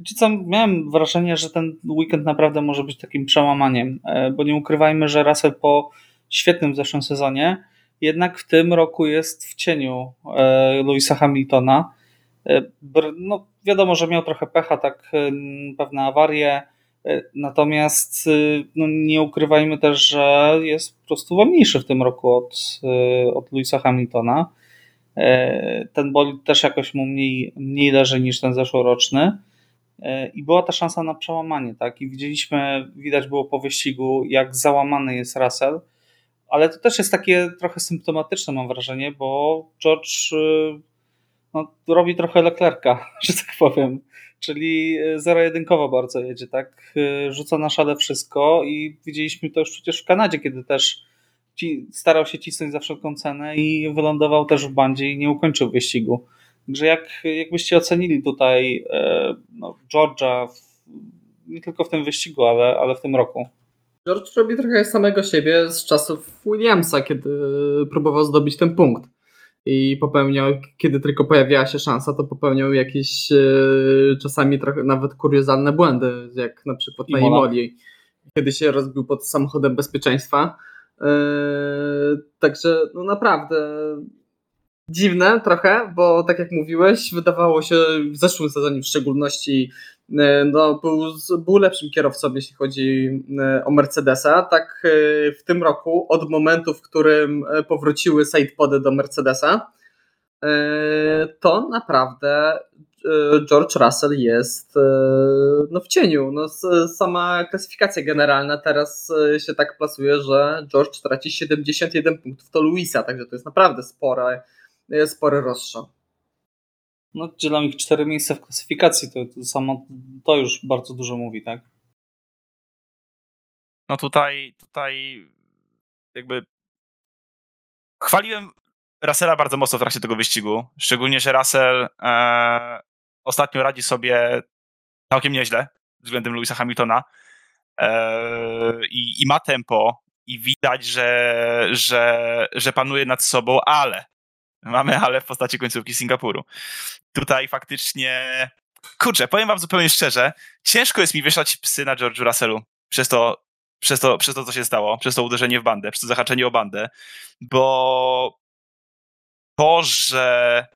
Wiecie 0.00 0.14
co, 0.14 0.28
miałem 0.28 0.90
wrażenie, 0.90 1.36
że 1.36 1.50
ten 1.50 1.76
weekend 1.84 2.24
naprawdę 2.24 2.62
może 2.62 2.84
być 2.84 2.98
takim 2.98 3.26
przełamaniem, 3.26 4.00
e, 4.04 4.30
bo 4.30 4.44
nie 4.44 4.54
ukrywajmy, 4.54 5.08
że 5.08 5.22
Russell 5.22 5.54
po 5.54 5.90
świetnym 6.28 6.74
zeszłym 6.74 7.02
sezonie 7.02 7.64
jednak 8.00 8.38
w 8.38 8.46
tym 8.46 8.72
roku 8.72 9.06
jest 9.06 9.46
w 9.46 9.54
cieniu 9.54 10.12
e, 10.36 10.82
Louisa 10.82 11.14
Hamiltona. 11.14 11.94
E, 12.46 12.62
No, 13.18 13.46
wiadomo, 13.64 13.94
że 13.94 14.06
miał 14.06 14.22
trochę 14.22 14.46
pecha, 14.46 14.76
tak 14.76 15.10
e, 15.12 15.30
pewne 15.78 16.02
awarie, 16.02 16.62
natomiast 17.34 18.28
no, 18.76 18.86
nie 18.88 19.22
ukrywajmy 19.22 19.78
też, 19.78 20.08
że 20.08 20.58
jest 20.62 21.00
po 21.00 21.06
prostu 21.06 21.36
wolniejszy 21.36 21.80
w 21.80 21.84
tym 21.84 22.02
roku 22.02 22.34
od, 22.34 22.80
od 23.34 23.52
Louisa 23.52 23.78
Hamiltona. 23.78 24.46
Ten 25.92 26.12
bolid 26.12 26.44
też 26.44 26.62
jakoś 26.62 26.94
mu 26.94 27.06
mniej, 27.06 27.52
mniej 27.56 27.90
leży 27.90 28.20
niż 28.20 28.40
ten 28.40 28.54
zeszłoroczny. 28.54 29.38
I 30.34 30.42
była 30.42 30.62
ta 30.62 30.72
szansa 30.72 31.02
na 31.02 31.14
przełamanie, 31.14 31.74
tak? 31.74 32.00
I 32.00 32.10
widzieliśmy, 32.10 32.88
widać 32.96 33.26
było 33.26 33.44
po 33.44 33.58
wyścigu, 33.58 34.24
jak 34.24 34.56
załamany 34.56 35.16
jest 35.16 35.36
Russell, 35.36 35.80
ale 36.50 36.68
to 36.68 36.78
też 36.78 36.98
jest 36.98 37.10
takie 37.10 37.50
trochę 37.60 37.80
symptomatyczne, 37.80 38.52
mam 38.52 38.68
wrażenie, 38.68 39.12
bo 39.12 39.70
George 39.82 40.32
y, 40.32 40.80
no, 41.54 41.74
robi 41.88 42.16
trochę 42.16 42.42
Leclerca, 42.42 43.06
że 43.24 43.32
tak 43.32 43.54
powiem. 43.58 44.00
Czyli 44.40 44.98
y, 44.98 45.18
zero-jedynkowo 45.18 45.88
bardzo 45.88 46.20
jedzie, 46.20 46.46
tak? 46.46 46.92
Y, 47.28 47.32
Rzuca 47.32 47.58
na 47.58 47.70
szale 47.70 47.96
wszystko 47.96 48.62
i 48.64 48.96
widzieliśmy 49.06 49.50
to 49.50 49.60
już 49.60 49.70
przecież 49.70 50.02
w 50.02 50.04
Kanadzie, 50.04 50.38
kiedy 50.38 50.64
też 50.64 51.10
starał 51.92 52.26
się 52.26 52.38
cisnąć 52.38 52.72
za 52.72 52.78
wszelką 52.78 53.14
cenę 53.14 53.56
i 53.56 53.94
wylądował 53.94 54.44
też 54.44 54.66
w 54.66 54.72
bandzie 54.72 55.10
i 55.10 55.18
nie 55.18 55.30
ukończył 55.30 55.70
wyścigu. 55.70 56.26
Także 56.66 56.86
jak, 56.86 57.22
jakbyście 57.24 57.76
ocenili 57.76 58.22
tutaj 58.22 58.84
no, 59.52 59.76
George'a 59.94 60.48
w, 60.48 60.80
nie 61.48 61.60
tylko 61.60 61.84
w 61.84 61.88
tym 61.88 62.04
wyścigu, 62.04 62.44
ale, 62.44 62.78
ale 62.78 62.94
w 62.94 63.00
tym 63.00 63.16
roku? 63.16 63.48
George 64.08 64.36
robi 64.36 64.56
trochę 64.56 64.84
samego 64.84 65.22
siebie 65.22 65.68
z 65.68 65.84
czasów 65.84 66.40
Williamsa, 66.46 67.00
kiedy 67.00 67.30
próbował 67.90 68.24
zdobyć 68.24 68.56
ten 68.56 68.76
punkt. 68.76 69.10
I 69.66 69.96
popełniał, 70.00 70.52
kiedy 70.76 71.00
tylko 71.00 71.24
pojawiała 71.24 71.66
się 71.66 71.78
szansa, 71.78 72.12
to 72.12 72.24
popełniał 72.24 72.72
jakieś 72.72 73.32
e, 73.32 73.36
czasami 74.22 74.58
trochę 74.58 74.84
nawet 74.84 75.14
kuriozalne 75.14 75.72
błędy, 75.72 76.30
jak 76.34 76.66
na 76.66 76.74
przykład 76.74 77.08
na 77.08 77.18
Imola. 77.18 77.36
Imoli, 77.36 77.76
kiedy 78.36 78.52
się 78.52 78.70
rozbił 78.70 79.04
pod 79.04 79.28
samochodem 79.28 79.76
bezpieczeństwa. 79.76 80.56
E, 81.00 81.06
także 82.38 82.82
no 82.94 83.04
naprawdę 83.04 83.56
dziwne 84.88 85.40
trochę, 85.44 85.92
bo 85.96 86.22
tak 86.22 86.38
jak 86.38 86.52
mówiłeś, 86.52 87.14
wydawało 87.14 87.62
się 87.62 87.76
w 88.12 88.16
zeszłym 88.16 88.50
sezonie 88.50 88.82
w 88.82 88.86
szczególności 88.86 89.70
no, 90.44 90.74
był, 90.74 91.00
był 91.38 91.56
lepszym 91.56 91.90
kierowcą, 91.90 92.34
jeśli 92.34 92.56
chodzi 92.56 93.10
e, 93.40 93.64
o 93.64 93.70
Mercedesa. 93.70 94.42
Tak 94.42 94.82
e, 94.84 94.88
w 95.32 95.44
tym 95.44 95.62
roku, 95.62 96.06
od 96.08 96.30
momentu, 96.30 96.74
w 96.74 96.82
którym 96.82 97.44
e, 97.50 97.62
powróciły 97.62 98.24
sidepody 98.24 98.80
do 98.80 98.90
Mercedesa, 98.90 99.72
e, 100.44 100.48
to 101.40 101.68
naprawdę 101.68 102.52
e, 102.52 102.60
George 103.48 103.76
Russell 103.76 104.10
jest 104.10 104.76
e, 104.76 104.80
no, 105.70 105.80
w 105.80 105.88
cieniu. 105.88 106.32
No, 106.32 106.48
sama 106.88 107.44
klasyfikacja 107.44 108.04
generalna 108.04 108.58
teraz 108.58 109.10
e, 109.34 109.40
się 109.40 109.54
tak 109.54 109.78
plasuje, 109.78 110.22
że 110.22 110.66
George 110.68 111.00
traci 111.02 111.30
71 111.30 112.18
punktów 112.18 112.50
do 112.50 112.62
Luisa, 112.62 113.02
także 113.02 113.26
to 113.26 113.34
jest 113.34 113.46
naprawdę 113.46 113.82
spore, 113.82 114.42
e, 114.90 115.06
spory 115.06 115.40
rozstrzał. 115.40 115.99
No, 117.14 117.28
dzielam 117.38 117.64
ich 117.64 117.76
cztery 117.76 118.06
miejsca 118.06 118.34
w 118.34 118.40
klasyfikacji, 118.40 119.10
to, 119.10 119.34
to 119.34 119.44
samo 119.44 119.86
to 120.24 120.36
już 120.36 120.66
bardzo 120.66 120.94
dużo 120.94 121.16
mówi, 121.16 121.42
tak? 121.42 121.60
No 123.88 123.96
tutaj, 123.96 124.54
tutaj 124.58 125.26
jakby 126.14 126.44
chwaliłem 128.02 128.50
Russella 129.04 129.36
bardzo 129.36 129.56
mocno 129.56 129.78
w 129.78 129.80
trakcie 129.80 130.00
tego 130.00 130.16
wyścigu, 130.16 130.64
szczególnie, 130.78 131.20
że 131.20 131.32
Russell 131.32 131.88
e, 132.02 132.80
ostatnio 133.24 133.62
radzi 133.62 133.82
sobie 133.82 134.42
całkiem 135.12 135.32
nieźle 135.32 135.68
względem 136.00 136.32
Louisa 136.34 136.54
Hamiltona 136.54 137.02
e, 137.80 138.86
i, 138.90 139.22
i 139.22 139.26
ma 139.26 139.40
tempo 139.40 140.02
i 140.26 140.38
widać, 140.38 140.84
że, 140.84 141.68
że, 141.72 142.48
że 142.52 142.72
panuje 142.72 143.04
nad 143.04 143.24
sobą, 143.24 143.60
ale 143.66 144.04
mamy 144.62 144.98
ale 144.98 145.20
w 145.20 145.24
postaci 145.24 145.58
końcówki 145.58 145.94
Singapuru. 145.94 146.44
Tutaj 147.12 147.48
faktycznie 147.48 148.50
kurczę, 148.98 149.28
powiem 149.28 149.48
wam 149.48 149.58
zupełnie 149.58 149.88
szczerze, 149.88 150.32
ciężko 150.64 151.00
jest 151.00 151.14
mi 151.14 151.22
wieszać 151.22 151.56
psy 151.56 151.84
na 151.84 151.96
George'u 151.96 152.24
Russellu 152.24 152.62
przez 152.88 153.08
to, 153.08 153.44
przez 153.80 154.00
to, 154.00 154.18
przez 154.18 154.34
to, 154.34 154.44
co 154.44 154.52
się 154.52 154.64
stało, 154.64 154.98
przez 154.98 155.14
to 155.14 155.22
uderzenie 155.22 155.60
w 155.60 155.62
bandę, 155.62 155.90
przez 155.90 156.00
to 156.00 156.06
zahaczenie 156.06 156.46
o 156.46 156.50
bandę, 156.50 156.88
bo 157.40 158.38
to, 159.58 159.82
że 159.82 160.66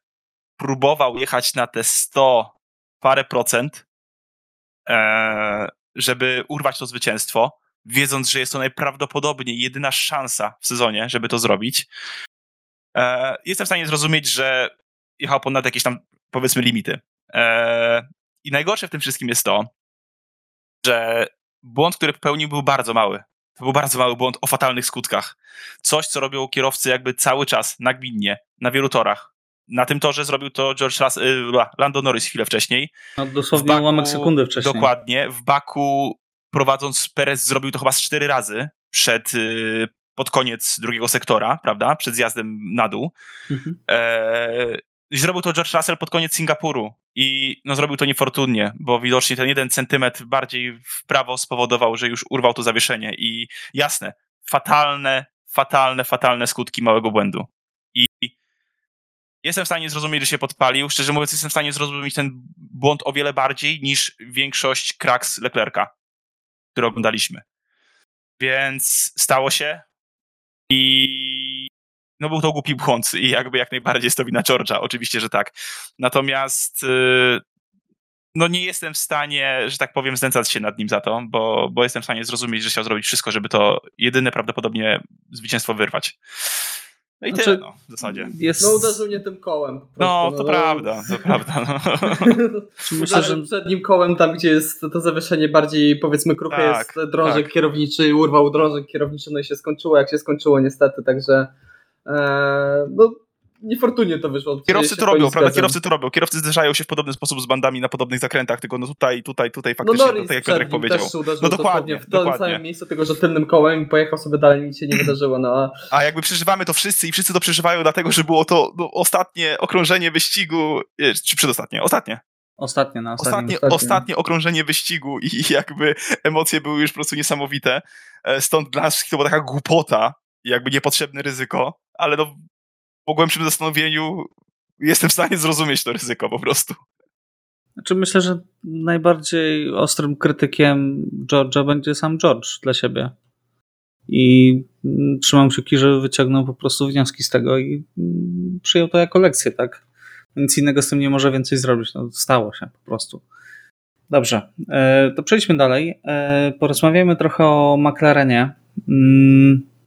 próbował 0.57 1.19
jechać 1.19 1.55
na 1.55 1.67
te 1.67 1.85
100 1.85 2.55
parę 3.01 3.25
procent, 3.25 3.87
e, 4.89 5.69
żeby 5.95 6.45
urwać 6.49 6.79
to 6.79 6.87
zwycięstwo, 6.87 7.59
wiedząc, 7.85 8.31
że 8.31 8.41
jest 8.41 8.53
to 8.53 8.59
najprawdopodobniej 8.59 9.59
jedyna 9.59 9.93
szansa 9.93 10.55
w 10.61 10.67
sezonie, 10.67 11.09
żeby 11.09 11.29
to 11.29 11.39
zrobić, 11.39 11.87
e, 12.97 13.37
jestem 13.45 13.65
w 13.65 13.69
stanie 13.69 13.87
zrozumieć, 13.87 14.29
że 14.29 14.71
jechał 15.19 15.41
ponad 15.41 15.65
jakieś 15.65 15.83
tam, 15.83 15.99
powiedzmy, 16.31 16.63
limity. 16.63 17.01
E, 17.35 18.09
I 18.45 18.51
najgorsze 18.51 18.89
w 18.89 18.91
tym 18.91 19.01
wszystkim 19.01 19.29
jest 19.29 19.45
to, 19.45 19.65
że 20.87 21.27
błąd, 21.63 21.97
który 21.97 22.13
popełnił, 22.13 22.49
był 22.49 22.63
bardzo 22.63 22.95
mały. 22.95 23.23
To 23.55 23.65
był 23.65 23.73
bardzo 23.73 23.99
mały 23.99 24.17
błąd 24.17 24.39
o 24.41 24.47
fatalnych 24.47 24.87
skutkach. 24.87 25.37
Coś, 25.83 26.07
co 26.07 26.21
robią 26.21 26.49
kierowcy 26.49 26.89
jakby 26.89 27.15
cały 27.15 27.47
czas, 27.47 27.77
nagminnie, 27.81 28.39
na 28.61 28.71
wielu 28.71 28.89
torach. 28.89 29.35
Na 29.69 29.87
tym 29.87 30.01
torze 30.01 30.25
zrobił 30.25 30.51
to 30.51 30.75
George 30.75 31.01
Russell, 31.01 31.23
y, 31.25 31.53
Lando 31.79 32.03
Norris 32.03 32.27
chwilę 32.27 32.45
wcześniej. 32.45 32.91
No, 33.19 33.27
dosłownie 33.27 33.69
Baku- 33.69 33.83
ułamek 33.83 34.09
sekundy 34.09 34.47
wcześniej. 34.47 34.75
Dokładnie. 34.75 35.29
W 35.29 35.43
Baku 35.43 36.19
prowadząc 36.51 37.09
Perez 37.09 37.47
zrobił 37.47 37.71
to 37.71 37.79
chyba 37.79 37.93
z 37.93 38.03
cztery 38.03 38.27
razy 38.27 38.69
przed, 38.91 39.35
y, 39.35 39.89
pod 40.15 40.31
koniec 40.31 40.81
drugiego 40.81 41.09
sektora, 41.09 41.59
prawda? 41.63 41.97
Przed 41.97 42.15
zjazdem 42.15 42.59
na 42.75 42.89
dół. 42.89 43.13
Mhm. 43.51 43.79
I 45.11 45.19
zrobił 45.19 45.43
to 45.43 45.53
George 45.53 45.75
Russell 45.75 45.97
pod 45.97 46.11
koniec 46.11 46.35
Singapuru 46.35 46.95
i 47.15 47.57
no, 47.65 47.77
zrobił 47.77 47.97
to 47.97 48.05
niefortunnie, 48.05 48.73
bo 48.81 49.01
widocznie 49.01 49.37
ten 49.37 49.49
jeden 49.49 49.71
centymetr 49.71 50.25
bardziej 50.25 50.79
w 50.85 51.07
prawo 51.07 51.39
spowodował, 51.39 51.97
że 51.97 52.09
już 52.09 52.25
urwał 52.31 52.55
to 52.55 52.63
zawieszenie 52.63 53.15
i 53.19 53.49
jasne, 53.75 54.13
fatalne, 54.47 55.27
fatalne, 55.47 56.05
fatalne 56.05 56.47
skutki 56.47 56.83
małego 56.83 57.11
błędu. 57.11 57.47
I 57.95 58.07
jestem 59.43 59.65
w 59.65 59.69
stanie 59.69 59.91
zrozumieć, 59.91 60.23
że 60.23 60.27
się 60.27 60.39
podpalił. 60.39 60.91
Szczerze 60.91 61.13
mówiąc, 61.13 61.33
jestem 61.33 61.51
w 61.51 61.53
stanie 61.53 61.73
zrozumieć 61.73 62.15
ten 62.15 62.31
błąd 62.57 63.03
o 63.05 63.13
wiele 63.13 63.33
bardziej 63.33 63.81
niż 63.83 64.17
większość 64.21 64.93
kraks 64.93 65.39
Leclerca, 65.39 65.87
które 66.73 66.87
oglądaliśmy. 66.87 67.41
Więc 68.41 69.13
stało 69.19 69.51
się 69.51 69.81
i 70.75 71.69
no 72.21 72.29
był 72.29 72.41
to 72.41 72.53
głupi 72.53 72.75
błąd 72.75 73.15
i 73.15 73.29
jakby 73.29 73.59
jak 73.59 73.71
najbardziej 73.71 74.07
jest 74.07 74.17
to 74.17 74.25
wina 74.25 74.43
George'a, 74.43 74.79
oczywiście, 74.81 75.21
że 75.21 75.29
tak. 75.29 75.53
Natomiast 75.99 76.83
y, 76.83 77.41
no 78.35 78.49
nie 78.49 78.65
jestem 78.65 78.95
w 78.95 78.99
stanie, 78.99 79.61
że 79.67 79.79
tak 79.79 79.93
powiem, 79.93 80.17
znęcać 80.17 80.51
się 80.51 80.61
nad 80.61 80.79
nim 80.79 80.89
za 80.89 81.01
to, 81.01 81.23
bo, 81.29 81.69
bo 81.73 81.83
jestem 81.83 82.03
w 82.03 82.05
stanie 82.05 82.25
zrozumieć, 82.25 82.63
że 82.63 82.71
chciał 82.71 82.85
zrobić 82.85 83.07
wszystko, 83.07 83.31
żeby 83.31 83.49
to 83.49 83.81
jedyne 83.99 84.33
prawdopodobnie 84.33 85.01
zwycięstwo 85.31 85.75
wyrwać. 85.75 86.19
No 87.25 87.29
i 87.29 87.33
znaczy, 87.33 87.45
tyle, 87.45 87.59
no, 87.59 87.75
w 87.89 87.91
zasadzie. 87.91 88.29
Jest... 88.39 88.63
No 88.63 88.77
uderzył 88.77 89.07
mnie 89.07 89.21
tym 89.21 89.37
kołem. 89.37 89.81
Prostu, 89.81 89.99
no, 89.99 90.33
to 90.33 90.39
no, 90.39 90.45
prawda, 90.45 91.03
to 91.11 91.19
prawda. 91.19 91.81
No. 92.53 92.61
Myślę, 93.01 93.23
że 93.23 93.43
przed 93.43 93.67
nim 93.67 93.83
kołem, 93.83 94.17
tam 94.17 94.33
gdzie 94.33 94.51
jest 94.51 94.81
to 94.93 95.01
zawieszenie 95.01 95.49
bardziej, 95.49 95.97
powiedzmy, 95.97 96.37
kruche 96.37 96.57
tak, 96.57 96.97
jest 96.97 97.11
drążek 97.11 97.45
tak. 97.45 97.53
kierowniczy, 97.53 98.15
urwał 98.15 98.51
drążek 98.51 98.87
kierowniczy, 98.87 99.31
no 99.33 99.39
i 99.39 99.45
się 99.45 99.57
skończyło, 99.57 99.97
jak 99.97 100.11
się 100.11 100.19
skończyło 100.19 100.61
niestety, 100.61 101.03
także 101.03 101.47
e, 102.07 102.87
no 102.91 103.15
niefortunnie 103.63 104.19
to 104.19 104.29
wyszło. 104.29 104.61
Kierowcy 104.61 104.97
to 104.97 105.07
robią, 105.07 105.31
prawda? 105.31 105.51
Kierowcy 105.51 105.81
to 105.81 105.89
robią. 105.89 106.11
Kierowcy 106.11 106.39
zderzają 106.39 106.75
się 106.75 106.85
w 106.85 106.87
podobny 106.87 107.13
sposób 107.13 107.41
z 107.41 107.47
bandami 107.47 107.81
na 107.81 107.89
podobnych 107.89 108.21
zakrętach, 108.21 108.61
tylko 108.61 108.79
no 108.79 108.87
tutaj, 108.87 109.23
tutaj, 109.23 109.51
tutaj 109.51 109.75
no 109.79 109.85
faktycznie, 109.85 110.21
no 110.21 110.27
tak 110.29 110.35
jak 110.35 110.45
Piotrek 110.45 110.69
powiedział. 110.69 110.99
no 111.43 111.49
dokładnie, 111.49 112.01
w 112.01 112.11
to 112.11 112.39
samym 112.39 112.63
miejscu, 112.63 112.87
tylko 112.87 113.05
że 113.05 113.15
tylnym 113.15 113.47
kołem 113.47 113.83
i 113.83 113.87
pojechał 113.87 114.19
sobie 114.19 114.39
dalej, 114.39 114.63
nic 114.63 114.79
się 114.79 114.87
nie 114.87 114.97
wydarzyło. 114.97 115.39
No. 115.39 115.73
A 115.91 116.05
jakby 116.05 116.23
przeżywamy 116.23 116.65
to 116.65 116.73
wszyscy 116.73 117.09
i 117.09 117.13
wszyscy 117.13 117.33
to 117.33 117.41
przeżywają 117.41 117.83
dlatego, 117.83 118.13
że 118.13 118.25
było 118.25 118.45
to 118.45 118.73
no, 118.79 118.91
ostatnie 118.91 119.59
okrążenie 119.59 120.11
wyścigu, 120.11 120.81
czy 121.25 121.37
przedostatnie? 121.37 121.83
Ostatnie. 121.83 122.21
Ostatnie, 122.57 123.03
na 123.03 123.15
ostatnie, 123.15 123.57
ostatnie, 123.57 123.77
ostatnie 123.77 124.17
okrążenie 124.17 124.65
wyścigu 124.65 125.19
i 125.19 125.45
jakby 125.51 125.95
emocje 126.25 126.61
były 126.61 126.81
już 126.81 126.91
po 126.91 126.95
prostu 126.95 127.17
niesamowite. 127.17 127.83
E, 128.25 128.41
stąd 128.41 128.71
dla 128.71 128.83
nas 128.83 129.09
to 129.11 129.17
była 129.17 129.31
taka 129.31 129.41
głupota, 129.41 130.15
jakby 130.45 130.71
niepotrzebne 130.71 131.23
ryzyko, 131.23 131.81
ale 131.99 132.17
no 132.17 132.37
po 133.05 133.15
głębszym 133.15 133.45
zastanowieniu 133.45 134.25
jestem 134.81 135.11
w 135.11 135.13
stanie 135.13 135.37
zrozumieć 135.37 135.85
to 135.85 135.93
ryzyko 135.93 136.29
po 136.31 136.39
prostu. 136.39 136.75
Znaczy 137.75 137.95
myślę, 137.95 138.21
że 138.21 138.39
najbardziej 138.65 139.71
ostrym 139.71 140.17
krytykiem 140.17 141.03
George'a 141.33 141.67
będzie 141.67 141.95
sam 141.95 142.19
George 142.19 142.61
dla 142.63 142.75
siebie. 142.75 143.11
I 144.09 144.53
mm, 144.85 145.19
trzymam 145.21 145.49
kciuki, 145.49 145.79
że 145.79 146.01
wyciągnął 146.01 146.47
po 146.47 146.55
prostu 146.55 146.89
wnioski 146.89 147.23
z 147.23 147.31
tego 147.31 147.59
i 147.59 147.85
mm, 147.99 148.61
przyjął 148.63 148.89
to 148.89 148.99
jako 148.99 149.19
lekcję, 149.19 149.53
tak? 149.53 149.87
Nic 150.37 150.59
innego 150.59 150.83
z 150.83 150.89
tym 150.89 150.99
nie 150.99 151.11
może 151.11 151.31
więcej 151.33 151.59
zrobić. 151.59 151.95
No, 151.95 152.09
stało 152.13 152.55
się 152.55 152.69
po 152.73 152.79
prostu. 152.85 153.23
Dobrze, 154.11 154.53
e, 154.69 155.13
to 155.17 155.23
przejdźmy 155.23 155.57
dalej. 155.57 156.01
E, 156.05 156.53
porozmawiamy 156.61 157.17
trochę 157.17 157.45
o 157.45 157.77
McLarenie. 157.79 158.53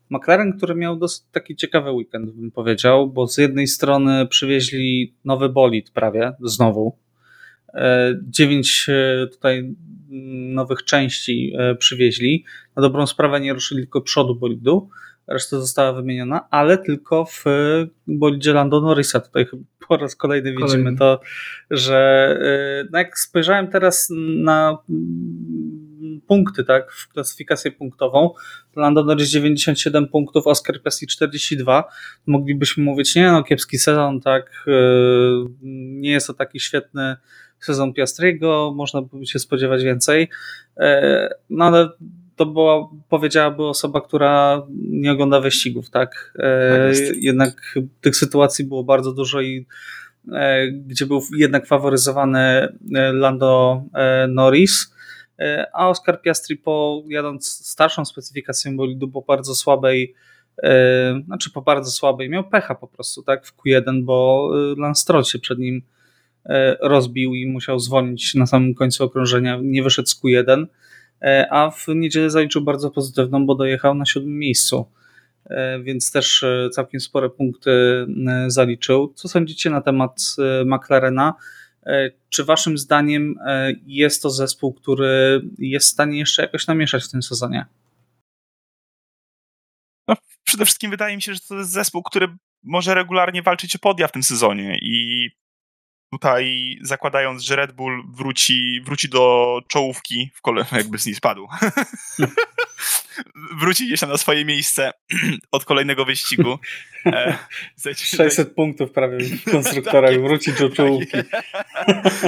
McLaren, 0.09 0.57
który 0.57 0.75
miał 0.75 0.95
dosyć 0.95 1.23
taki 1.31 1.55
ciekawy 1.55 1.91
weekend, 1.91 2.31
bym 2.31 2.51
powiedział, 2.51 3.09
bo 3.09 3.27
z 3.27 3.37
jednej 3.37 3.67
strony 3.67 4.27
przywieźli 4.27 5.13
nowy 5.25 5.49
bolid 5.49 5.91
prawie, 5.91 6.33
znowu. 6.39 6.97
E, 7.73 8.15
dziewięć 8.29 8.87
e, 8.89 9.27
tutaj 9.27 9.75
nowych 10.53 10.83
części 10.83 11.53
e, 11.57 11.75
przywieźli. 11.75 12.45
Na 12.75 12.81
dobrą 12.81 13.07
sprawę 13.07 13.39
nie 13.39 13.53
ruszyli 13.53 13.81
tylko 13.81 14.01
przodu 14.01 14.35
bolidu, 14.35 14.89
reszta 15.27 15.59
została 15.59 15.93
wymieniona, 15.93 16.47
ale 16.51 16.77
tylko 16.77 17.25
w 17.25 17.45
bolidzie 18.07 18.53
Lando 18.53 18.81
Norrisa. 18.81 19.19
Tutaj 19.19 19.45
po 19.87 19.97
raz 19.97 20.15
kolejny 20.15 20.55
widzimy 20.55 20.95
to, 20.95 21.21
że 21.71 22.39
no 22.91 22.99
jak 22.99 23.19
spojrzałem 23.19 23.67
teraz 23.67 24.07
na 24.43 24.77
punkty, 26.27 26.63
tak, 26.63 26.91
w 26.91 27.09
klasyfikację 27.09 27.71
punktową. 27.71 28.33
Lando 28.75 29.03
Norris 29.03 29.29
97 29.29 30.07
punktów, 30.07 30.47
Oscar 30.47 30.81
Piastri 30.81 31.07
42. 31.07 31.83
Moglibyśmy 32.25 32.83
mówić, 32.83 33.15
nie 33.15 33.31
no, 33.31 33.43
kiepski 33.43 33.77
sezon, 33.77 34.21
tak, 34.21 34.63
yy, 34.67 35.45
nie 36.01 36.11
jest 36.11 36.27
to 36.27 36.33
taki 36.33 36.59
świetny 36.59 37.15
sezon 37.59 37.93
Piastriego, 37.93 38.73
można 38.75 39.01
by 39.01 39.25
się 39.25 39.39
spodziewać 39.39 39.83
więcej. 39.83 40.29
Yy, 40.77 40.85
no 41.49 41.65
ale 41.65 41.89
to 42.35 42.45
była, 42.45 42.89
powiedziałaby 43.09 43.65
osoba, 43.65 44.01
która 44.01 44.61
nie 44.89 45.11
ogląda 45.11 45.39
wyścigów, 45.39 45.89
tak. 45.89 46.33
Yy, 46.35 46.43
tak 47.07 47.17
jednak 47.17 47.79
tych 48.01 48.15
sytuacji 48.15 48.65
było 48.65 48.83
bardzo 48.83 49.11
dużo 49.13 49.41
i 49.41 49.65
gdzie 50.71 51.05
był 51.05 51.21
jednak 51.37 51.67
faworyzowany 51.67 52.67
Lando 53.13 53.83
Norris 54.27 54.96
a 55.73 55.89
Oscar 55.89 56.21
Piastri 56.21 56.57
po 56.57 57.03
jadąc 57.07 57.67
starszą 57.67 58.05
specyfikacją 58.05 58.77
bolidu 58.77 59.07
po 59.07 59.21
bardzo 59.21 59.55
słabej 59.55 60.15
e, 60.63 61.21
znaczy 61.25 61.51
po 61.51 61.61
bardzo 61.61 61.91
słabej, 61.91 62.29
miał 62.29 62.49
pecha 62.49 62.75
po 62.75 62.87
prostu, 62.87 63.23
tak, 63.23 63.45
w 63.45 63.55
Q1, 63.57 64.03
bo 64.03 64.49
e, 64.53 64.81
Lance 64.81 65.01
Stroll 65.01 65.23
się 65.23 65.39
przed 65.39 65.59
nim 65.59 65.81
rozbił 66.81 67.33
i 67.33 67.47
musiał 67.47 67.79
zwolnić 67.79 68.35
na 68.35 68.45
samym 68.45 68.73
końcu 68.73 69.03
okrążenia, 69.03 69.59
nie 69.63 69.83
wyszedł 69.83 70.07
z 70.07 70.21
Q1, 70.21 70.65
a 71.49 71.71
w 71.71 71.87
niedzielę 71.87 72.29
zaliczył 72.29 72.61
bardzo 72.61 72.91
pozytywną, 72.91 73.45
bo 73.45 73.55
dojechał 73.55 73.95
na 73.95 74.05
siódmym 74.05 74.39
miejscu, 74.39 74.85
więc 75.83 76.11
też 76.11 76.45
całkiem 76.71 76.99
spore 76.99 77.29
punkty 77.29 77.71
zaliczył. 78.47 79.13
Co 79.15 79.27
sądzicie 79.27 79.69
na 79.69 79.81
temat 79.81 80.35
McLarena? 80.65 81.33
E, 81.87 82.11
czy 82.29 82.43
waszym 82.43 82.77
zdaniem 82.77 83.35
e, 83.45 83.73
jest 83.85 84.21
to 84.21 84.29
zespół, 84.29 84.73
który 84.73 85.41
jest 85.57 85.87
w 85.87 85.91
stanie 85.91 86.19
jeszcze 86.19 86.41
jakoś 86.41 86.67
namieszać 86.67 87.03
w 87.03 87.11
tym 87.11 87.23
sezonie? 87.23 87.65
No, 90.07 90.15
przede 90.43 90.65
wszystkim 90.65 90.91
wydaje 90.91 91.15
mi 91.15 91.21
się, 91.21 91.33
że 91.33 91.39
to 91.39 91.55
jest 91.55 91.71
zespół, 91.71 92.03
który 92.03 92.27
może 92.63 92.95
regularnie 92.95 93.41
walczyć 93.41 93.75
o 93.75 93.79
podia 93.79 94.07
w 94.07 94.11
tym 94.11 94.23
sezonie 94.23 94.79
i 94.81 95.29
tutaj 96.11 96.77
zakładając, 96.81 97.43
że 97.43 97.55
Red 97.55 97.71
Bull 97.71 98.03
wróci, 98.09 98.81
wróci 98.85 99.09
do 99.09 99.59
czołówki, 99.67 100.31
w 100.35 100.41
kole, 100.41 100.65
jakby 100.77 100.99
z 100.99 101.05
niej 101.05 101.15
spadł, 101.15 101.47
wróci 103.59 103.87
gdzieś 103.87 104.01
na 104.01 104.17
swoje 104.17 104.45
miejsce 104.45 104.91
od 105.51 105.65
kolejnego 105.65 106.05
wyścigu. 106.05 106.59
E, 107.05 107.37
600 107.95 108.55
punktów 108.55 108.91
prawie 108.91 109.17
w 109.19 109.51
konstruktorach, 109.51 110.11
tak, 110.11 110.21
wróci 110.21 110.53
do 110.53 110.67
tak 110.67 110.77
czołówki. 110.77 111.17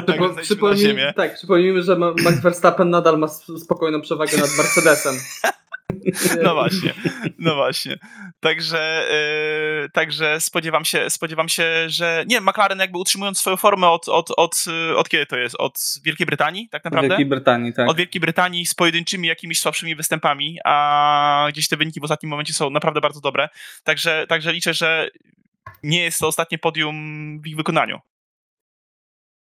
Tak, 0.08 0.42
przypomnijmy, 0.42 1.14
tak, 1.16 1.36
przypomnijmy, 1.36 1.84
że 1.84 1.96
Max 1.96 2.40
Verstappen 2.40 2.90
nadal 2.90 3.20
ma 3.20 3.28
spokojną 3.64 4.02
przewagę 4.02 4.38
nad 4.38 4.58
Mercedesem. 4.58 5.16
No 6.44 6.54
właśnie, 6.54 6.94
no 7.38 7.56
właśnie. 7.56 7.98
Także, 8.40 9.08
yy, 9.82 9.90
także 9.90 10.40
spodziewam 10.40 10.86
się, 10.86 11.10
spodziewam 11.10 11.50
się, 11.50 11.90
że 11.90 12.24
nie, 12.28 12.42
McLaren 12.42 12.80
jakby 12.80 12.98
utrzymując 12.98 13.40
swoją 13.40 13.58
formę 13.58 13.88
od, 13.88 14.10
od, 14.10 14.32
od, 14.38 14.66
od 14.96 15.10
kiedy 15.10 15.26
to 15.26 15.38
jest? 15.38 15.56
Od 15.60 15.80
Wielkiej 16.04 16.26
Brytanii, 16.26 16.70
tak 16.70 16.84
naprawdę? 16.84 17.10
Wielkiej 17.10 17.26
Brytanii, 17.26 17.74
tak. 17.74 17.90
Od 17.90 17.98
Wielkiej 17.98 18.22
Brytanii 18.22 18.66
z 18.66 18.76
pojedynczymi 18.76 19.28
jakimiś 19.28 19.60
słabszymi 19.60 19.96
występami, 19.96 20.58
a 20.66 21.48
gdzieś 21.50 21.68
te 21.68 21.78
wyniki 21.78 22.00
w 22.00 22.04
ostatnim 22.04 22.30
momencie 22.30 22.54
są 22.54 22.70
naprawdę 22.70 23.02
bardzo 23.02 23.22
dobre. 23.22 23.50
Także, 23.84 24.26
także 24.30 24.54
liczę, 24.54 24.74
że 24.74 25.10
nie 25.84 26.04
jest 26.04 26.20
to 26.20 26.28
ostatnie 26.28 26.58
podium 26.58 26.96
w 27.42 27.48
ich 27.48 27.56
wykonaniu 27.56 28.00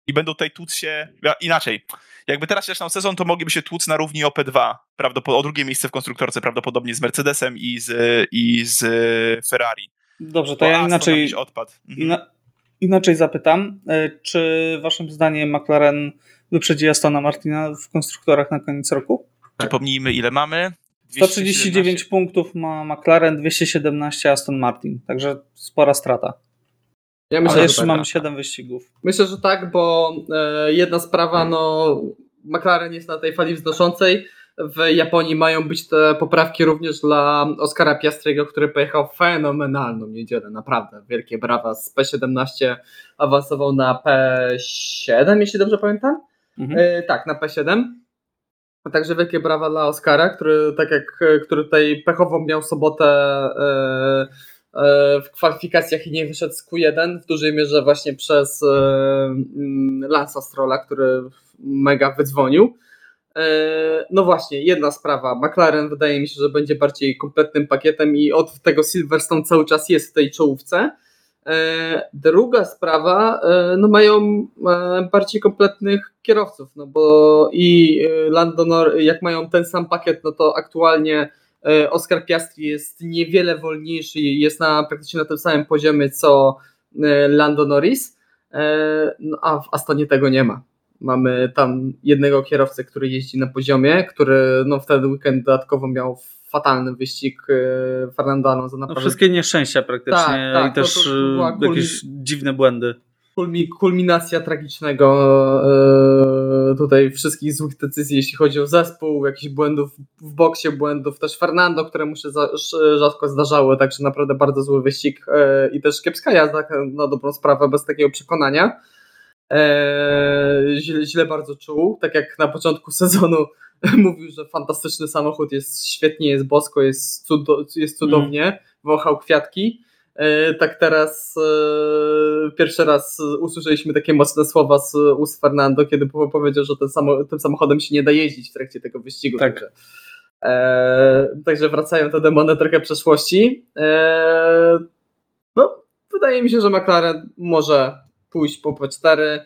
i 0.07 0.13
będą 0.13 0.33
tutaj 0.33 0.51
tłuc 0.51 0.75
się 0.75 1.09
inaczej. 1.41 1.87
Jakby 2.27 2.47
teraz 2.47 2.67
zaczynał 2.67 2.91
sezon, 2.91 3.17
to 3.17 3.25
mogliby 3.25 3.51
się 3.51 3.63
tłuc 3.63 3.87
na 3.87 3.97
równi 3.97 4.25
OP2, 4.25 4.75
prawdopodobnie 4.97 5.39
o 5.39 5.43
drugie 5.43 5.65
miejsce 5.65 5.89
w 5.89 5.91
konstruktorce, 5.91 6.41
prawdopodobnie 6.41 6.95
z 6.95 7.01
Mercedesem 7.01 7.59
i 7.59 7.79
z, 7.79 7.93
i 8.33 8.65
z 8.65 8.85
Ferrari. 9.49 9.91
Dobrze, 10.21 10.57
to 10.57 10.65
Bo 10.65 10.71
ja 10.71 10.87
inaczej, 10.87 11.35
odpad. 11.35 11.81
Mhm. 11.89 12.07
Ina, 12.07 12.27
inaczej 12.81 13.17
zapytam, 13.17 13.81
e, 13.89 14.11
czy 14.11 14.79
waszym 14.83 15.11
zdaniem 15.11 15.57
McLaren 15.57 16.13
wyprzedzi 16.53 16.89
Astona 16.89 17.21
Martina 17.21 17.71
w 17.75 17.89
konstruktorach 17.89 18.51
na 18.51 18.61
koniec 18.61 18.93
roku? 18.93 19.29
Tak. 19.41 19.53
Przypomnijmy, 19.57 20.13
ile 20.13 20.31
mamy? 20.31 20.73
139 21.09 22.05
punktów 22.05 22.55
ma 22.55 22.85
McLaren, 22.85 23.37
217 23.37 24.31
Aston 24.33 24.59
Martin, 24.59 25.01
także 25.07 25.37
spora 25.55 25.95
strata. 25.95 26.33
Ja 27.33 27.41
myślę, 27.41 27.55
Ale 27.55 27.63
jeszcze 27.63 27.81
tak. 27.83 27.89
mam 27.89 28.05
7 28.05 28.37
wyścigów. 28.37 28.83
Myślę, 29.03 29.27
że 29.27 29.39
tak, 29.39 29.71
bo 29.71 30.13
e, 30.35 30.73
jedna 30.73 30.99
sprawa, 30.99 31.45
no 31.45 32.01
McLaren 32.45 32.93
jest 32.93 33.09
na 33.09 33.19
tej 33.19 33.35
fali 33.35 33.55
wznoszącej. 33.55 34.27
W 34.59 34.91
Japonii 34.95 35.37
mają 35.37 35.69
być 35.69 35.89
te 35.89 36.15
poprawki 36.15 36.65
również 36.65 37.01
dla 37.01 37.47
Oscara 37.59 37.95
Piastriego, 37.95 38.47
który 38.47 38.69
pojechał 38.69 39.09
fenomenalną 39.17 40.07
niedzielę, 40.07 40.51
naprawdę. 40.51 41.03
Wielkie 41.09 41.39
brawa. 41.39 41.75
Z 41.75 41.95
P17 41.97 42.77
awansował 43.19 43.73
na 43.73 44.03
P7, 44.07 45.41
jeśli 45.41 45.59
dobrze 45.59 45.79
pamiętam. 45.79 46.21
Mhm. 46.59 46.81
E, 46.81 47.03
tak, 47.03 47.27
na 47.27 47.35
P7. 47.35 47.85
Także 48.93 49.15
wielkie 49.15 49.41
brawa 49.41 49.71
dla 49.71 49.87
Oscara, 49.87 50.29
który 50.29 50.73
tak 50.77 50.91
jak 50.91 51.05
który 51.47 51.65
tutaj 51.65 52.03
pechowo 52.07 52.45
miał 52.45 52.63
sobotę 52.63 53.05
e, 53.05 54.27
E, 54.27 54.29
w 55.25 55.31
kwalifikacjach 55.33 56.07
i 56.07 56.11
nie 56.11 56.27
wyszedł 56.27 56.55
z 56.55 56.69
Q1 56.69 57.21
w 57.23 57.27
dużej 57.27 57.55
mierze 57.55 57.83
właśnie 57.83 58.15
przez 58.15 58.63
e, 58.63 58.67
mm, 58.67 60.11
Lansa 60.11 60.41
Strolla, 60.41 60.79
który 60.79 61.23
mega 61.59 62.15
wydzwonił. 62.19 62.77
E, 63.37 64.07
no 64.11 64.25
właśnie, 64.25 64.63
jedna 64.63 64.91
sprawa. 64.91 65.35
McLaren 65.35 65.89
wydaje 65.89 66.21
mi 66.21 66.29
się, 66.29 66.41
że 66.43 66.49
będzie 66.49 66.75
bardziej 66.75 67.17
kompletnym 67.17 67.67
pakietem 67.67 68.17
i 68.17 68.33
od 68.33 68.61
tego 68.63 68.83
Silverstone 68.83 69.43
cały 69.43 69.65
czas 69.65 69.89
jest 69.89 70.11
w 70.11 70.13
tej 70.13 70.31
czołówce. 70.31 70.91
Druga 72.13 72.65
sprawa, 72.65 73.41
no 73.79 73.89
mają 73.89 74.47
bardziej 75.13 75.41
kompletnych 75.41 76.13
kierowców, 76.23 76.69
no 76.77 76.87
bo 76.87 77.51
i 77.53 78.01
Lando, 78.29 78.97
jak 78.97 79.23
mają 79.23 79.51
ten 79.51 79.65
sam 79.65 79.89
pakiet, 79.89 80.25
no 80.25 80.33
to 80.33 80.57
aktualnie 80.57 81.31
Oscar 81.91 82.27
Piastri 82.27 82.65
jest 82.65 83.01
niewiele 83.01 83.59
wolniejszy, 83.59 84.21
jest 84.21 84.61
na 84.61 84.85
praktycznie 84.89 85.21
na 85.21 85.27
tym 85.27 85.39
samym 85.39 85.67
poziomie 85.67 86.11
co 86.11 86.57
Lando 87.29 87.67
Norris, 87.67 88.19
no, 89.21 89.39
a 89.43 89.61
w 89.61 89.69
Astonie 89.73 90.07
tego 90.07 90.29
nie 90.29 90.45
ma. 90.45 90.63
Mamy 91.01 91.53
tam 91.55 91.93
jednego 92.03 92.43
kierowcę, 92.43 92.85
który 92.85 93.09
jeździ 93.09 93.39
na 93.39 93.47
poziomie, 93.47 94.05
który 94.05 94.65
no, 94.67 94.81
wtedy 94.81 95.07
weekend 95.07 95.45
dodatkowo 95.45 95.89
miał 95.89 96.19
fatalny 96.49 96.97
wyścig 96.97 97.43
Fernando 98.17 98.51
Alonso. 98.51 98.77
No, 98.77 98.95
wszystkie 98.95 99.29
nieszczęścia 99.29 99.83
praktycznie 99.83 100.53
tak, 100.53 100.55
tak, 100.55 100.73
i 100.73 100.75
też 100.75 100.95
to, 100.95 101.11
to, 101.37 101.57
to 101.61 101.67
jakieś 101.67 102.01
dziwne 102.05 102.53
błędy 102.53 102.95
kulminacja 103.79 104.41
tragicznego 104.41 105.09
e, 105.65 106.32
tutaj 106.75 107.11
wszystkich 107.11 107.55
złych 107.55 107.77
decyzji, 107.77 108.17
jeśli 108.17 108.37
chodzi 108.37 108.61
o 108.61 108.67
zespół, 108.67 109.27
jakichś 109.27 109.55
błędów 109.55 109.91
w 110.21 110.35
boksie, 110.35 110.71
błędów 110.71 111.19
też 111.19 111.39
Fernando, 111.39 111.85
któremu 111.85 112.17
się 112.17 112.29
rzadko 112.99 113.29
zdarzały, 113.29 113.77
także 113.77 114.05
naprawdę 114.05 114.35
bardzo 114.35 114.63
zły 114.63 114.83
wyścig 114.83 115.27
e, 115.29 115.71
i 115.73 115.81
też 115.81 116.03
kiepska 116.03 116.33
jazda 116.33 116.65
na 116.93 117.09
dobrą 117.09 117.33
sprawę, 117.33 117.69
bez 117.69 117.85
takiego 117.85 118.11
przekonania. 118.11 118.81
E, 119.53 120.65
źle, 120.79 121.07
źle 121.07 121.27
bardzo 121.27 121.57
czuł, 121.57 121.99
tak 122.01 122.15
jak 122.15 122.39
na 122.39 122.49
początku 122.49 122.91
sezonu 123.03 123.47
mówił, 123.97 124.31
że 124.31 124.45
fantastyczny 124.45 125.09
samochód 125.09 125.53
jest 125.53 125.87
świetnie, 125.87 126.31
jest 126.31 126.47
bosko, 126.47 126.83
jest, 126.83 127.27
cudo, 127.27 127.65
jest 127.77 127.99
cudownie, 127.99 128.43
mm. 128.43 128.59
wąchał 128.85 129.19
kwiatki 129.19 129.83
E, 129.83 129.92
tak 130.59 130.79
teraz 130.79 131.35
e, 131.37 132.51
pierwszy 132.51 132.85
raz 132.85 133.19
usłyszeliśmy 133.41 133.95
takie 133.95 134.15
mocne 134.15 134.45
słowa 134.45 134.79
z 134.79 134.95
ust 134.95 135.41
Fernando, 135.41 135.87
kiedy 135.87 136.07
powiedział, 136.33 136.65
że 136.65 136.75
tym 137.31 137.41
samochodem 137.41 137.81
się 137.81 137.95
nie 137.95 138.03
da 138.03 138.11
jeździć 138.11 138.51
w 138.51 138.53
trakcie 138.53 138.81
tego 138.81 139.01
wyścigu. 139.01 139.39
Tak. 139.39 139.53
Także, 139.53 139.71
e, 140.43 141.29
także 141.45 141.69
wracają 141.69 142.11
te 142.11 142.21
demony 142.21 142.57
trochę 142.57 142.81
przeszłości. 142.81 143.67
E, 143.77 144.79
no, 145.57 145.83
wydaje 146.13 146.43
mi 146.43 146.51
się, 146.51 146.61
że 146.61 146.71
McLaren 146.71 147.29
może 147.39 147.99
pójść 148.31 148.59
po 148.59 148.73
P4. 148.73 149.41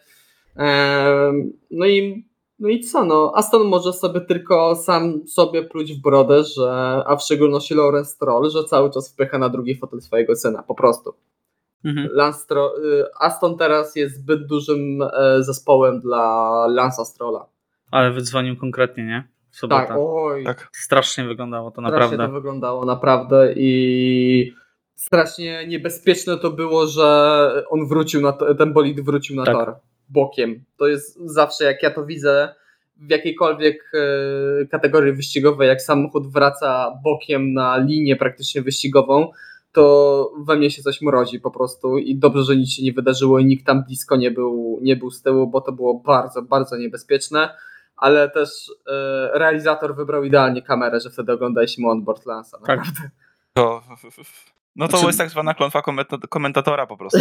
E, 0.57 1.33
no 1.71 1.87
i 1.87 2.27
no 2.59 2.69
i 2.69 2.81
co, 2.81 3.05
no, 3.05 3.33
Aston 3.35 3.67
może 3.67 3.93
sobie 3.93 4.21
tylko 4.21 4.77
sam 4.77 5.27
sobie 5.27 5.63
pluć 5.63 5.93
w 5.93 6.03
brodę, 6.03 6.45
że, 6.45 7.03
a 7.07 7.17
w 7.17 7.23
szczególności 7.23 7.75
Lawrence 7.75 8.11
Stroll, 8.11 8.51
że 8.51 8.65
cały 8.65 8.91
czas 8.91 9.13
wpycha 9.13 9.39
na 9.39 9.49
drugi 9.49 9.77
fotel 9.77 10.01
swojego 10.01 10.37
syna, 10.37 10.63
po 10.63 10.75
prostu. 10.75 11.15
Mhm. 11.85 12.09
Y, 12.09 13.05
Aston 13.21 13.57
teraz 13.57 13.97
jest 13.97 14.17
zbyt 14.17 14.47
dużym 14.47 15.03
e, 15.03 15.43
zespołem 15.43 16.01
dla 16.01 16.53
Lance'a 16.71 17.05
Strolla. 17.05 17.47
Ale 17.91 18.13
wydzwonił 18.13 18.57
konkretnie, 18.57 19.05
nie? 19.05 19.29
W 19.51 19.57
sobotę. 19.57 19.87
Tak, 19.87 19.97
oj. 19.99 20.45
Tak. 20.45 20.69
Strasznie 20.73 21.25
wyglądało 21.25 21.71
to 21.71 21.81
naprawdę. 21.81 22.07
Strasznie 22.07 22.27
to 22.27 22.33
wyglądało 22.33 22.85
naprawdę 22.85 23.53
i 23.57 24.55
strasznie 24.95 25.67
niebezpieczne 25.67 26.39
to 26.39 26.51
było, 26.51 26.87
że 26.87 27.65
on 27.71 27.89
wrócił 27.89 28.21
na 28.21 28.33
ten 28.33 28.73
bolid 28.73 29.01
wrócił 29.01 29.37
na 29.37 29.45
tak. 29.45 29.55
tor 29.55 29.77
bokiem. 30.09 30.65
To 30.77 30.87
jest 30.87 31.19
zawsze, 31.25 31.65
jak 31.65 31.83
ja 31.83 31.91
to 31.91 32.07
widzę 32.07 32.55
w 32.97 33.11
jakiejkolwiek 33.11 33.93
e, 33.95 34.67
kategorii 34.67 35.13
wyścigowej, 35.13 35.69
jak 35.69 35.83
samochód 35.83 36.33
wraca 36.33 36.93
bokiem 37.05 37.53
na 37.53 37.77
linię 37.77 38.17
praktycznie 38.17 38.63
wyścigową, 38.63 39.31
to 39.73 40.33
we 40.39 40.57
mnie 40.57 40.71
się 40.71 40.83
coś 40.83 41.03
mrozi 41.03 41.41
po 41.41 41.51
prostu 41.51 41.99
i 41.99 42.17
dobrze, 42.17 42.43
że 42.43 42.57
nic 42.57 42.73
się 42.73 42.83
nie 42.83 42.93
wydarzyło 42.93 43.39
i 43.39 43.47
nikt 43.47 43.67
tam 43.67 43.85
blisko 43.85 44.17
nie 44.17 44.31
był, 44.31 44.79
nie 44.83 44.97
był 44.97 45.11
z 45.11 45.23
tyłu, 45.23 45.47
bo 45.47 45.61
to 45.61 45.73
było 45.73 45.95
bardzo, 45.95 46.43
bardzo 46.43 46.77
niebezpieczne, 46.77 47.55
ale 47.97 48.31
też 48.31 48.49
e, 48.87 49.39
realizator 49.39 49.97
wybrał 49.97 50.25
idealnie 50.25 50.63
kamerę, 50.63 51.01
że 51.01 51.11
wtedy 51.11 51.33
oglądaliśmy 51.33 51.89
onboard 51.89 52.25
tak. 52.25 52.61
naprawdę. 52.61 53.01
Tak. 53.03 53.11
To, 53.53 53.83
no 54.77 54.89
to 54.89 54.91
znaczy... 54.91 55.07
jest 55.07 55.19
tak 55.19 55.31
zwana 55.31 55.55
klątwa 55.55 55.83
komentatora 56.29 56.87
po 56.87 56.97
prostu. 56.97 57.19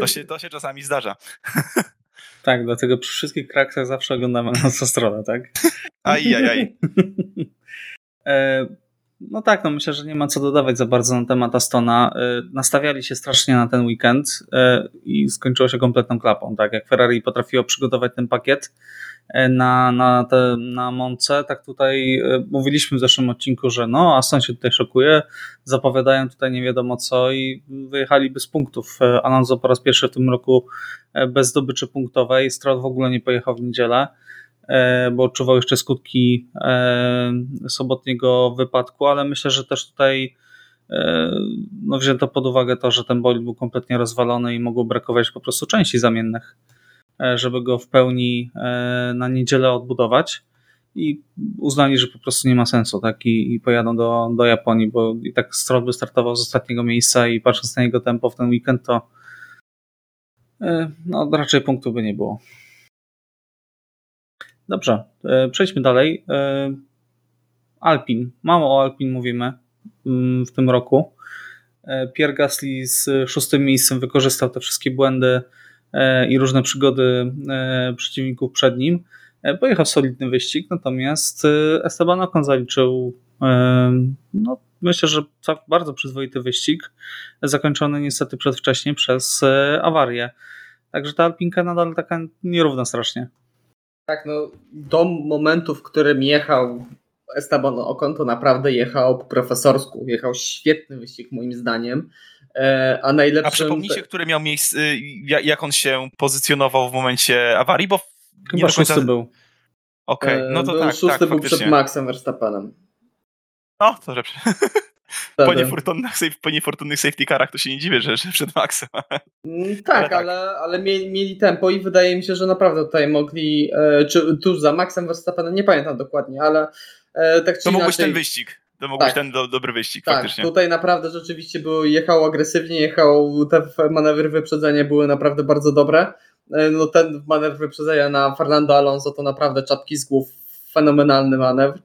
To 0.00 0.06
się, 0.06 0.24
to 0.24 0.38
się 0.38 0.48
czasami 0.48 0.82
zdarza. 0.82 1.16
Tak, 2.42 2.64
dlatego 2.64 2.98
przy 2.98 3.12
wszystkich 3.12 3.48
kraksach 3.48 3.86
zawsze 3.86 4.14
oglądamy 4.14 4.52
na 4.64 4.70
stronę, 4.70 5.22
tak? 5.24 5.42
Aj, 6.02 6.34
aj, 6.34 6.48
aj. 6.48 6.76
No 9.20 9.42
tak, 9.42 9.64
no 9.64 9.70
myślę, 9.70 9.92
że 9.92 10.04
nie 10.04 10.14
ma 10.14 10.26
co 10.26 10.40
dodawać 10.40 10.78
za 10.78 10.86
bardzo 10.86 11.20
na 11.20 11.26
temat 11.26 11.54
Astona. 11.54 12.10
E, 12.16 12.42
nastawiali 12.52 13.02
się 13.02 13.14
strasznie 13.14 13.54
na 13.54 13.66
ten 13.68 13.86
weekend 13.86 14.26
e, 14.52 14.88
i 15.04 15.28
skończyło 15.28 15.68
się 15.68 15.78
kompletną 15.78 16.18
klapą. 16.18 16.56
Tak, 16.56 16.72
jak 16.72 16.88
Ferrari 16.88 17.22
potrafiło 17.22 17.64
przygotować 17.64 18.12
ten 18.16 18.28
pakiet 18.28 18.74
na, 19.50 19.92
na, 19.92 20.24
te, 20.30 20.56
na 20.58 20.90
Monce, 20.90 21.44
tak 21.48 21.64
tutaj 21.64 22.22
mówiliśmy 22.50 22.98
w 22.98 23.00
zeszłym 23.00 23.30
odcinku, 23.30 23.70
że 23.70 23.86
no, 23.86 24.16
Aston 24.16 24.40
się 24.40 24.54
tutaj 24.54 24.72
szokuje, 24.72 25.22
zapowiadają 25.64 26.28
tutaj 26.28 26.50
nie 26.50 26.62
wiadomo 26.62 26.96
co 26.96 27.32
i 27.32 27.62
wyjechali 27.68 28.30
bez 28.30 28.46
punktów. 28.46 28.98
Alonso 29.22 29.58
po 29.58 29.68
raz 29.68 29.80
pierwszy 29.80 30.08
w 30.08 30.10
tym 30.10 30.30
roku 30.30 30.66
bez 31.28 31.48
zdobyczy 31.48 31.86
punktowej. 31.86 32.50
Stroll 32.50 32.80
w 32.80 32.84
ogóle 32.84 33.10
nie 33.10 33.20
pojechał 33.20 33.56
w 33.56 33.60
niedzielę, 33.60 34.08
bo 35.12 35.24
odczuwał 35.24 35.56
jeszcze 35.56 35.76
skutki 35.76 36.48
e, 36.54 37.32
sobotniego 37.68 38.54
wypadku, 38.58 39.06
ale 39.06 39.24
myślę, 39.24 39.50
że 39.50 39.64
też 39.64 39.90
tutaj 39.90 40.36
e, 40.90 41.30
no, 41.82 41.98
wzięto 41.98 42.28
pod 42.28 42.46
uwagę 42.46 42.76
to, 42.76 42.90
że 42.90 43.04
ten 43.04 43.22
bolid 43.22 43.42
był 43.42 43.54
kompletnie 43.54 43.98
rozwalony 43.98 44.54
i 44.54 44.60
mogło 44.60 44.84
brakować 44.84 45.30
po 45.30 45.40
prostu 45.40 45.66
części 45.66 45.98
zamiennych, 45.98 46.56
żeby 47.34 47.62
go 47.62 47.78
w 47.78 47.88
pełni 47.88 48.50
na 49.14 49.28
niedzielę 49.28 49.72
odbudować 49.72 50.42
i 50.94 51.22
uznali, 51.58 51.98
że 51.98 52.06
po 52.06 52.18
prostu 52.18 52.48
nie 52.48 52.54
ma 52.54 52.66
sensu, 52.66 53.00
tak, 53.00 53.26
i, 53.26 53.54
i 53.54 53.60
pojadą 53.60 53.96
do, 53.96 54.30
do 54.36 54.44
Japonii, 54.44 54.90
bo 54.90 55.14
i 55.22 55.32
tak 55.32 55.54
Stroll 55.54 55.92
startował 55.92 56.36
z 56.36 56.40
ostatniego 56.40 56.82
miejsca 56.82 57.28
i 57.28 57.40
patrząc 57.40 57.76
na 57.76 57.82
jego 57.82 58.00
tempo 58.00 58.30
w 58.30 58.36
ten 58.36 58.48
weekend, 58.48 58.86
to 58.86 59.08
E, 60.60 60.90
no, 61.06 61.30
raczej 61.32 61.60
punktu 61.60 61.92
by 61.92 62.02
nie 62.02 62.14
było. 62.14 62.38
Dobrze, 64.68 65.04
e, 65.24 65.48
przejdźmy 65.48 65.82
dalej. 65.82 66.24
E, 66.28 66.74
Alpin. 67.80 68.30
Mało 68.42 68.76
o 68.76 68.82
Alpin 68.82 69.12
mówimy 69.12 69.52
mm, 70.06 70.46
w 70.46 70.52
tym 70.52 70.70
roku. 70.70 71.14
Pierre 72.14 72.34
Gasly 72.34 72.86
z 72.86 73.30
szóstym 73.30 73.64
miejscem 73.64 74.00
wykorzystał 74.00 74.50
te 74.50 74.60
wszystkie 74.60 74.90
błędy 74.90 75.42
i 76.28 76.38
różne 76.38 76.62
przygody 76.62 77.32
przeciwników 77.96 78.52
przed 78.52 78.78
nim. 78.78 79.04
Pojechał 79.60 79.86
solidny 79.86 80.30
wyścig, 80.30 80.70
natomiast 80.70 81.42
Esteban 81.84 82.20
Ocon 82.20 82.44
zaliczył 82.44 83.14
no, 84.34 84.60
myślę, 84.82 85.08
że 85.08 85.22
bardzo 85.68 85.94
przyzwoity 85.94 86.42
wyścig, 86.42 86.92
zakończony 87.42 88.00
niestety 88.00 88.36
przedwcześnie 88.36 88.94
przez 88.94 89.42
e, 89.42 89.80
awarię. 89.82 90.30
Także 90.90 91.12
ta 91.12 91.24
Alpinka 91.24 91.64
nadal 91.64 91.94
taka 91.94 92.20
nierówna 92.42 92.84
strasznie. 92.84 93.28
Tak, 94.06 94.26
no 94.26 94.50
do 94.72 95.04
momentu, 95.04 95.74
w 95.74 95.82
którym 95.82 96.22
jechał 96.22 96.86
Esteban 97.36 97.74
Ocon, 97.78 98.14
to 98.14 98.24
naprawdę 98.24 98.72
jechał 98.72 99.18
po 99.18 99.24
profesorsku. 99.24 100.04
Jechał 100.08 100.34
świetny 100.34 100.96
wyścig 100.96 101.32
moim 101.32 101.52
zdaniem. 101.52 102.10
E, 102.54 102.98
a 103.02 103.12
najlepszym... 103.12 103.48
A 103.48 103.50
przypomnijcie, 103.50 104.02
który 104.02 104.26
miał 104.26 104.40
miejsce, 104.40 104.78
y, 104.78 105.00
jak 105.42 105.62
on 105.62 105.72
się 105.72 106.08
pozycjonował 106.16 106.90
w 106.90 106.92
momencie 106.92 107.58
awarii, 107.58 107.88
bo 107.88 108.14
Chyba 108.50 108.68
szósty 108.68 109.00
był. 109.00 109.30
Okej, 110.06 110.36
okay, 110.36 110.50
no 110.50 110.62
to 110.62 110.72
był 110.72 110.80
tak. 110.80 110.94
Szósty 110.94 111.18
tak, 111.18 111.18
był 111.18 111.28
faktycznie. 111.28 111.58
przed 111.58 111.70
Maxem 111.70 112.06
Verstappenem. 112.06 112.74
No, 113.80 113.98
to 114.06 114.14
lepsze. 114.14 114.40
Po 115.36 115.54
niefortunnych, 115.54 116.12
po 116.42 116.50
niefortunnych 116.50 117.00
safety 117.00 117.24
carach 117.24 117.50
to 117.50 117.58
się 117.58 117.70
nie 117.70 117.78
dziwię, 117.78 118.00
że, 118.00 118.16
że 118.16 118.28
przed 118.32 118.54
Maxem. 118.54 118.88
Mm, 119.44 119.82
tak, 119.82 119.96
ale, 119.96 120.08
tak. 120.08 120.12
ale, 120.12 120.56
ale 120.58 120.82
mieli, 120.82 121.10
mieli, 121.10 121.36
tempo 121.36 121.70
i 121.70 121.80
wydaje 121.80 122.16
mi 122.16 122.22
się, 122.22 122.36
że 122.36 122.46
naprawdę 122.46 122.84
tutaj 122.84 123.08
mogli, 123.08 123.70
e, 123.74 124.04
czy 124.04 124.36
tuż 124.42 124.60
za 124.60 124.72
Maxem 124.72 125.06
Verstappenem, 125.06 125.54
nie 125.54 125.64
pamiętam 125.64 125.96
dokładnie, 125.96 126.42
ale 126.42 126.68
e, 127.14 127.40
tak 127.40 127.58
czy 127.58 127.64
To 127.64 127.72
mógł 127.72 127.86
być 127.86 127.96
ten 127.96 128.12
wyścig. 128.12 128.60
To 128.80 128.88
mógł 128.88 128.98
tak. 128.98 129.08
być 129.08 129.14
ten 129.14 129.30
do, 129.30 129.48
dobry 129.48 129.72
wyścig, 129.72 130.04
tak, 130.04 130.14
faktycznie. 130.14 130.44
tutaj 130.44 130.68
naprawdę 130.68 131.10
rzeczywiście 131.10 131.58
był, 131.58 131.84
jechał 131.84 132.24
agresywnie, 132.24 132.80
jechał, 132.80 133.46
te 133.46 133.62
manewry 133.90 134.28
wyprzedzenia 134.28 134.84
były 134.84 135.06
naprawdę 135.06 135.44
bardzo 135.44 135.72
dobre. 135.72 136.12
E, 136.52 136.70
no 136.70 136.86
ten 136.86 137.22
manewr 137.26 137.58
wyprzedzenia 137.58 138.08
na 138.08 138.34
Fernando 138.34 138.76
Alonso 138.76 139.10
to 139.10 139.22
naprawdę 139.22 139.62
czapki 139.62 139.96
z 139.96 140.04
głów, 140.04 140.28
fenomenalny 140.72 141.38
manewr. 141.38 141.78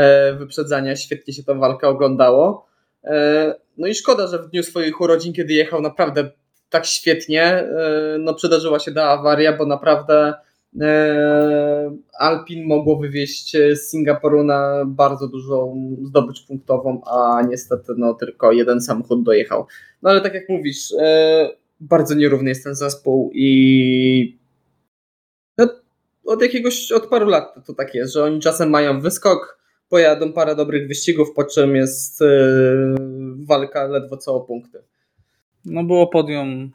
E, 0.00 0.34
wyprzedzania. 0.34 0.96
Świetnie 0.96 1.34
się 1.34 1.42
ta 1.42 1.54
walka 1.54 1.88
oglądało. 1.88 2.66
E, 3.04 3.54
no 3.78 3.86
i 3.86 3.94
szkoda, 3.94 4.26
że 4.26 4.38
w 4.38 4.48
dniu 4.48 4.62
swoich 4.62 5.00
urodzin, 5.00 5.32
kiedy 5.32 5.52
jechał 5.52 5.80
naprawdę 5.82 6.30
tak 6.70 6.86
świetnie, 6.86 7.42
e, 7.44 8.16
no 8.18 8.34
przydarzyła 8.34 8.78
się 8.78 8.92
ta 8.92 9.04
awaria, 9.04 9.56
bo 9.56 9.66
naprawdę 9.66 10.34
Alpin 12.18 12.66
mogło 12.66 12.96
wywieźć 12.98 13.56
z 13.72 13.90
Singapuru 13.90 14.44
na 14.44 14.84
bardzo 14.86 15.28
dużą 15.28 15.86
zdobycz 16.02 16.46
punktową, 16.46 17.02
a 17.04 17.42
niestety 17.42 17.92
no, 17.96 18.14
tylko 18.14 18.52
jeden 18.52 18.80
samochód 18.80 19.22
dojechał. 19.22 19.66
No 20.02 20.10
ale 20.10 20.20
tak 20.20 20.34
jak 20.34 20.48
mówisz, 20.48 20.94
bardzo 21.80 22.14
nierówny 22.14 22.48
jest 22.48 22.64
ten 22.64 22.74
zespół 22.74 23.30
i 23.34 24.38
no, 25.58 25.68
od 26.24 26.42
jakiegoś, 26.42 26.92
od 26.92 27.06
paru 27.06 27.26
lat 27.26 27.66
to 27.66 27.74
tak 27.74 27.94
jest, 27.94 28.12
że 28.12 28.24
oni 28.24 28.40
czasem 28.40 28.70
mają 28.70 29.00
wyskok, 29.00 29.59
pojadą 29.90 30.32
parę 30.32 30.56
dobrych 30.56 30.88
wyścigów, 30.88 31.32
po 31.36 31.44
czym 31.44 31.76
jest 31.76 32.20
yy, 32.20 32.94
walka 33.46 33.86
ledwo 33.86 34.16
co 34.16 34.34
o 34.34 34.40
punkty. 34.40 34.78
No 35.64 35.84
było 35.84 36.06
podium 36.06 36.70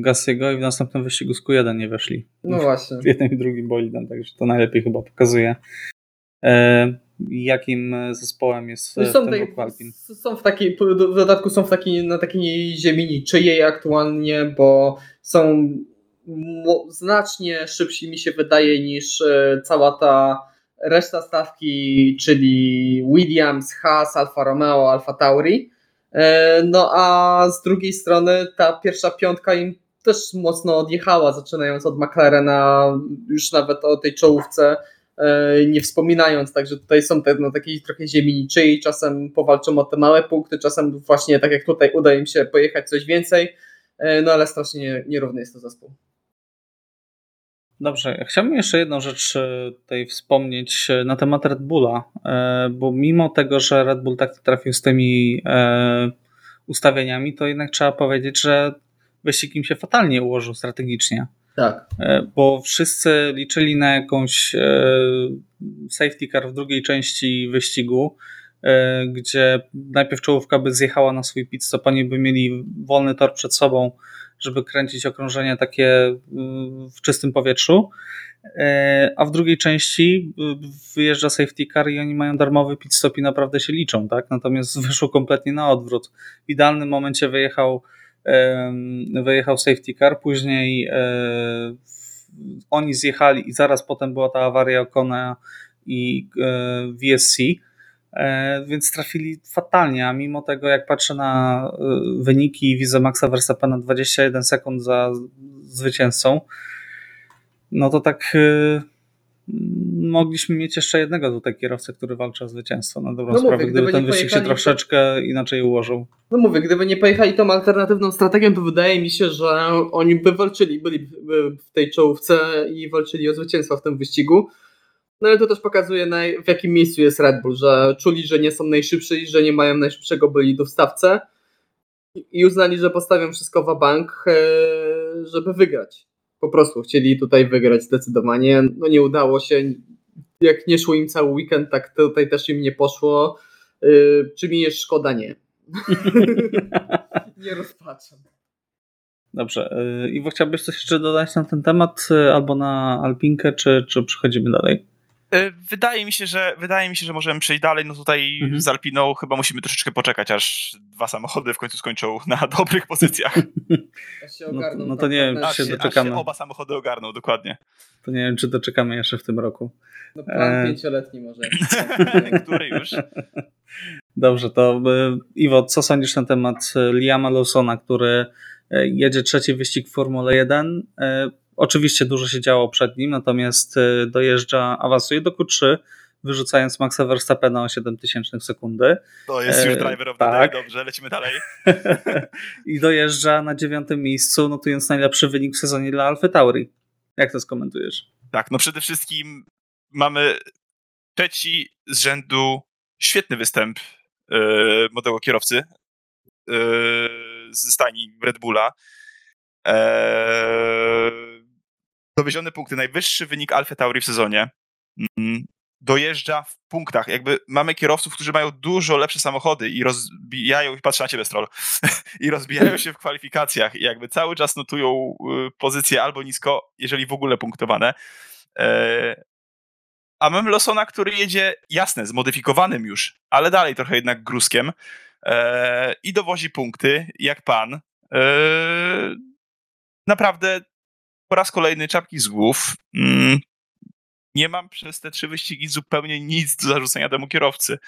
Gassiego 0.00 0.50
i 0.50 0.56
w 0.56 0.60
następnym 0.60 1.04
wyścigu 1.04 1.34
z 1.34 1.44
Q1 1.44 1.76
nie 1.76 1.88
weszli. 1.88 2.26
No 2.44 2.58
właśnie. 2.58 2.96
W 2.96 3.04
jednym 3.04 3.32
i 3.32 3.36
drugim 3.36 3.68
bolidem, 3.68 4.08
także 4.08 4.32
to 4.38 4.46
najlepiej 4.46 4.82
chyba 4.82 5.02
pokazuje. 5.02 5.56
E, 6.44 6.98
jakim 7.30 7.94
zespołem 8.10 8.68
jest 8.68 8.86
są, 9.12 9.26
tej, 9.26 9.54
są 10.14 10.36
w 10.36 10.42
takiej, 10.42 10.76
w 11.10 11.14
dodatku 11.14 11.50
są 11.50 11.64
w 11.64 11.70
takiej, 11.70 12.06
na 12.06 12.18
takiej 12.18 12.76
ziemi 12.76 13.06
niczyjej 13.06 13.62
aktualnie, 13.62 14.54
bo 14.56 14.98
są 15.22 15.68
znacznie 16.88 17.66
szybsi 17.66 18.10
mi 18.10 18.18
się 18.18 18.32
wydaje 18.32 18.82
niż 18.82 19.20
e, 19.20 19.60
cała 19.64 19.92
ta 19.92 20.38
reszta 20.82 21.22
stawki, 21.22 22.16
czyli 22.20 23.02
Williams, 23.14 23.72
Haas, 23.72 24.16
Alfa 24.16 24.44
Romeo, 24.44 24.92
Alfa 24.92 25.12
Tauri. 25.12 25.70
E, 26.12 26.62
no 26.64 26.90
a 26.94 27.50
z 27.50 27.62
drugiej 27.62 27.92
strony 27.92 28.46
ta 28.56 28.72
pierwsza 28.72 29.10
piątka 29.10 29.54
im 29.54 29.74
też 30.02 30.34
mocno 30.34 30.78
odjechała, 30.78 31.32
zaczynając 31.32 31.86
od 31.86 31.98
McLarena, 31.98 32.92
już 33.28 33.52
nawet 33.52 33.84
o 33.84 33.96
tej 33.96 34.14
czołówce 34.14 34.76
e, 35.18 35.66
nie 35.66 35.80
wspominając, 35.80 36.52
także 36.52 36.76
tutaj 36.76 37.02
są 37.02 37.22
te 37.22 37.34
no, 37.34 37.50
takie 37.52 37.80
trochę 37.80 38.08
ziemi 38.08 38.34
niczyjej, 38.34 38.80
czasem 38.80 39.32
powalczą 39.32 39.78
o 39.78 39.84
te 39.84 39.96
małe 39.96 40.22
punkty, 40.22 40.58
czasem 40.58 40.98
właśnie 40.98 41.38
tak 41.38 41.50
jak 41.50 41.64
tutaj 41.64 41.90
uda 41.94 42.14
im 42.14 42.26
się 42.26 42.44
pojechać 42.44 42.88
coś 42.88 43.04
więcej, 43.04 43.56
no 44.22 44.32
ale 44.32 44.46
strasznie 44.46 45.04
nierówny 45.08 45.40
jest 45.40 45.52
to 45.52 45.58
zespół. 45.58 45.90
Dobrze, 47.80 48.24
chciałbym 48.28 48.54
jeszcze 48.54 48.78
jedną 48.78 49.00
rzecz 49.00 49.36
e, 49.36 49.72
tutaj 49.72 50.06
wspomnieć 50.06 50.90
e, 50.90 51.04
na 51.04 51.16
temat 51.16 51.44
Red 51.44 51.62
Bulla, 51.62 52.04
e, 52.24 52.68
bo 52.72 52.92
mimo 52.92 53.28
tego, 53.28 53.60
że 53.60 53.84
Red 53.84 54.02
Bull 54.02 54.16
tak 54.16 54.38
trafił 54.38 54.72
z 54.72 54.82
tymi 54.82 55.42
ustawieniami, 56.66 57.34
to 57.34 57.46
jednak 57.46 57.70
trzeba 57.70 57.92
powiedzieć, 57.92 58.40
że 58.40 58.74
wyścig 59.24 59.56
im 59.56 59.64
się 59.64 59.76
fatalnie 59.76 60.22
ułożył 60.22 60.54
strategicznie. 60.54 61.26
Tak. 61.56 61.86
Bo 62.34 62.62
wszyscy 62.64 63.32
liczyli 63.34 63.76
na 63.76 63.94
jakąś 63.94 64.56
safety 65.90 66.28
car 66.32 66.48
w 66.48 66.54
drugiej 66.54 66.82
części 66.82 67.48
wyścigu, 67.48 68.16
gdzie 69.08 69.60
najpierw 69.74 70.22
czołówka 70.22 70.58
by 70.58 70.74
zjechała 70.74 71.12
na 71.12 71.22
swój 71.22 71.46
pit 71.46 71.64
stop, 71.64 71.86
oni 71.86 72.04
by 72.04 72.18
mieli 72.18 72.64
wolny 72.86 73.14
tor 73.14 73.34
przed 73.34 73.54
sobą, 73.54 73.92
żeby 74.40 74.64
kręcić 74.64 75.06
okrążenia 75.06 75.56
takie 75.56 76.08
y, 76.08 76.18
w 76.96 77.00
czystym 77.02 77.32
powietrzu. 77.32 77.90
Y, 78.44 78.50
a 79.16 79.24
w 79.24 79.30
drugiej 79.30 79.58
części 79.58 80.32
y, 80.38 80.42
wyjeżdża 80.96 81.30
safety 81.30 81.66
car 81.72 81.90
i 81.90 81.98
oni 81.98 82.14
mają 82.14 82.36
darmowy 82.36 82.76
pit 82.76 82.94
stop 82.94 83.18
i 83.18 83.22
naprawdę 83.22 83.60
się 83.60 83.72
liczą, 83.72 84.08
tak? 84.08 84.30
Natomiast 84.30 84.80
wyszło 84.86 85.08
kompletnie 85.08 85.52
na 85.52 85.70
odwrót. 85.70 86.12
W 86.46 86.50
idealnym 86.50 86.88
momencie 86.88 87.28
wyjechał, 87.28 87.82
wyjechał 89.24 89.58
safety 89.58 89.94
car, 89.94 90.20
później 90.20 90.90
oni 92.70 92.94
zjechali 92.94 93.48
i 93.48 93.52
zaraz 93.52 93.86
potem 93.86 94.14
była 94.14 94.28
ta 94.28 94.40
awaria 94.40 94.80
Okona 94.80 95.36
i 95.86 96.28
VSC 97.02 97.38
E, 97.40 97.67
więc 98.66 98.92
trafili 98.92 99.40
fatalnie, 99.54 100.08
a 100.08 100.12
mimo 100.12 100.42
tego 100.42 100.68
jak 100.68 100.86
patrzę 100.86 101.14
na 101.14 101.62
e, 101.72 102.22
wyniki 102.22 102.76
widzę 102.76 103.00
Maxa 103.00 103.28
Verstappena 103.28 103.78
21 103.78 104.42
sekund 104.44 104.82
za 104.82 105.12
zwycięzcą, 105.62 106.40
no 107.72 107.90
to 107.90 108.00
tak 108.00 108.32
e, 108.34 108.82
mogliśmy 110.00 110.56
mieć 110.56 110.76
jeszcze 110.76 110.98
jednego 110.98 111.30
tutaj 111.30 111.56
kierowcę, 111.56 111.92
który 111.92 112.16
walczy 112.16 112.44
o 112.44 112.48
zwycięstwo 112.48 113.00
na 113.00 113.14
dobrą 113.14 113.32
no 113.32 113.38
sprawę, 113.38 113.56
mówię, 113.56 113.72
gdyby 113.72 113.92
ten 113.92 114.06
wyścig 114.06 114.30
się 114.30 114.40
troszeczkę 114.40 115.26
inaczej 115.26 115.62
ułożył. 115.62 116.06
No 116.30 116.38
mówię, 116.38 116.60
gdyby 116.60 116.86
nie 116.86 116.96
pojechali 116.96 117.32
tą 117.32 117.50
alternatywną 117.50 118.12
strategią, 118.12 118.54
to 118.54 118.60
wydaje 118.60 119.02
mi 119.02 119.10
się, 119.10 119.30
że 119.30 119.48
oni 119.92 120.16
by 120.16 120.32
walczyli, 120.32 120.80
byli 120.80 121.08
w 121.68 121.72
tej 121.72 121.90
czołówce 121.90 122.38
i 122.74 122.90
walczyli 122.90 123.28
o 123.28 123.34
zwycięstwo 123.34 123.76
w 123.76 123.82
tym 123.82 123.98
wyścigu. 123.98 124.48
No 125.20 125.28
ale 125.28 125.38
to 125.38 125.46
też 125.46 125.60
pokazuje, 125.60 126.06
na, 126.06 126.16
w 126.44 126.48
jakim 126.48 126.72
miejscu 126.72 127.00
jest 127.00 127.20
Red 127.20 127.42
Bull, 127.42 127.56
że 127.56 127.96
czuli, 128.00 128.26
że 128.26 128.38
nie 128.38 128.52
są 128.52 128.66
najszybsi, 128.66 129.26
że 129.26 129.42
nie 129.42 129.52
mają 129.52 129.76
najszybszego 129.76 130.30
bolidu 130.30 130.64
w 130.64 130.68
stawce 130.68 131.20
i 132.32 132.46
uznali, 132.46 132.78
że 132.78 132.90
postawią 132.90 133.32
wszystko 133.32 133.62
w 133.62 133.80
bank, 133.80 134.24
e, 134.26 134.34
żeby 135.24 135.52
wygrać. 135.52 136.06
Po 136.40 136.48
prostu 136.48 136.82
chcieli 136.82 137.18
tutaj 137.18 137.48
wygrać 137.48 137.82
zdecydowanie. 137.82 138.62
No 138.76 138.88
nie 138.88 139.02
udało 139.02 139.40
się. 139.40 139.74
Jak 140.40 140.66
nie 140.66 140.78
szło 140.78 140.94
im 140.94 141.08
cały 141.08 141.30
weekend, 141.30 141.70
tak 141.70 141.94
tutaj 141.96 142.28
też 142.28 142.48
im 142.48 142.60
nie 142.60 142.72
poszło. 142.72 143.38
E, 143.82 143.88
czy 144.38 144.48
mi 144.48 144.60
jest 144.60 144.78
szkoda? 144.80 145.12
Nie. 145.12 145.34
nie 147.44 147.54
rozpaczam. 147.54 148.18
Dobrze. 149.34 149.70
E, 149.70 150.08
Iwo, 150.10 150.30
chciałbyś 150.30 150.62
coś 150.62 150.74
jeszcze 150.74 150.98
dodać 150.98 151.34
na 151.34 151.44
ten 151.44 151.62
temat 151.62 152.08
albo 152.32 152.54
na 152.54 153.00
Alpinkę, 153.04 153.52
czy, 153.52 153.84
czy 153.88 154.02
przechodzimy 154.02 154.50
dalej? 154.50 154.86
E, 155.30 155.50
wydaje 155.70 156.04
mi 156.04 156.12
się, 156.12 156.26
że 156.26 156.54
wydaje 156.58 156.88
mi 156.88 156.96
się, 156.96 157.06
że 157.06 157.12
możemy 157.12 157.40
przejść 157.40 157.62
dalej. 157.62 157.84
No 157.84 157.94
tutaj 157.94 158.40
mhm. 158.42 158.60
z 158.60 158.68
Alpiną 158.68 159.14
chyba 159.14 159.36
musimy 159.36 159.60
troszeczkę 159.60 159.92
poczekać, 159.92 160.30
aż 160.30 160.76
dwa 160.94 161.08
samochody 161.08 161.54
w 161.54 161.58
końcu 161.58 161.76
skończą 161.76 162.18
na 162.26 162.36
dobrych 162.58 162.86
pozycjach. 162.86 163.38
no, 164.52 164.60
no, 164.86 164.96
to 164.96 165.08
nie 165.08 165.16
wiem, 165.16 165.38
czy 165.48 165.56
się, 165.56 165.64
się 165.64 165.76
doczekamy. 165.76 166.10
Się 166.10 166.16
oba 166.16 166.34
samochody 166.34 166.74
ogarną, 166.74 167.12
dokładnie. 167.12 167.56
To 168.04 168.10
nie 168.10 168.20
wiem, 168.20 168.36
czy 168.36 168.48
doczekamy 168.48 168.96
jeszcze 168.96 169.18
w 169.18 169.22
tym 169.22 169.38
roku. 169.40 169.70
No 170.16 170.22
plan 170.22 170.54
e... 170.54 170.66
pięcioletni 170.66 171.20
może. 171.20 171.40
Który 172.44 172.68
już? 172.68 172.90
Dobrze, 174.16 174.50
to 174.50 174.82
e, 174.86 175.18
Iwo, 175.34 175.62
co 175.62 175.82
sądzisz 175.82 176.16
na 176.16 176.24
temat 176.24 176.74
Liama 176.92 177.30
Lawsona, 177.30 177.76
który 177.76 178.26
jedzie 178.70 179.22
trzeci 179.22 179.54
wyścig 179.54 179.88
w 179.88 179.92
Formule 179.92 180.36
1? 180.36 180.82
Oczywiście 181.58 182.04
dużo 182.04 182.28
się 182.28 182.40
działo 182.40 182.68
przed 182.68 182.96
nim, 182.96 183.10
natomiast 183.10 183.76
y, 183.76 184.06
dojeżdża, 184.06 184.78
awansuje 184.78 185.20
do 185.20 185.30
Q3, 185.30 185.78
wyrzucając 186.24 186.80
Maxa 186.80 187.04
Verstappena 187.04 187.62
o 187.62 187.68
7000 187.68 188.40
sekundy. 188.40 188.96
To 189.26 189.42
jest 189.42 189.66
już 189.66 189.74
e, 189.74 189.76
driver 189.76 190.08
of 190.08 190.18
the 190.18 190.24
tak. 190.24 190.52
day, 190.52 190.62
dobrze, 190.62 190.84
lecimy 190.84 191.08
dalej. 191.08 191.32
I 192.66 192.80
dojeżdża 192.80 193.42
na 193.42 193.54
dziewiątym 193.54 194.02
miejscu, 194.02 194.48
notując 194.48 194.88
najlepszy 194.88 195.28
wynik 195.28 195.54
w 195.54 195.58
sezonie 195.58 195.90
dla 195.90 196.04
Alfa 196.04 196.28
Tauri. 196.28 196.70
Jak 197.16 197.32
to 197.32 197.40
skomentujesz? 197.40 198.06
Tak, 198.30 198.50
no 198.50 198.58
przede 198.58 198.80
wszystkim 198.80 199.44
mamy 199.90 200.38
trzeci 201.14 201.68
z 201.86 201.98
rzędu 201.98 202.60
świetny 202.98 203.36
występ 203.36 203.78
yy, 204.30 204.88
młodego 204.92 205.18
kierowcy 205.18 205.62
yy, 206.46 206.54
ze 207.50 207.70
stajni 207.70 208.12
Red 208.22 208.38
Bulla. 208.38 208.72
Eee, 209.64 211.27
dowiezione 212.18 212.52
punkty, 212.52 212.76
najwyższy 212.76 213.26
wynik 213.26 213.52
Alfa 213.52 213.74
Tauri 213.74 214.00
w 214.00 214.04
sezonie. 214.04 214.50
Mm, 215.18 215.44
dojeżdża 215.80 216.42
w 216.42 216.56
punktach. 216.68 217.08
Jakby 217.08 217.38
mamy 217.48 217.74
kierowców, 217.74 218.14
którzy 218.14 218.32
mają 218.32 218.50
dużo 218.50 218.96
lepsze 218.96 219.20
samochody 219.20 219.68
i 219.68 219.84
rozbijają, 219.84 220.76
patrzę 220.82 221.04
na 221.04 221.08
ciebie, 221.08 221.24
Stroll, 221.24 221.46
i 222.20 222.30
rozbijają 222.30 222.76
się 222.76 222.92
w 222.92 222.98
kwalifikacjach 222.98 223.74
i 223.74 223.82
jakby 223.82 224.08
cały 224.08 224.36
czas 224.36 224.56
notują 224.56 225.16
y, 225.48 225.50
pozycje 225.58 226.02
albo 226.02 226.22
nisko, 226.22 226.72
jeżeli 226.78 227.06
w 227.06 227.12
ogóle 227.12 227.36
punktowane. 227.36 227.94
E, 228.58 229.24
a 230.20 230.30
mamy 230.30 230.50
Losona, 230.50 230.86
który 230.86 231.14
jedzie, 231.14 231.54
jasne, 231.70 232.06
zmodyfikowanym 232.06 232.86
już, 232.86 233.20
ale 233.30 233.50
dalej 233.50 233.74
trochę 233.74 233.94
jednak 233.94 234.22
gruskiem 234.22 234.72
e, 235.26 235.94
i 236.02 236.12
dowozi 236.12 236.50
punkty, 236.50 237.06
jak 237.18 237.42
pan. 237.42 237.80
E, 238.14 238.20
naprawdę 240.06 240.60
po 241.28 241.34
raz 241.34 241.50
kolejny 241.50 241.88
czapki 241.88 242.18
z 242.18 242.28
głów. 242.28 242.76
Mm, 242.94 243.38
nie 244.34 244.48
mam 244.48 244.68
przez 244.68 245.00
te 245.00 245.10
trzy 245.10 245.28
wyścigi 245.28 245.68
zupełnie 245.68 246.20
nic 246.20 246.56
do 246.56 246.68
zarzucenia 246.68 247.08
temu 247.08 247.28
kierowcy. 247.28 247.78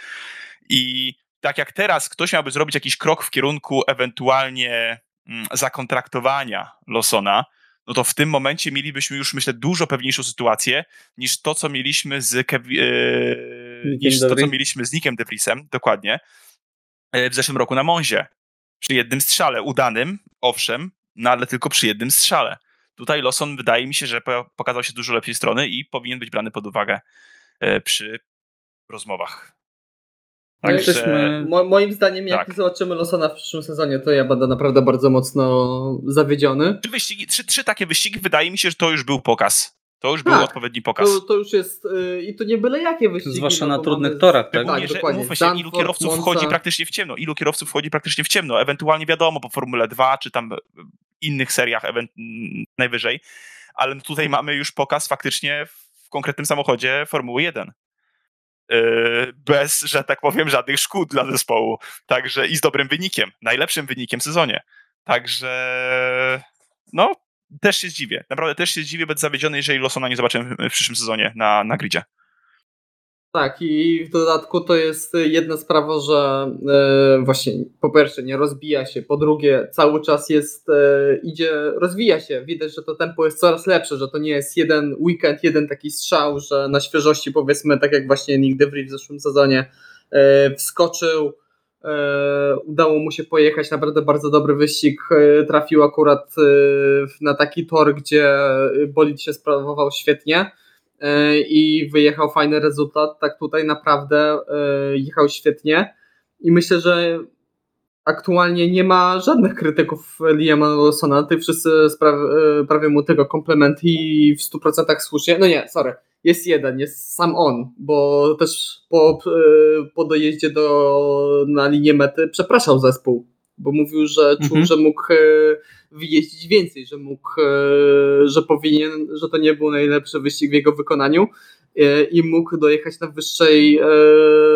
I 0.68 1.14
tak 1.40 1.58
jak 1.58 1.72
teraz 1.72 2.08
ktoś 2.08 2.32
miałby 2.32 2.50
zrobić 2.50 2.74
jakiś 2.74 2.96
krok 2.96 3.24
w 3.24 3.30
kierunku 3.30 3.82
ewentualnie 3.86 5.00
mm, 5.26 5.46
zakontraktowania 5.52 6.70
Losona, 6.86 7.44
no 7.86 7.94
to 7.94 8.04
w 8.04 8.14
tym 8.14 8.28
momencie 8.28 8.72
mielibyśmy 8.72 9.16
już, 9.16 9.34
myślę, 9.34 9.52
dużo 9.52 9.86
pewniejszą 9.86 10.22
sytuację 10.22 10.84
niż 11.16 11.42
to, 11.42 11.54
co 11.54 11.68
mieliśmy 11.68 12.22
z 12.22 12.46
Kev- 12.46 12.80
e, 12.80 13.96
niż 14.00 14.20
to, 14.20 14.36
co 14.36 14.46
mieliśmy 14.46 14.84
z 14.84 14.92
Nickiem 14.92 15.16
DeVriesem, 15.16 15.68
dokładnie, 15.70 16.18
e, 17.12 17.30
w 17.30 17.34
zeszłym 17.34 17.56
roku 17.56 17.74
na 17.74 17.82
Monzie. 17.82 18.26
Przy 18.78 18.94
jednym 18.94 19.20
strzale 19.20 19.62
udanym, 19.62 20.18
owszem, 20.40 20.90
no 21.16 21.30
ale 21.30 21.46
tylko 21.46 21.68
przy 21.68 21.86
jednym 21.86 22.10
strzale. 22.10 22.56
Tutaj 23.00 23.22
Lawson 23.22 23.56
wydaje 23.56 23.86
mi 23.86 23.94
się, 23.94 24.06
że 24.06 24.20
pokazał 24.56 24.82
się 24.82 24.92
dużo 24.92 25.14
lepszej 25.14 25.34
strony 25.34 25.68
i 25.68 25.84
powinien 25.84 26.18
być 26.18 26.30
brany 26.30 26.50
pod 26.50 26.66
uwagę 26.66 27.00
e, 27.60 27.80
przy 27.80 28.20
rozmowach. 28.88 29.56
Także... 30.62 30.90
Jesteśmy... 30.90 31.46
Mo 31.48 31.64
moim 31.64 31.92
zdaniem, 31.92 32.26
jak 32.26 32.46
tak. 32.46 32.56
zobaczymy 32.56 32.94
Lawsona 32.94 33.28
w 33.28 33.34
przyszłym 33.34 33.62
sezonie, 33.62 33.98
to 33.98 34.10
ja 34.10 34.24
będę 34.24 34.46
naprawdę 34.46 34.82
bardzo 34.82 35.10
mocno 35.10 35.98
zawiedziony. 36.06 36.78
Trzy, 36.82 36.90
wyścigi, 36.90 37.26
trzy, 37.26 37.44
trzy 37.44 37.64
takie 37.64 37.86
wyścigi, 37.86 38.20
wydaje 38.20 38.50
mi 38.50 38.58
się, 38.58 38.70
że 38.70 38.76
to 38.76 38.90
już 38.90 39.04
był 39.04 39.20
pokaz. 39.20 39.79
To 40.00 40.10
już 40.10 40.22
był 40.22 40.32
Tak, 40.32 40.42
odpowiedni 40.44 40.82
pokaz. 40.82 41.08
To, 41.08 41.20
to 41.20 41.34
już 41.34 41.52
jest 41.52 41.84
yy, 41.84 42.22
i 42.22 42.34
to 42.34 42.44
nie 42.44 42.58
byle 42.58 42.82
jakie 42.82 43.08
wyścigi. 43.08 43.36
Zwłaszcza 43.36 43.66
no, 43.66 43.76
na 43.76 43.82
trudnych 43.82 44.18
torach, 44.18 44.50
tak? 44.50 44.66
Tak, 44.66 44.88
dokładnie. 44.88 45.18
umówmy 45.18 45.36
się, 45.36 45.44
ilu 45.44 45.54
Zandvoort, 45.54 45.76
kierowców 45.76 46.06
Monza. 46.06 46.22
wchodzi 46.22 46.46
praktycznie 46.46 46.86
w 46.86 46.90
ciemno. 46.90 47.16
Ilu 47.16 47.34
kierowców 47.34 47.68
wchodzi 47.68 47.90
praktycznie 47.90 48.24
w 48.24 48.28
ciemno. 48.28 48.60
Ewentualnie 48.60 49.06
wiadomo 49.06 49.40
po 49.40 49.48
Formule 49.48 49.88
2, 49.88 50.18
czy 50.18 50.30
tam 50.30 50.50
innych 51.20 51.52
seriach 51.52 51.82
najwyżej. 52.78 53.20
Ale 53.74 54.00
tutaj 54.00 54.28
mamy 54.28 54.54
już 54.54 54.72
pokaz 54.72 55.08
faktycznie 55.08 55.66
w 55.66 56.08
konkretnym 56.08 56.46
samochodzie 56.46 57.04
Formuły 57.08 57.42
1. 57.42 57.72
Yy, 58.70 59.32
Bez, 59.36 59.80
że 59.80 60.04
tak 60.04 60.20
powiem, 60.20 60.48
żadnych 60.48 60.78
szkód 60.78 61.08
dla 61.08 61.30
zespołu. 61.30 61.78
Także 62.06 62.46
i 62.46 62.56
z 62.56 62.60
dobrym 62.60 62.88
wynikiem. 62.88 63.30
Najlepszym 63.42 63.86
wynikiem 63.86 64.20
w 64.20 64.22
sezonie. 64.22 64.62
Także 65.04 66.42
no, 66.92 67.12
też 67.60 67.76
się 67.76 67.88
zdziwię. 67.88 68.24
Naprawdę 68.30 68.54
też 68.54 68.70
się 68.70 68.80
zdziwię, 68.80 69.06
będę 69.06 69.20
zawiedziony, 69.20 69.56
jeżeli 69.56 69.78
Lawsona 69.78 70.08
nie 70.08 70.16
zobaczymy 70.16 70.56
w 70.70 70.72
przyszłym 70.72 70.96
sezonie 70.96 71.32
na, 71.36 71.64
na 71.64 71.76
gridzie. 71.76 72.02
Tak, 73.32 73.62
i 73.62 74.04
w 74.04 74.10
dodatku 74.10 74.60
to 74.60 74.76
jest 74.76 75.12
jedna 75.14 75.56
sprawa, 75.56 76.00
że 76.00 76.50
e, 76.72 77.24
właśnie 77.24 77.52
po 77.80 77.90
pierwsze 77.90 78.22
nie 78.22 78.36
rozbija 78.36 78.86
się, 78.86 79.02
po 79.02 79.16
drugie 79.16 79.68
cały 79.72 80.02
czas 80.02 80.28
jest, 80.30 80.68
e, 80.68 81.16
idzie, 81.22 81.52
rozwija 81.76 82.20
się. 82.20 82.44
Widać, 82.44 82.74
że 82.74 82.82
to 82.82 82.94
tempo 82.94 83.24
jest 83.24 83.40
coraz 83.40 83.66
lepsze, 83.66 83.96
że 83.96 84.08
to 84.08 84.18
nie 84.18 84.30
jest 84.30 84.56
jeden 84.56 84.96
weekend, 84.98 85.44
jeden 85.44 85.68
taki 85.68 85.90
strzał, 85.90 86.40
że 86.40 86.68
na 86.68 86.80
świeżości 86.80 87.32
powiedzmy, 87.32 87.78
tak 87.78 87.92
jak 87.92 88.06
właśnie 88.06 88.38
Nick 88.38 88.58
DeVries 88.58 88.88
w 88.88 88.90
zeszłym 88.90 89.20
sezonie 89.20 89.70
e, 90.10 90.54
wskoczył, 90.54 91.32
udało 92.64 92.98
mu 92.98 93.10
się 93.10 93.24
pojechać, 93.24 93.70
naprawdę 93.70 94.02
bardzo 94.02 94.30
dobry 94.30 94.54
wyścig, 94.54 95.00
e, 95.10 95.44
trafił 95.44 95.82
akurat 95.82 96.34
e, 96.38 96.42
na 97.20 97.34
taki 97.34 97.66
tor, 97.66 97.94
gdzie 97.94 98.36
bolid 98.88 99.22
się 99.22 99.32
sprawował 99.32 99.90
świetnie 99.90 100.50
e, 101.00 101.38
i 101.40 101.90
wyjechał 101.90 102.30
fajny 102.30 102.60
rezultat. 102.60 103.20
Tak 103.20 103.38
tutaj 103.38 103.66
naprawdę 103.66 104.38
e, 104.48 104.96
jechał 104.96 105.28
świetnie 105.28 105.94
i 106.40 106.52
myślę, 106.52 106.80
że 106.80 107.18
aktualnie 108.04 108.70
nie 108.70 108.84
ma 108.84 109.20
żadnych 109.20 109.54
krytyków 109.54 110.18
Liama 110.34 110.68
Lawsona. 110.68 111.22
Ty 111.22 111.38
wszyscy 111.38 111.70
e, 112.02 112.64
prawie 112.68 112.88
mu 112.88 113.02
tego 113.02 113.26
komplementy 113.26 113.80
i 113.84 114.36
w 114.36 114.40
100% 114.40 115.00
słusznie. 115.00 115.38
No 115.38 115.46
nie, 115.46 115.68
sorry. 115.68 115.94
Jest 116.24 116.46
jeden, 116.46 116.78
jest 116.78 117.14
sam 117.14 117.36
on, 117.36 117.70
bo 117.78 118.34
też 118.34 118.78
po, 118.88 119.18
e, 119.26 119.30
po 119.94 120.04
dojeździe 120.04 120.50
do, 120.50 121.44
na 121.48 121.68
linię 121.68 121.94
mety 121.94 122.28
przepraszał 122.28 122.78
zespół, 122.78 123.26
bo 123.58 123.72
mówił, 123.72 124.06
że 124.06 124.36
czuł, 124.36 124.56
Mhm. 124.56 124.66
że 124.66 124.76
mógł 124.76 125.12
e, 125.12 125.16
wyjeździć 125.92 126.46
więcej, 126.46 126.86
że 126.86 126.96
mógł, 126.96 127.40
e, 127.40 128.28
że 128.28 128.42
powinien, 128.42 129.08
że 129.12 129.28
to 129.28 129.38
nie 129.38 129.54
był 129.54 129.70
najlepszy 129.70 130.20
wyścig 130.20 130.50
w 130.50 130.54
jego 130.54 130.72
wykonaniu 130.72 131.26
i 132.10 132.22
mógł 132.22 132.56
dojechać 132.56 133.00
na 133.00 133.06
wyższej 133.06 133.80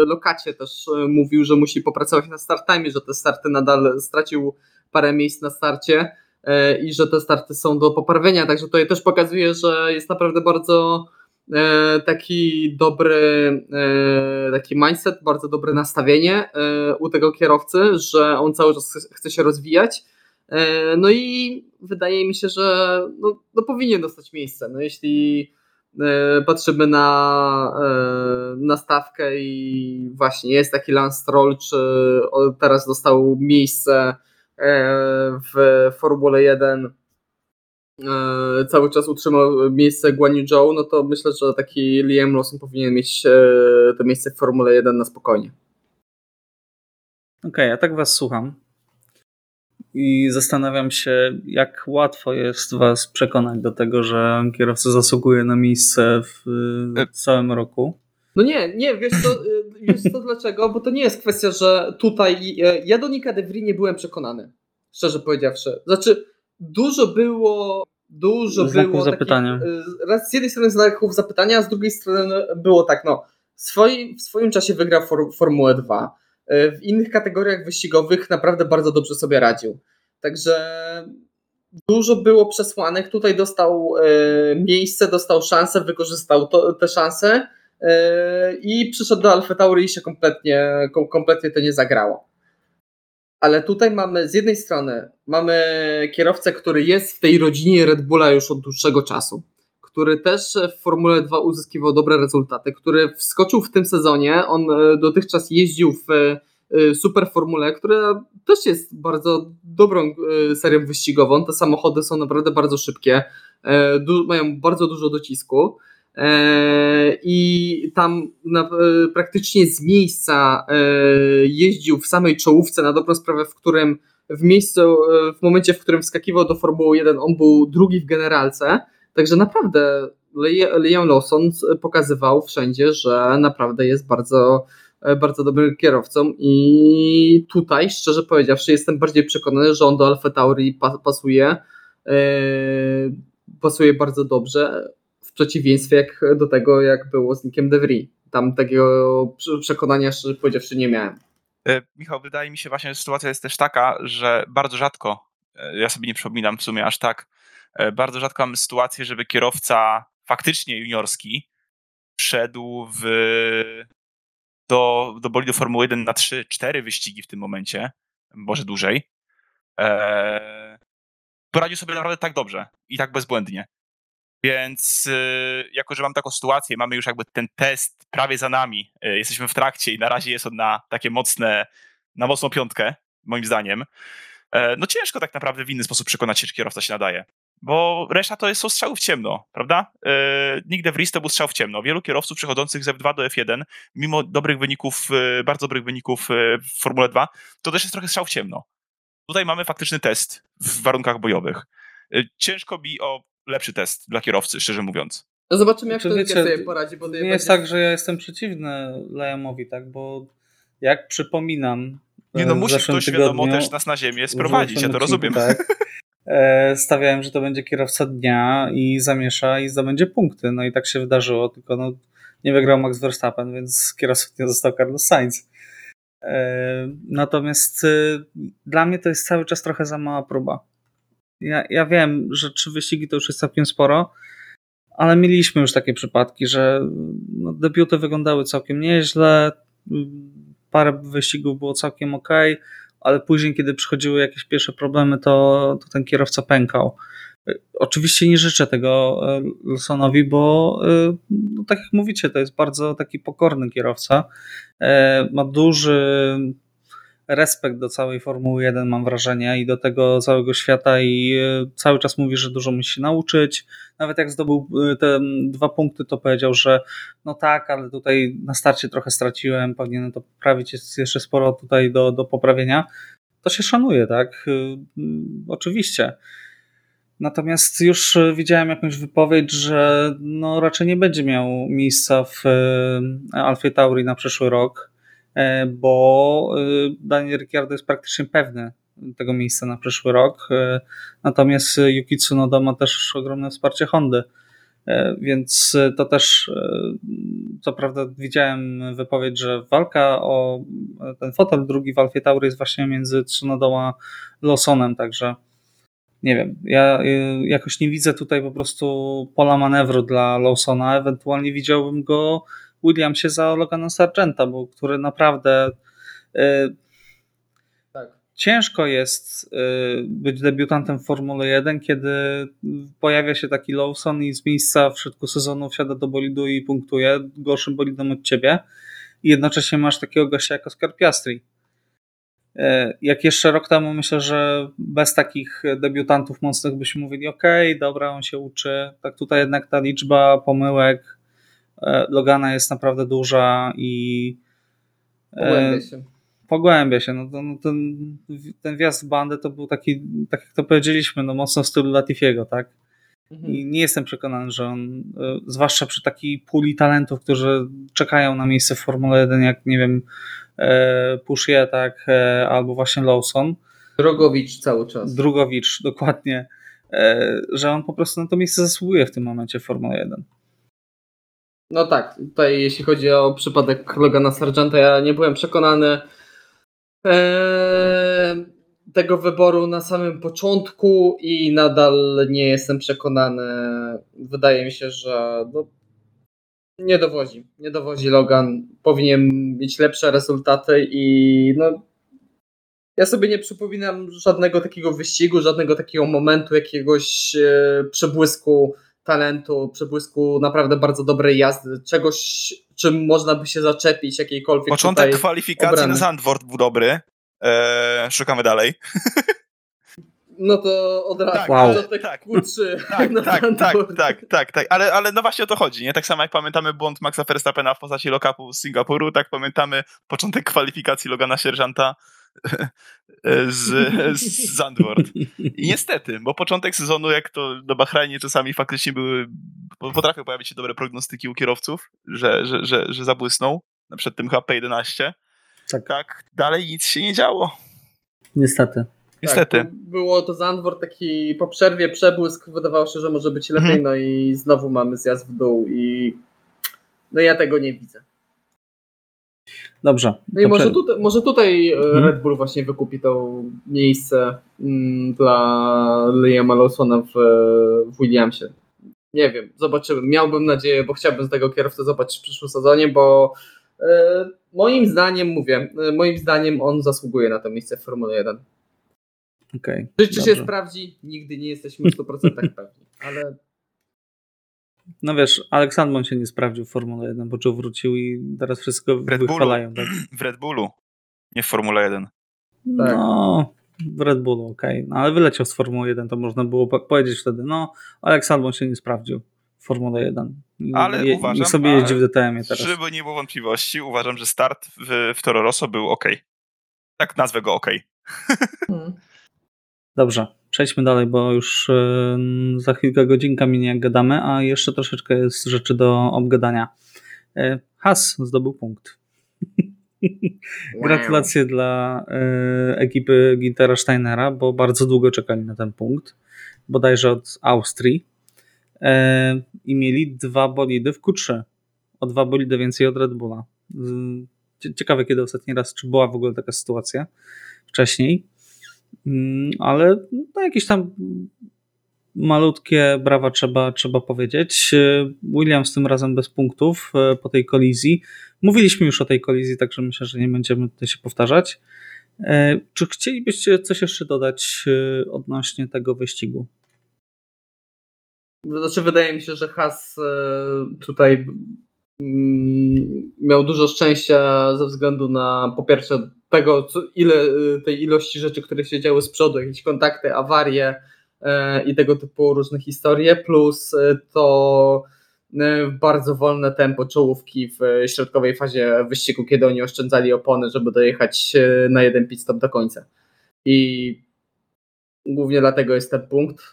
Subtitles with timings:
[0.06, 0.54] lokacie.
[0.54, 4.54] Też mówił, że musi popracować na start time, że te starty nadal stracił
[4.92, 6.10] parę miejsc na starcie
[6.82, 8.46] i że te starty są do poprawienia.
[8.46, 11.04] Także tutaj też pokazuje, że jest naprawdę bardzo
[12.06, 13.16] taki dobry
[13.72, 19.30] e, taki mindset, bardzo dobre nastawienie e, u tego kierowcy, że on cały czas chce-
[19.30, 20.04] się rozwijać.
[20.48, 24.68] E, No i wydaje mi się, że no, no powinien dostać miejsce.
[24.68, 25.52] No jeśli
[26.00, 31.76] e, patrzymy na, e, na stawkę i właśnie jest taki Lance Stroll, czy
[32.60, 34.14] teraz dostał miejsce
[34.58, 36.90] e, w Formule 1 e,
[38.68, 42.94] cały czas utrzymał miejsce Guan Yu Zhou, no to myślę, że taki Liam Lawson powinien
[42.94, 43.30] mieć e,
[43.98, 45.50] to miejsce w Formule 1 na spokojnie.
[47.44, 48.54] Okej, ja tak was słucham
[49.94, 56.22] i zastanawiam się, jak łatwo jest was przekonać do tego, że kierowca zasługuje na miejsce
[56.24, 56.48] w
[56.98, 57.98] y, całym roku.
[58.36, 60.68] No nie, nie, wiesz co, y, wiesz co dlaczego?
[60.68, 64.52] Bo to nie jest kwestia, że tutaj ja do Nika DeVry nie byłem przekonany,
[64.92, 65.80] szczerze powiedziawszy.
[65.86, 66.33] Znaczy,
[66.70, 69.58] dużo było dużo Znaków było zapytania.
[69.58, 73.62] Takich, raz z jednej strony znaków zapytania, a z drugiej strony było tak, no, w
[73.62, 76.14] swoim, w swoim czasie wygrał for, Formułę 2.
[76.52, 79.78] y, W innych kategoriach wyścigowych naprawdę bardzo dobrze sobie radził.
[80.20, 80.54] Także
[81.88, 83.08] dużo było przesłanek.
[83.08, 87.46] Tutaj dostał y, miejsce, dostał szansę, wykorzystał to, te szanse
[87.82, 87.86] y,
[88.62, 92.33] i przyszedł do Alfa Tauri i się kompletnie, kom, kompletnie to nie zagrało.
[93.44, 95.62] Ale tutaj mamy z jednej strony mamy
[96.14, 99.42] kierowcę, który jest w tej rodzinie Red Bulla już od dłuższego czasu,
[99.80, 104.46] który też w Formule 2 uzyskiwał dobre rezultaty, który wskoczył w tym sezonie.
[104.46, 110.14] On e, dotychczas jeździł w e, Super Formule, która też jest bardzo dobrą
[110.50, 111.44] e, serią wyścigową.
[111.44, 113.24] Te samochody są naprawdę bardzo szybkie,
[113.64, 115.78] e, mają bardzo dużo docisku.
[116.16, 118.68] E, I tam na, e,
[119.14, 120.76] praktycznie z miejsca e,
[121.46, 123.98] jeździł w samej czołówce na dobrą sprawę, w którym
[124.30, 124.80] w miejscu,
[125.38, 128.80] w momencie, w którym wskakiwał do Formuły 1, on był drugi w generalce.
[129.14, 130.08] Także naprawdę
[130.78, 131.50] Liam Lawson
[131.80, 134.66] pokazywał wszędzie, że naprawdę jest bardzo,
[135.20, 140.74] bardzo dobrym kierowcą i tutaj, szczerze powiedziawszy, jestem bardziej przekonany, że on do Alfa Tauri
[140.74, 141.56] pa- pasuje,
[143.60, 144.88] pasuje bardzo dobrze
[145.34, 148.08] w przeciwieństwie jak do tego, jak było z Nickiem DeVry.
[148.30, 151.18] Tam takiego prze- przekonania, szczerze powiedziawszy, nie miałem.
[151.68, 155.78] E, Michał, wydaje mi się właśnie, że sytuacja jest też taka, że bardzo rzadko, e,
[155.78, 157.26] ja sobie nie przypominam w sumie aż tak,
[157.74, 161.50] e, bardzo rzadko mamy sytuację, żeby kierowca faktycznie juniorski
[162.20, 163.04] wszedł w,
[164.68, 167.90] do, do bolidu Formuły 1 na 3-4 wyścigi w tym momencie,
[168.34, 169.10] może dłużej.
[169.80, 170.78] E,
[171.50, 173.66] poradził sobie naprawdę tak dobrze i tak bezbłędnie.
[174.44, 178.92] Więc y, jako, że mam taką sytuację, mamy już jakby ten test prawie za nami,
[179.04, 181.66] y, jesteśmy w trakcie i na razie jest on na takie mocne,
[182.16, 183.84] na mocną piątkę, moim zdaniem,
[184.52, 187.24] e, no ciężko tak naprawdę w inny sposób przekonać się, czy kierowca się nadaje.
[187.62, 189.92] Bo reszta to jest, strzały w ciemno, prawda?
[190.06, 190.10] E,
[190.66, 191.82] Nick DeVries to był strzał w ciemno.
[191.82, 193.62] Wielu kierowców przechodzących z F2 do F1,
[193.94, 195.08] mimo dobrych wyników,
[195.40, 196.28] e, bardzo dobrych wyników
[196.62, 197.28] w Formule 2,
[197.62, 198.64] to też jest trochę strzał w ciemno.
[199.26, 201.62] Tutaj mamy faktyczny test w warunkach bojowych.
[202.38, 205.26] Ciężko mi o lepszy test dla kierowcy, szczerze mówiąc.
[205.50, 206.96] No zobaczymy, jak Czy to wiecie, sobie poradzi.
[206.96, 210.26] Bo Nie będzie- jest tak, że ja jestem przeciwny Liamowi, tak, bo
[210.80, 211.98] jak przypominam.
[212.34, 214.98] Nie e, no, w musi ktoś wiadomo tygodniu- też nas na ziemię sprowadzić, ja to
[214.98, 215.34] rozumiem.
[215.34, 215.66] Tak.
[216.26, 220.52] E, stawiałem, że to będzie kierowca dnia i zamiesza i zdobędzie punkty.
[220.52, 221.92] No i tak się wydarzyło, tylko no,
[222.44, 225.48] nie wygrał Max Verstappen, więc kierowcą nie został Carlos Sainz.
[226.22, 227.88] E, natomiast e,
[228.66, 230.60] dla mnie to jest cały czas trochę za mała próba.
[231.44, 234.12] Ja, ja wiem, że trzy wyścigi to już jest całkiem sporo,
[234.96, 236.80] ale mieliśmy już takie przypadki, że
[237.36, 239.52] no, debiuty wyglądały całkiem nieźle,
[240.70, 242.28] parę wyścigów było całkiem ok,
[243.00, 246.96] ale później, kiedy przychodziły jakieś pierwsze problemy, to, to ten kierowca pękał.
[247.74, 252.94] Oczywiście nie życzę tego e, Lawsonowi, bo e, no, tak jak mówicie, to jest bardzo
[252.94, 254.24] taki pokorny kierowca.
[254.80, 256.38] E, Ma duży
[257.28, 261.98] respekt do całej Formuły 1, mam wrażenie, i do tego całego świata, i e, cały
[261.98, 263.66] czas mówi, że dużo musi się nauczyć.
[263.98, 266.80] Nawet jak zdobył e, te dwa punkty, to powiedział, że
[267.24, 271.92] no tak, ale tutaj na starcie trochę straciłem, powinienem to poprawić, jest jeszcze sporo tutaj
[271.92, 272.84] do, do poprawienia.
[273.42, 274.44] To się szanuje, tak?
[274.48, 274.76] Y,
[275.48, 276.12] Oczywiście.
[277.20, 282.42] Natomiast już widziałem jakąś wypowiedź, że no raczej nie będzie miał miejsca w
[283.32, 284.93] Alfie Tauri na przyszły rok, e,
[285.66, 288.72] bo y, Daniel Ricciardo jest praktycznie pewny
[289.16, 290.48] tego miejsca na przyszły rok.
[290.50, 290.80] e,
[291.22, 294.22] Natomiast Yuki Tsunoda ma też ogromne wsparcie Hondy.
[294.86, 296.92] E, Więc to też, e,
[297.60, 300.60] co prawda, widziałem wypowiedź, że walka o
[301.20, 303.94] ten fotel drugi w Alfie Tauri jest właśnie między Tsunodą a
[304.42, 305.34] Lawsonem, także
[306.22, 306.54] nie wiem.
[306.64, 307.06] Ja e,
[307.46, 310.96] jakoś nie widzę tutaj po prostu pola manewru dla Lawsona.
[310.98, 312.44] Ewentualnie widziałbym go
[312.84, 315.70] Williamsie za Logana Sargenta, bo który naprawdę
[316.34, 316.68] e,
[317.92, 318.08] Tak.
[318.34, 322.08] ciężko jest y, być debiutantem w Formule 1, kiedy
[323.00, 327.20] pojawia się taki Lawson i z miejsca w środku sezonu wsiada do bolidu i punktuje
[327.36, 328.58] gorszym bolidem od ciebie
[329.22, 331.42] i jednocześnie masz takiego gościa jak Oscar Piastri.
[332.56, 332.62] Y,
[333.02, 337.42] Jak jeszcze rok temu myślę, że bez takich debiutantów mocnych byśmy mówili, ok,
[337.80, 338.90] dobra, on się uczy.
[339.02, 341.13] Tak tutaj jednak ta liczba pomyłek y,
[342.08, 344.36] Logana jest naprawdę duża i
[345.32, 346.02] y, Pogłębia się.
[346.48, 347.12] pogłębia się.
[347.12, 347.96] No, to, no ten,
[348.62, 351.90] ten wjazd w bandę to był taki, tak jak to powiedzieliśmy, no mocno w stylu
[351.90, 352.68] Latifiego, tak?
[353.30, 353.54] Mhm.
[353.54, 355.02] I nie jestem przekonany, że on, y,
[355.46, 360.02] zwłaszcza przy takiej puli talentów, którzy czekają na miejsce w Formule 1, jak nie wiem,
[360.58, 363.54] e, Pushie, tak, e, albo właśnie Lawson,
[363.98, 365.14] Drogowicz cały czas.
[365.14, 366.46] Drugowicz, dokładnie,
[366.92, 370.24] e, że on po prostu na to miejsce zasługuje w tym momencie w Formule 1.
[371.70, 376.00] No tak, tutaj jeśli chodzi o przypadek Logana Sargenta, ja nie byłem przekonany
[377.04, 378.46] eee,
[378.92, 383.42] tego wyboru na samym początku i nadal nie jestem przekonany.
[384.14, 385.66] Wydaje mi się, że no,
[386.78, 387.46] nie dowozi.
[387.58, 388.68] Nie dowozi Logan.
[388.82, 391.82] Powinien mieć lepsze rezultaty i no,
[392.96, 400.38] ja sobie nie przypominam żadnego takiego wyścigu, żadnego takiego momentu, jakiegoś e, przebłysku talentu, przebłysku
[400.42, 402.18] naprawdę bardzo dobrej jazdy, czegoś,
[402.76, 405.92] czym można by się zaczepić, jakiejkolwiek Początek tutaj kwalifikacji obrany.
[405.92, 407.00] na Zandvoort był dobry.
[407.40, 408.74] Eee, szukamy dalej.
[410.38, 411.68] No to od razu Tak, Wow.
[411.74, 412.26] początek tak.
[412.26, 413.96] Q3 Tak, na tak, tak, Zandvoort.
[413.96, 414.66] tak, tak, tak.
[414.70, 415.92] Ale, ale no właśnie o to chodzi, nie?
[415.92, 420.44] Tak samo jak pamiętamy błąd Maxa Verstappena w postaci lock-upu z Singapuru, tak pamiętamy początek
[420.44, 421.94] kwalifikacji Logana Sierżanta
[423.48, 423.64] z,
[424.18, 425.06] z Zandvoort.
[425.38, 429.26] I niestety, bo początek sezonu, jak to do Bahrajnie czasami faktycznie były,
[429.78, 433.60] potrafią pojawić się dobre prognostyki u kierowców, że, że, że, że zabłysną,
[433.90, 435.12] na przykład tym HP11.
[435.70, 435.86] Tak.
[435.88, 437.56] tak, dalej nic się nie działo.
[438.36, 438.84] Niestety.
[439.22, 439.58] Niestety.
[439.58, 443.82] Tak, było to Zandvoort taki po przerwie przebłysk, wydawało się, że może być lepiej, Mhm.
[443.82, 446.16] no i znowu mamy zjazd w dół i
[447.12, 448.02] no ja tego nie widzę.
[449.84, 450.14] Dobrze.
[450.32, 452.04] No i może tutaj, może tutaj Mhm.
[452.04, 457.12] Red Bull właśnie wykupi to miejsce mm, dla Liama Lawsona w,
[457.86, 458.44] w Williamsie.
[459.14, 460.02] Nie wiem, zobaczymy.
[460.02, 463.32] Miałbym nadzieję, bo chciałbym z tego kierowcę zobaczyć w przyszłym sezonie, bo
[463.80, 468.38] e, moim zdaniem, mówię, e, moim zdaniem on zasługuje na to miejsce w Formule 1.
[469.56, 470.98] Okej, Czy, czy się sprawdzi?
[471.02, 473.36] Nigdy nie jesteśmy w 100% pewni, ale
[475.02, 478.96] No wiesz, Aleksandr się nie sprawdził w Formule 1, bo czuł wrócił i teraz wszystko
[478.96, 479.28] W Red Bullu.
[479.28, 479.74] wychwalają.
[479.74, 479.86] Tak?
[480.18, 480.68] W Red Bullu,
[481.36, 482.04] nie w Formule 1.
[482.04, 482.12] Tak.
[482.96, 483.54] No,
[483.96, 484.84] w Red Bullu, okej.
[484.88, 487.72] No, ale wyleciał z Formuły 1, to można było po- powiedzieć wtedy, no,
[488.02, 489.20] Aleksandr się nie sprawdził
[489.58, 490.42] w Formule 1.
[490.60, 492.58] I Ale je, uważam, niech sobie jeździ w DTM-ie teraz.
[492.66, 496.04] Żeby nie było wątpliwości, uważam, że start w, w Toro Rosso był ok.
[496.96, 497.66] Tak nazwę go ok.
[498.66, 498.92] hmm.
[499.96, 501.70] Dobrze, przejdźmy dalej, bo już
[502.56, 506.68] za chwilkę godzinka minie jak gadamy, a jeszcze troszeczkę jest rzeczy do obgadania.
[507.76, 508.98] Has zdobył punkt.
[510.84, 512.04] Gratulacje dla
[512.76, 516.16] ekipy Gintera Steinera, bo bardzo długo czekali na ten punkt,
[516.68, 518.06] bodajże od Austrii.
[519.64, 521.42] I mieli dwa bolidy w Q3.
[522.00, 523.44] O dwa bolidy więcej od Red Bulla.
[524.76, 527.06] Ciekawe, kiedy ostatni raz, czy była w ogóle taka sytuacja
[527.66, 528.33] wcześniej.
[529.06, 530.90] Mm, ale no, jakieś tam
[532.14, 534.74] malutkie brawa trzeba, trzeba powiedzieć.
[535.22, 538.02] Williams tym razem bez punktów e, po tej kolizji.
[538.42, 541.60] Mówiliśmy już o tej kolizji, także myślę, że nie będziemy tutaj się powtarzać.
[542.20, 544.64] E, czy chcielibyście coś jeszcze dodać
[545.10, 546.46] odnośnie tego wyścigu?
[548.46, 549.96] Znaczy, wydaje mi się, że Has
[550.80, 551.26] tutaj
[553.20, 558.42] miał dużo szczęścia ze względu na po pierwsze tego, co, ile y, tej ilości rzeczy,
[558.42, 560.74] które się działy z przodu, jakieś kontakty, awarie
[561.20, 564.82] e, i tego typu różne historie, plus e, to
[565.40, 571.32] e, bardzo wolne tempo czołówki w środkowej fazie wyścigu, kiedy oni oszczędzali opony, żeby dojechać
[571.70, 572.86] na jeden pit stop do końca.
[573.44, 574.04] I
[575.06, 576.44] głównie dlatego jest ten punkt.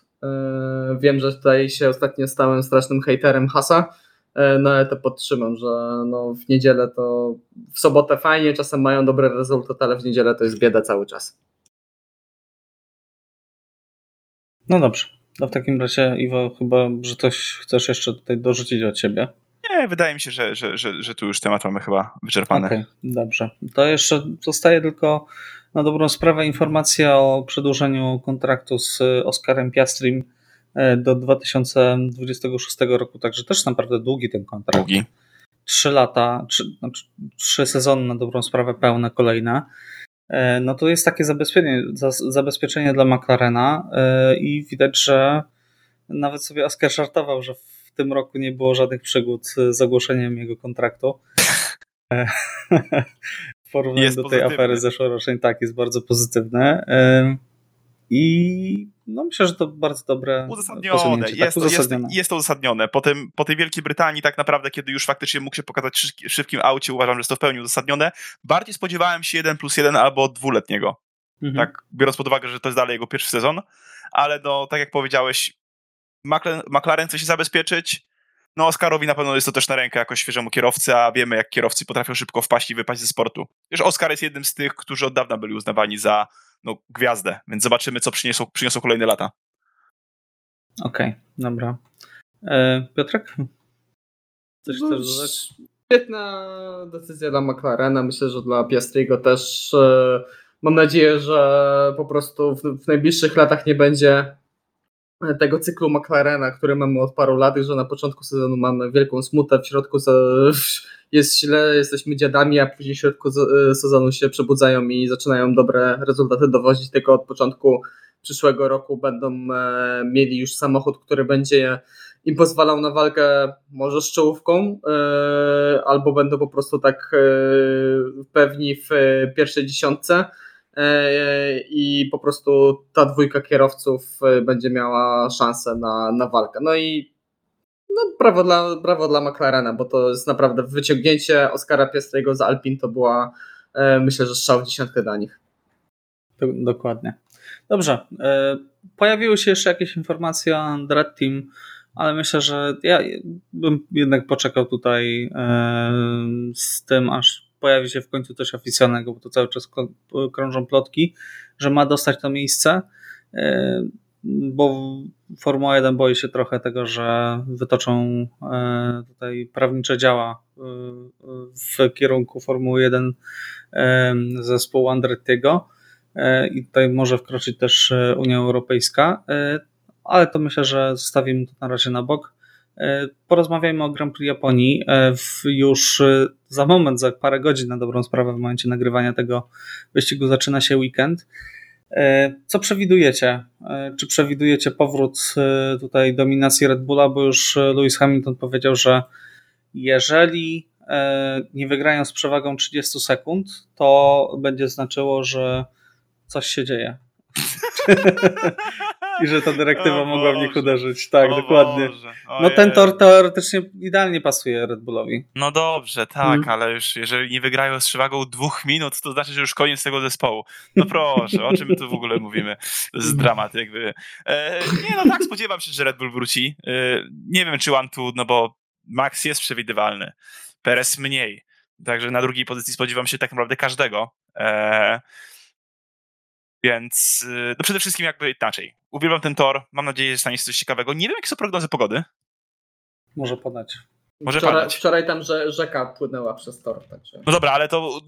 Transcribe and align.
Wiem, 1.00 1.20
że 1.20 1.34
tutaj 1.34 1.70
się 1.70 1.90
ostatnio 1.90 2.28
stałem 2.28 2.64
strasznym 2.64 3.02
haterem 3.02 3.48
Hasa, 3.48 3.94
E, 3.94 4.11
no 4.36 4.70
ale 4.70 4.86
to 4.86 4.98
podtrzymam, 4.98 5.56
że 5.56 5.66
no, 6.08 6.34
w 6.34 6.50
niedzielę 6.50 6.88
to 6.96 7.36
w 7.74 7.80
sobotę 7.80 8.18
fajnie, 8.18 8.54
czasem 8.54 8.82
mają 8.82 9.06
dobre 9.06 9.30
rezultaty, 9.30 9.86
ale 9.86 9.96
w 9.96 10.04
niedzielę 10.04 10.36
to 10.36 10.44
jest 10.44 10.60
bieda 10.60 10.82
cały 10.82 11.06
czas. 11.06 11.40
No 14.70 14.80
dobrze. 14.80 15.08
No 15.40 15.48
w 15.48 15.52
takim 15.52 15.82
razie, 15.82 16.16
Iwo, 16.18 16.56
chyba, 16.60 16.90
że 17.02 17.16
coś 17.16 17.54
chcesz 17.62 17.88
jeszcze 17.88 18.14
tutaj 18.14 18.38
dorzucić 18.38 18.84
od 18.84 18.96
ciebie. 18.96 19.28
Nie, 19.70 19.88
wydaje 19.88 20.14
mi 20.14 20.20
się, 20.20 20.32
że, 20.32 20.56
że, 20.56 20.78
że, 20.78 21.04
że 21.04 21.16
tu 21.16 21.26
już 21.28 21.40
temat 21.40 21.64
mamy 21.66 21.80
chyba 21.80 22.14
wyczerpany. 22.24 22.66
Okej, 22.66 22.80
okay, 22.80 22.92
dobrze. 23.04 23.50
To 23.74 23.86
jeszcze 23.86 24.24
zostaje 24.42 24.82
tylko 24.82 25.26
na 25.74 25.84
dobrą 25.84 26.10
sprawę 26.10 26.46
informacja 26.46 27.18
o 27.18 27.44
przedłużeniu 27.48 28.22
kontraktu 28.26 28.78
z 28.78 29.00
Oskarem 29.26 29.72
Piastrim 29.72 30.24
E, 30.24 30.24
do 30.98 31.16
2026 31.16 32.78
roku, 32.90 33.20
także 33.20 33.44
też 33.44 33.66
naprawdę 33.66 34.00
długi 34.00 34.30
ten 34.30 34.46
kontrakt. 34.46 34.78
Długi. 34.78 35.04
Trzy 35.66 35.92
lata, 35.92 36.46
trzy, 36.50 36.64
znaczy, 36.80 37.04
trzy 37.38 37.66
sezony 37.66 38.08
na 38.08 38.16
dobrą 38.16 38.42
sprawę 38.42 38.74
pełne 38.74 39.12
kolejne. 39.12 39.62
E, 40.30 40.60
no 40.60 40.76
to 40.76 40.90
jest 40.90 41.06
takie 41.06 41.24
zabezpieczenie, 41.24 41.84
zabezpieczenie 42.30 42.94
dla 42.94 43.06
McLarena 43.06 43.90
e, 43.94 44.38
i 44.38 44.66
widać, 44.66 45.04
że 45.04 45.44
nawet 46.10 46.46
sobie 46.46 46.66
Oscar 46.66 46.92
żartował, 46.92 47.42
że 47.42 47.54
w 47.54 47.92
tym 47.96 48.14
roku 48.14 48.38
nie 48.38 48.52
było 48.52 48.76
żadnych 48.76 49.02
przygód 49.02 49.48
z 49.70 49.82
ogłoszeniem 49.82 50.38
jego 50.38 50.58
kontraktu. 50.58 51.20
w 53.64 53.72
porównaniu 53.72 54.10
do 54.10 54.16
tej 54.16 54.24
pozytywny. 54.24 54.54
afery 54.56 54.80
zeszłorocznej, 54.80 55.40
tak, 55.40 55.62
jest 55.62 55.76
bardzo 55.76 56.02
pozytywne. 56.02 56.86
I 58.14 58.88
no 59.08 59.24
myślę, 59.24 59.48
że 59.48 59.56
to 59.56 59.68
bardzo 59.68 60.04
dobre. 60.08 60.48
Uzasadnione. 60.50 61.26
Tak, 61.26 61.36
jest, 61.36 61.58
uzasadnione. 61.58 62.04
Jest, 62.04 62.16
jest, 62.16 62.30
to 62.30 62.36
uzasadnione. 62.36 62.88
Po, 62.88 63.02
tym, 63.02 63.32
po 63.36 63.46
tej 63.46 63.56
Wielkiej 63.56 63.84
Brytanii, 63.84 64.22
tak 64.22 64.38
naprawdę, 64.38 64.72
kiedy 64.72 64.92
już 64.92 65.06
faktycznie 65.06 65.40
mógł 65.40 65.56
się 65.56 65.64
pokazać 65.64 66.14
w 66.24 66.30
szybkim 66.30 66.60
aucie, 66.64 66.94
uważam, 66.94 67.16
że 67.16 67.20
jest 67.20 67.30
to 67.30 67.36
w 67.36 67.40
pełni 67.40 67.60
uzasadnione. 67.60 68.12
Bardziej 68.44 68.74
spodziewałem 68.74 69.24
się 69.24 69.38
1 69.38 69.58
plus 69.58 69.78
1 69.78 69.96
albo 69.96 70.30
dwuletniego. 70.30 71.02
Mhm. 71.42 71.68
Tak, 71.68 71.84
biorąc 71.94 72.18
pod 72.18 72.28
uwagę, 72.28 72.48
że 72.48 72.60
to 72.60 72.70
jest 72.70 72.76
dalej 72.76 72.94
jego 72.94 73.08
pierwszy 73.08 73.30
sezon. 73.30 73.62
Ale 74.12 74.40
no, 74.44 74.68
tak 74.68 74.80
jak 74.80 74.92
powiedziałeś, 74.92 75.54
McLaren, 76.24 76.62
McLaren 76.68 77.08
chce 77.08 77.20
się 77.20 77.26
zabezpieczyć. 77.26 78.06
No, 78.58 78.68
Oscarowi 78.68 79.08
na 79.08 79.16
pewno 79.16 79.36
jest 79.36 79.46
to 79.46 79.52
też 79.52 79.68
na 79.68 79.76
rękę 79.76 80.00
jako 80.00 80.16
świeżemu 80.16 80.50
kierowcy, 80.50 80.96
a 80.96 81.12
wiemy, 81.12 81.36
jak 81.36 81.50
kierowcy 81.50 81.86
potrafią 81.86 82.14
szybko 82.14 82.42
wpaść 82.42 82.72
i 82.72 82.76
wypaść 82.76 83.02
ze 83.02 83.08
sportu. 83.08 83.48
Wiesz, 83.72 83.82
Oscar 83.82 84.12
jest 84.12 84.24
jednym 84.24 84.46
z 84.46 84.54
tych, 84.54 84.76
którzy 84.76 85.06
od 85.06 85.14
dawna 85.14 85.38
byli 85.38 85.54
uznawani 85.54 85.98
za 85.98 86.28
no, 86.64 86.78
gwiazdę, 86.90 87.40
więc 87.48 87.64
zobaczymy, 87.64 88.00
co 88.00 88.12
przyniosą, 88.12 88.46
przyniosą 88.54 88.82
kolejne 88.82 89.06
lata. 89.06 89.32
Okej, 90.84 91.10
okay, 91.10 91.22
dobra. 91.38 91.78
E, 92.48 92.88
Piotrek? 92.96 93.36
Coś 94.62 94.80
no, 94.80 94.88
chcesz 94.88 95.16
dodać? 95.16 95.54
Świetna 95.86 96.48
decyzja 96.92 97.32
dla 97.32 97.42
McLarena. 97.42 98.04
Myślę, 98.04 98.30
że 98.30 98.42
dla 98.42 98.64
Piastriego 98.64 99.18
też. 99.18 99.74
E, 99.74 100.24
mam 100.62 100.76
nadzieję, 100.76 101.20
że 101.20 101.94
po 101.98 102.06
prostu 102.06 102.56
w, 102.56 102.62
w 102.62 102.88
najbliższych 102.88 103.36
latach 103.36 103.66
nie 103.66 103.76
będzie 103.76 104.38
tego 105.40 105.60
cyklu 105.60 105.90
McLarena, 105.90 106.52
który 106.52 106.76
mamy 106.76 107.02
od 107.02 107.14
paru 107.14 107.38
lat, 107.38 107.56
że 107.58 107.76
na 107.76 107.86
początku 107.86 108.24
sezonu 108.24 108.58
mamy 108.58 108.92
wielką 108.92 109.22
smutę, 109.22 109.60
w 109.60 109.68
środku 109.68 109.98
jest 111.12 111.40
źle, 111.40 111.76
jesteśmy 111.76 112.16
dziadami, 112.16 112.60
a 112.60 112.66
później 112.66 112.96
w 112.96 112.98
środku 112.98 113.30
e, 113.30 113.76
sezonu 113.76 114.12
się 114.12 114.30
przebudzają 114.30 114.82
i 114.82 115.08
zaczynają 115.08 115.56
dobre 115.56 115.98
rezultaty 116.08 116.48
dowozić, 116.48 116.90
tylko 116.90 117.14
od 117.14 117.26
początku 117.26 117.82
przyszłego 118.22 118.68
roku 118.68 118.98
będą 118.98 119.48
e, 119.54 120.04
mieli 120.12 120.38
już 120.38 120.56
samochód, 120.56 120.98
który 121.06 121.26
będzie 121.26 121.80
im 122.26 122.36
pozwalał 122.36 122.82
na 122.82 122.92
walkę 122.92 123.54
może 123.72 124.02
z 124.02 124.12
czołówką, 124.12 124.80
e, 124.88 125.82
albo 125.86 126.14
będą 126.14 126.38
po 126.38 126.48
prostu 126.48 126.80
tak 126.80 127.12
pewni 128.34 128.76
w 128.76 128.90
pierwszej 129.36 129.66
dziesiątce 129.66 130.26
i 131.70 132.10
po 132.12 132.20
prostu 132.20 132.78
ta 132.94 133.06
dwójka 133.06 133.42
kierowców 133.42 134.20
będzie 134.42 134.70
miała 134.70 135.30
szansę 135.30 135.76
na, 135.76 136.12
na 136.12 136.30
walkę. 136.30 136.60
No 136.62 136.76
i 136.76 137.14
no, 137.96 138.02
brawo 138.20 138.44
dla, 138.44 138.76
brawo 138.76 139.08
dla 139.08 139.22
McLarena, 139.22 139.74
bo 139.74 139.86
to 139.86 140.10
jest 140.10 140.28
naprawdę 140.28 140.64
wyciągnięcie 140.64 141.52
Oscara 141.52 141.88
Piastrego 141.88 142.36
z 142.36 142.42
Alpin 142.42 142.78
to 142.78 142.88
była 142.88 143.34
e, 143.74 144.00
myślę, 144.00 144.26
że 144.26 144.36
strzał 144.36 144.62
w 144.62 144.66
dziesiątkę 144.66 145.04
dla 145.04 145.18
nich. 145.18 145.40
Dokładnie. 146.54 147.14
Dobrze. 147.70 148.08
E, 148.20 148.58
pojawiły 148.98 149.38
się 149.38 149.52
jeszcze 149.52 149.70
jakieś 149.70 149.98
informacje 149.98 150.58
o 150.58 150.78
Dread 150.88 151.20
Team, 151.20 151.44
ale 151.96 152.14
myślę, 152.14 152.42
że 152.42 152.78
ja 152.84 153.00
bym 153.54 153.88
jednak 153.92 154.28
poczekał 154.28 154.66
tutaj 154.66 155.30
e, 155.36 155.94
z 156.56 156.86
tym, 156.86 157.10
aż 157.10 157.51
pojawi 157.62 157.90
się 157.90 158.02
w 158.02 158.10
końcu 158.10 158.34
coś 158.34 158.54
oficjalnego, 158.54 159.14
bo 159.14 159.20
to 159.20 159.30
cały 159.30 159.48
czas 159.48 159.70
krążą 160.34 160.66
plotki, 160.66 161.16
że 161.58 161.70
ma 161.70 161.86
dostać 161.86 162.22
to 162.22 162.30
miejsce 162.30 162.82
bo 164.24 164.96
Formuła 165.40 165.76
1 165.76 165.98
boi 165.98 166.16
się 166.16 166.30
trochę 166.30 166.60
tego, 166.60 166.86
że 166.86 167.40
wytoczą 167.48 168.28
e, 168.52 169.04
tutaj 169.08 169.50
prawnicze 169.54 169.98
działa 169.98 170.42
e, 170.58 170.62
w 171.56 171.94
kierunku 171.94 172.40
Formuły 172.40 172.82
1 172.82 173.14
e, 173.74 174.16
zespołu 174.40 174.90
Andrettiego 174.90 175.68
i 176.52 176.66
tutaj 176.66 176.90
może 176.90 177.18
wkroczyć 177.18 177.58
też 177.58 177.94
Unia 178.18 178.38
Europejska, 178.38 179.24
ale 180.04 180.28
to 180.28 180.40
myślę, 180.40 180.66
że 180.66 180.98
zostawimy 180.98 181.46
to 181.46 181.54
na 181.62 181.68
razie 181.68 181.90
na 181.90 182.04
bok. 182.04 182.34
Porozmawiajmy 183.28 183.84
o 183.84 183.90
Grand 183.90 184.14
Prix 184.14 184.28
Japonii. 184.28 184.84
Już 185.46 186.02
za 186.48 186.66
moment, 186.66 187.00
za 187.00 187.12
parę 187.12 187.40
godzin 187.40 187.68
na 187.68 187.78
dobrą 187.78 188.04
sprawę, 188.04 188.34
w 188.34 188.38
momencie 188.38 188.70
nagrywania 188.70 189.14
tego 189.14 189.50
wyścigu 189.94 190.28
zaczyna 190.28 190.62
się 190.62 190.78
weekend. 190.78 191.26
E, 191.92 192.34
co 192.46 192.60
przewidujecie? 192.60 193.46
E, 193.70 193.96
czy 194.00 194.08
przewidujecie 194.08 194.72
powrót 194.72 195.34
e, 195.38 195.80
tutaj 195.80 196.16
dominacji 196.16 196.68
Red 196.68 196.84
Bulla, 196.84 197.10
bo 197.10 197.24
już 197.24 197.56
Lewis 197.56 197.98
Hamilton 197.98 198.36
powiedział, 198.36 198.76
że 198.76 199.04
jeżeli 199.74 200.72
nie 201.54 201.68
wygrają 201.68 202.06
z 202.06 202.14
przewagą 202.14 202.56
30 202.56 203.00
sekund, 203.00 203.48
to 203.76 204.38
będzie 204.42 204.68
znaczyło, 204.68 205.24
że 205.24 205.66
coś 206.28 206.48
się 206.48 206.66
dzieje. 206.66 206.98
I 209.24 209.28
że 209.28 209.42
ta 209.42 209.54
dyrektywa 209.54 210.06
mogła 210.06 210.34
w 210.34 210.36
nich 210.36 210.56
uderzyć. 210.56 211.10
Tak, 211.10 211.32
O 211.32 211.36
dokładnie. 211.36 211.90
No 212.42 212.50
ten 212.50 212.72
tor 212.72 212.98
teoretycznie 212.98 213.62
idealnie 213.80 214.22
pasuje 214.22 214.66
Red 214.66 214.80
Bullowi. 214.80 215.26
No 215.36 215.52
dobrze, 215.52 216.08
tak, 216.08 216.36
Mm. 216.38 216.50
ale 216.50 216.72
już 216.72 216.96
jeżeli 216.96 217.32
nie 217.32 217.42
wygrają 217.42 217.80
z 217.80 217.88
przewagą 217.88 218.26
dwóch 218.26 218.66
minut, 218.66 219.02
to 219.02 219.12
znaczy, 219.12 219.32
że 219.34 219.42
już 219.42 219.54
koniec 219.54 219.84
tego 219.84 220.02
zespołu. 220.02 220.44
No 220.76 220.86
proszę, 220.86 221.46
o 221.46 221.54
czym 221.58 221.68
my 221.68 221.76
tu 221.76 221.90
w 221.90 221.94
ogóle 221.94 222.18
mówimy? 222.18 222.56
To 222.92 222.98
jest 222.98 223.18
dramat 223.18 223.54
jakby. 223.54 223.94
E, 224.26 224.60
nie 224.90 224.96
no 224.96 225.04
tak, 225.12 225.24
spodziewam 225.24 225.60
się, 225.60 225.72
że 225.72 225.84
Red 225.84 225.98
Bull 225.98 226.12
wróci. 226.12 226.56
E, 226.68 226.72
nie 227.28 227.46
wiem, 227.46 227.60
czy 227.60 227.76
One 227.76 227.90
Two, 227.90 228.12
no 228.16 228.26
bo 228.26 228.56
Max 228.88 229.26
jest 229.26 229.42
przewidywalny, 229.42 230.12
Perez 230.62 230.98
mniej. 230.98 231.46
Także 231.86 232.12
na 232.12 232.22
drugiej 232.22 232.46
pozycji 232.46 232.74
spodziewam 232.74 233.08
się 233.08 233.18
tak 233.18 233.32
naprawdę 233.32 233.56
każdego. 233.56 234.12
E, 234.36 235.02
więc 236.64 237.26
e, 237.30 237.56
no 237.58 237.64
przede 237.64 237.80
wszystkim 237.80 238.06
jakby 238.06 238.32
inaczej. 238.42 238.76
Uwielbiam 238.92 239.22
ten 239.22 239.36
tor, 239.36 239.64
mam 239.72 239.86
nadzieję, 239.86 240.12
że 240.12 240.18
stanie 240.18 240.38
się 240.38 240.44
coś 240.44 240.58
ciekawego. 240.58 240.94
Nie 240.94 241.08
wiem, 241.08 241.16
jakie 241.18 241.28
są 241.28 241.36
prognozy 241.36 241.68
pogody. 241.68 242.04
Może 243.16 243.38
podać. 243.38 243.78
Może 244.22 244.40
wczoraj, 244.40 244.56
padać. 244.56 244.76
wczoraj 244.76 245.08
tam 245.08 245.24
że, 245.24 245.52
rzeka 245.52 245.86
płynęła 245.86 246.34
przez 246.34 246.62
tor. 246.62 246.88
Także. 246.88 247.20
No 247.26 247.32
dobra, 247.32 247.52
ale 247.52 247.68
to 247.68 248.00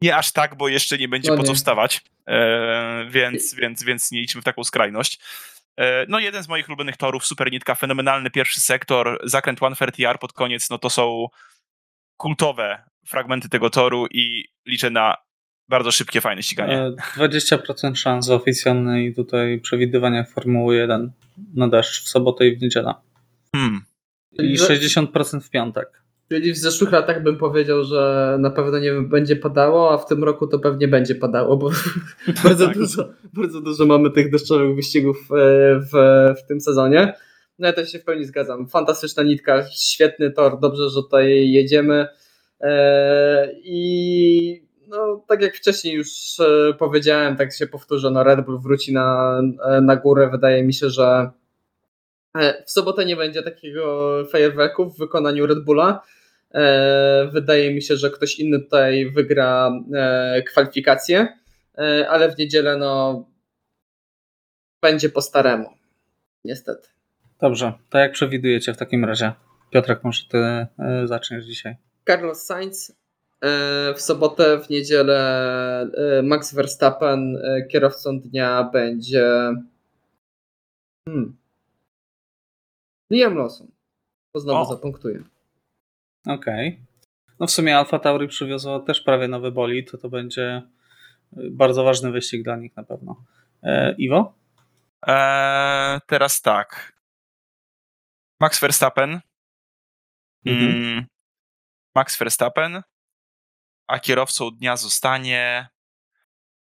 nie 0.00 0.16
aż 0.16 0.32
tak, 0.32 0.54
bo 0.54 0.68
jeszcze 0.68 0.98
nie 0.98 1.08
będzie 1.08 1.30
No 1.30 1.36
po 1.36 1.42
co 1.42 1.54
wstawać, 1.54 2.04
e, 2.26 3.06
więc, 3.10 3.54
więc, 3.54 3.82
więc 3.82 4.10
nie 4.10 4.20
idźmy 4.20 4.40
w 4.40 4.44
taką 4.44 4.64
skrajność. 4.64 5.20
E, 5.76 6.06
no 6.08 6.18
jeden 6.18 6.42
z 6.42 6.48
moich 6.48 6.68
ulubionych 6.68 6.96
torów, 6.96 7.26
super 7.26 7.52
nitka, 7.52 7.74
fenomenalny 7.74 8.30
pierwszy 8.30 8.60
sektor, 8.60 9.20
zakręt 9.24 9.60
130R 9.60 10.18
pod 10.18 10.32
koniec, 10.32 10.70
no 10.70 10.78
to 10.78 10.90
są 10.90 11.28
kultowe 12.16 12.82
fragmenty 13.06 13.48
tego 13.48 13.70
toru 13.70 14.06
i 14.10 14.44
liczę 14.66 14.90
na 14.90 15.16
bardzo 15.68 15.90
szybkie, 15.92 16.20
fajne 16.20 16.42
ściganie. 16.42 16.78
E, 16.78 16.94
20% 17.16 17.94
szans 17.96 18.30
oficjalnej 18.30 19.14
tutaj 19.14 19.60
przewidywania 19.60 20.24
Formuły 20.24 20.76
1 20.76 21.10
na 21.54 21.68
deszcz 21.68 22.04
w 22.04 22.08
sobotę 22.08 22.46
i 22.46 22.56
w 22.56 22.62
niedzielę. 22.62 22.94
Hmm. 23.56 23.80
I 24.38 24.58
Że- 24.58 24.66
60% 24.66 25.40
w 25.40 25.50
piątek. 25.50 26.02
Czyli 26.28 26.52
w 26.52 26.58
zeszłych 26.58 26.92
latach 26.92 27.22
bym 27.22 27.36
powiedział, 27.36 27.84
że 27.84 28.36
na 28.40 28.50
pewno 28.50 28.78
nie 28.78 28.92
będzie 28.92 29.36
padało, 29.36 29.92
a 29.92 29.98
w 29.98 30.06
tym 30.06 30.24
roku 30.24 30.46
to 30.46 30.58
pewnie 30.58 30.88
będzie 30.88 31.14
padało, 31.14 31.56
bo 31.56 31.70
bardzo, 32.44 32.66
Tak. 32.66 32.78
dużo, 32.78 33.08
bardzo 33.32 33.60
dużo 33.60 33.86
mamy 33.86 34.10
tych 34.10 34.30
deszczowych 34.30 34.76
wyścigów 34.76 35.16
e, 35.16 35.34
w, 35.80 35.90
w 36.44 36.46
tym 36.48 36.60
sezonie. 36.60 37.14
No 37.58 37.66
ja 37.66 37.72
też 37.72 37.92
się 37.92 37.98
w 37.98 38.04
pełni 38.04 38.24
zgadzam. 38.24 38.68
Fantastyczna 38.68 39.22
nitka, 39.22 39.64
świetny 39.70 40.30
tor, 40.30 40.60
dobrze, 40.60 40.90
że 40.90 41.02
tutaj 41.02 41.50
jedziemy. 41.50 42.06
E, 42.60 43.52
I 43.64 44.65
no, 44.86 45.24
tak 45.28 45.42
jak 45.42 45.56
wcześniej 45.56 45.94
już 45.94 46.40
e, 46.40 46.74
powiedziałem, 46.78 47.36
tak 47.36 47.54
się 47.54 47.66
powtórzę, 47.66 48.10
no 48.10 48.24
Red 48.24 48.44
Bull 48.44 48.60
wróci 48.60 48.92
na, 48.92 49.40
e, 49.64 49.80
na 49.80 49.96
górę. 49.96 50.28
Wydaje 50.30 50.62
mi 50.62 50.74
się, 50.74 50.90
że 50.90 51.30
e, 52.38 52.64
w 52.64 52.70
sobotę 52.70 53.04
nie 53.04 53.16
będzie 53.16 53.42
takiego 53.42 54.12
fajerwerku 54.32 54.90
w 54.90 54.98
wykonaniu 54.98 55.46
Red 55.46 55.64
Bulla. 55.64 56.02
Wydaje 57.32 57.74
mi 57.74 57.82
się, 57.82 57.96
że 57.96 58.10
ktoś 58.10 58.38
inny 58.38 58.60
tutaj 58.60 59.10
wygra 59.10 59.72
kwalifikacje, 60.46 61.38
ale 62.08 62.32
w 62.32 62.38
niedzielę 62.38 62.76
no 62.76 63.24
będzie 64.82 65.08
po 65.08 65.22
staremu. 65.22 65.68
Niestety. 66.44 66.88
Dobrze, 67.40 67.72
to 67.90 67.98
jak 67.98 68.12
przewidujecie 68.12 68.74
w 68.74 68.76
takim 68.76 69.04
razie? 69.04 69.32
Piotrek, 69.70 70.04
może 70.04 70.22
ty 70.28 70.66
zaczniesz 71.06 71.44
dzisiaj. 71.44 71.76
Carlos 72.06 72.42
Sainz 72.42 72.92
w 73.96 74.00
sobotę, 74.00 74.58
w 74.58 74.70
niedzielę 74.70 75.18
e, 76.18 76.22
Max 76.22 76.54
Verstappen 76.54 77.36
e, 77.36 77.66
kierowcą 77.66 78.20
dnia 78.20 78.64
będzie 78.72 79.52
hmm. 81.08 81.36
Liam 83.10 83.34
Lawson. 83.34 83.66
To 84.32 84.40
znowu 84.40 84.60
O. 84.60 84.64
zapunktuje. 84.64 85.22
Okej. 86.26 86.80
No 87.40 87.46
w 87.46 87.50
sumie 87.50 87.78
Alfa 87.78 87.98
Tauri 87.98 88.28
przywiozło 88.28 88.80
też 88.80 89.00
prawie 89.00 89.28
nowy 89.28 89.52
bolid, 89.52 89.90
to 89.90 89.98
to 89.98 90.08
będzie 90.08 90.42
e, 90.42 90.62
bardzo 91.50 91.84
ważny 91.84 92.10
wyścig 92.10 92.42
dla 92.42 92.56
nich 92.56 92.76
na 92.76 92.82
pewno. 92.82 93.24
E, 93.62 93.94
Iwo? 93.98 94.34
E, 95.06 96.00
teraz 96.06 96.42
tak. 96.42 96.92
Max 98.40 98.60
Verstappen. 98.60 99.20
Mhm. 100.46 100.70
Mm, 100.70 101.06
Max 101.94 102.18
Verstappen. 102.18 102.82
A 103.88 103.98
kierowcą 104.00 104.50
dnia 104.50 104.76
zostanie. 104.76 105.68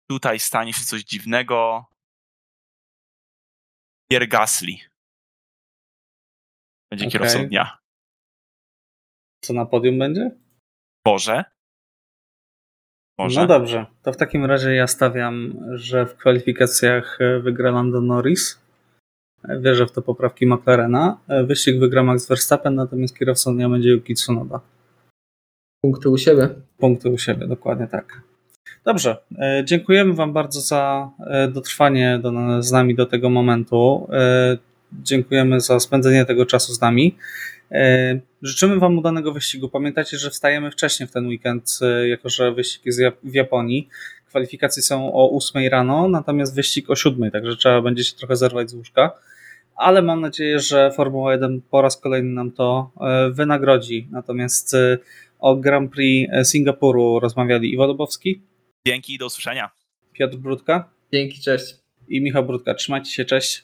Tutaj 0.09 0.39
stanie 0.39 0.73
się 0.73 0.85
coś 0.85 1.03
dziwnego. 1.03 1.85
Pierre 4.11 4.27
Gasly. 4.27 4.73
Będzie 6.91 7.05
Okej. 7.07 7.11
kierowcą 7.11 7.47
dnia. 7.47 7.77
Co 9.43 9.53
na 9.53 9.65
podium 9.65 9.99
będzie? 9.99 10.31
Może. 11.05 11.43
Może. 13.17 13.41
No 13.41 13.47
dobrze, 13.47 13.85
to 14.03 14.13
w 14.13 14.17
takim 14.17 14.45
razie 14.45 14.73
ja 14.73 14.87
stawiam, 14.87 15.53
że 15.73 16.05
w 16.05 16.15
kwalifikacjach 16.15 17.21
e, 17.21 17.39
wygra 17.39 17.71
Lando 17.71 18.01
Norris. 18.01 18.61
E, 19.43 19.59
Wierzę 19.59 19.85
w 19.85 19.91
to 19.91 20.01
poprawki 20.01 20.47
McLarena. 20.47 21.17
E, 21.27 21.43
Wyścig 21.43 21.79
wygra 21.79 22.03
Max 22.03 22.27
Verstappen, 22.27 22.75
natomiast 22.75 23.19
kierowcą 23.19 23.55
dnia 23.55 23.69
będzie 23.69 23.89
Yuki 23.89 24.13
Tsunoda. 24.15 24.61
Punkty 25.81 26.09
u 26.09 26.17
siebie. 26.17 26.49
Punkty 26.77 27.09
u 27.09 27.17
siebie, 27.17 27.47
dokładnie 27.47 27.87
tak. 27.87 28.21
Dobrze, 28.85 29.17
e, 29.39 29.63
dziękujemy 29.65 30.13
Wam 30.13 30.33
bardzo 30.33 30.61
za 30.61 31.09
e, 31.19 31.47
dotrwanie 31.47 32.19
do, 32.23 32.31
z 32.63 32.71
nami 32.71 32.95
do 32.95 33.05
tego 33.05 33.29
momentu. 33.29 34.07
E, 34.13 34.57
Dziękujemy 35.03 35.61
za 35.61 35.79
spędzenie 35.79 36.25
tego 36.25 36.45
czasu 36.45 36.73
z 36.73 36.81
nami. 36.81 37.15
Życzymy 38.41 38.79
Wam 38.79 38.97
udanego 38.97 39.31
wyścigu. 39.33 39.69
Pamiętajcie, 39.69 40.17
że 40.17 40.29
wstajemy 40.29 40.71
wcześniej 40.71 41.09
w 41.09 41.11
ten 41.11 41.27
weekend, 41.27 41.79
jako 42.09 42.29
że 42.29 42.51
wyścig 42.51 42.85
jest 42.85 42.99
w 43.23 43.33
Japonii. 43.33 43.89
Kwalifikacje 44.27 44.83
są 44.83 45.13
o 45.13 45.37
8 45.37 45.67
rano, 45.67 46.09
natomiast 46.09 46.55
wyścig 46.55 46.89
o 46.89 46.95
7, 46.95 47.31
także 47.31 47.55
trzeba 47.55 47.81
będzie 47.81 48.03
się 48.03 48.15
trochę 48.15 48.35
zerwać 48.35 48.69
z 48.69 48.73
łóżka. 48.73 49.11
Ale 49.75 50.01
mam 50.01 50.21
nadzieję, 50.21 50.59
że 50.59 50.91
Formuła 50.91 51.31
1 51.31 51.61
po 51.69 51.81
raz 51.81 51.97
kolejny 51.97 52.33
nam 52.33 52.51
to 52.51 52.91
wynagrodzi. 53.31 54.07
Natomiast 54.11 54.75
o 55.41 55.55
Grand 55.55 55.91
Prix 55.91 56.29
Singapuru 56.43 57.19
rozmawiali 57.19 57.73
Iwo 57.73 57.87
Lubowski, 57.87 58.41
Dzięki 58.87 59.13
i 59.13 59.17
do 59.17 59.25
usłyszenia. 59.25 59.69
Piotr 60.13 60.37
Brudka 60.37 60.89
Dzięki, 61.13 61.41
cześć. 61.41 61.75
i 62.07 62.21
Michał 62.21 62.45
Brudka. 62.45 62.73
Trzymajcie 62.73 63.11
się, 63.11 63.25
cześć. 63.25 63.63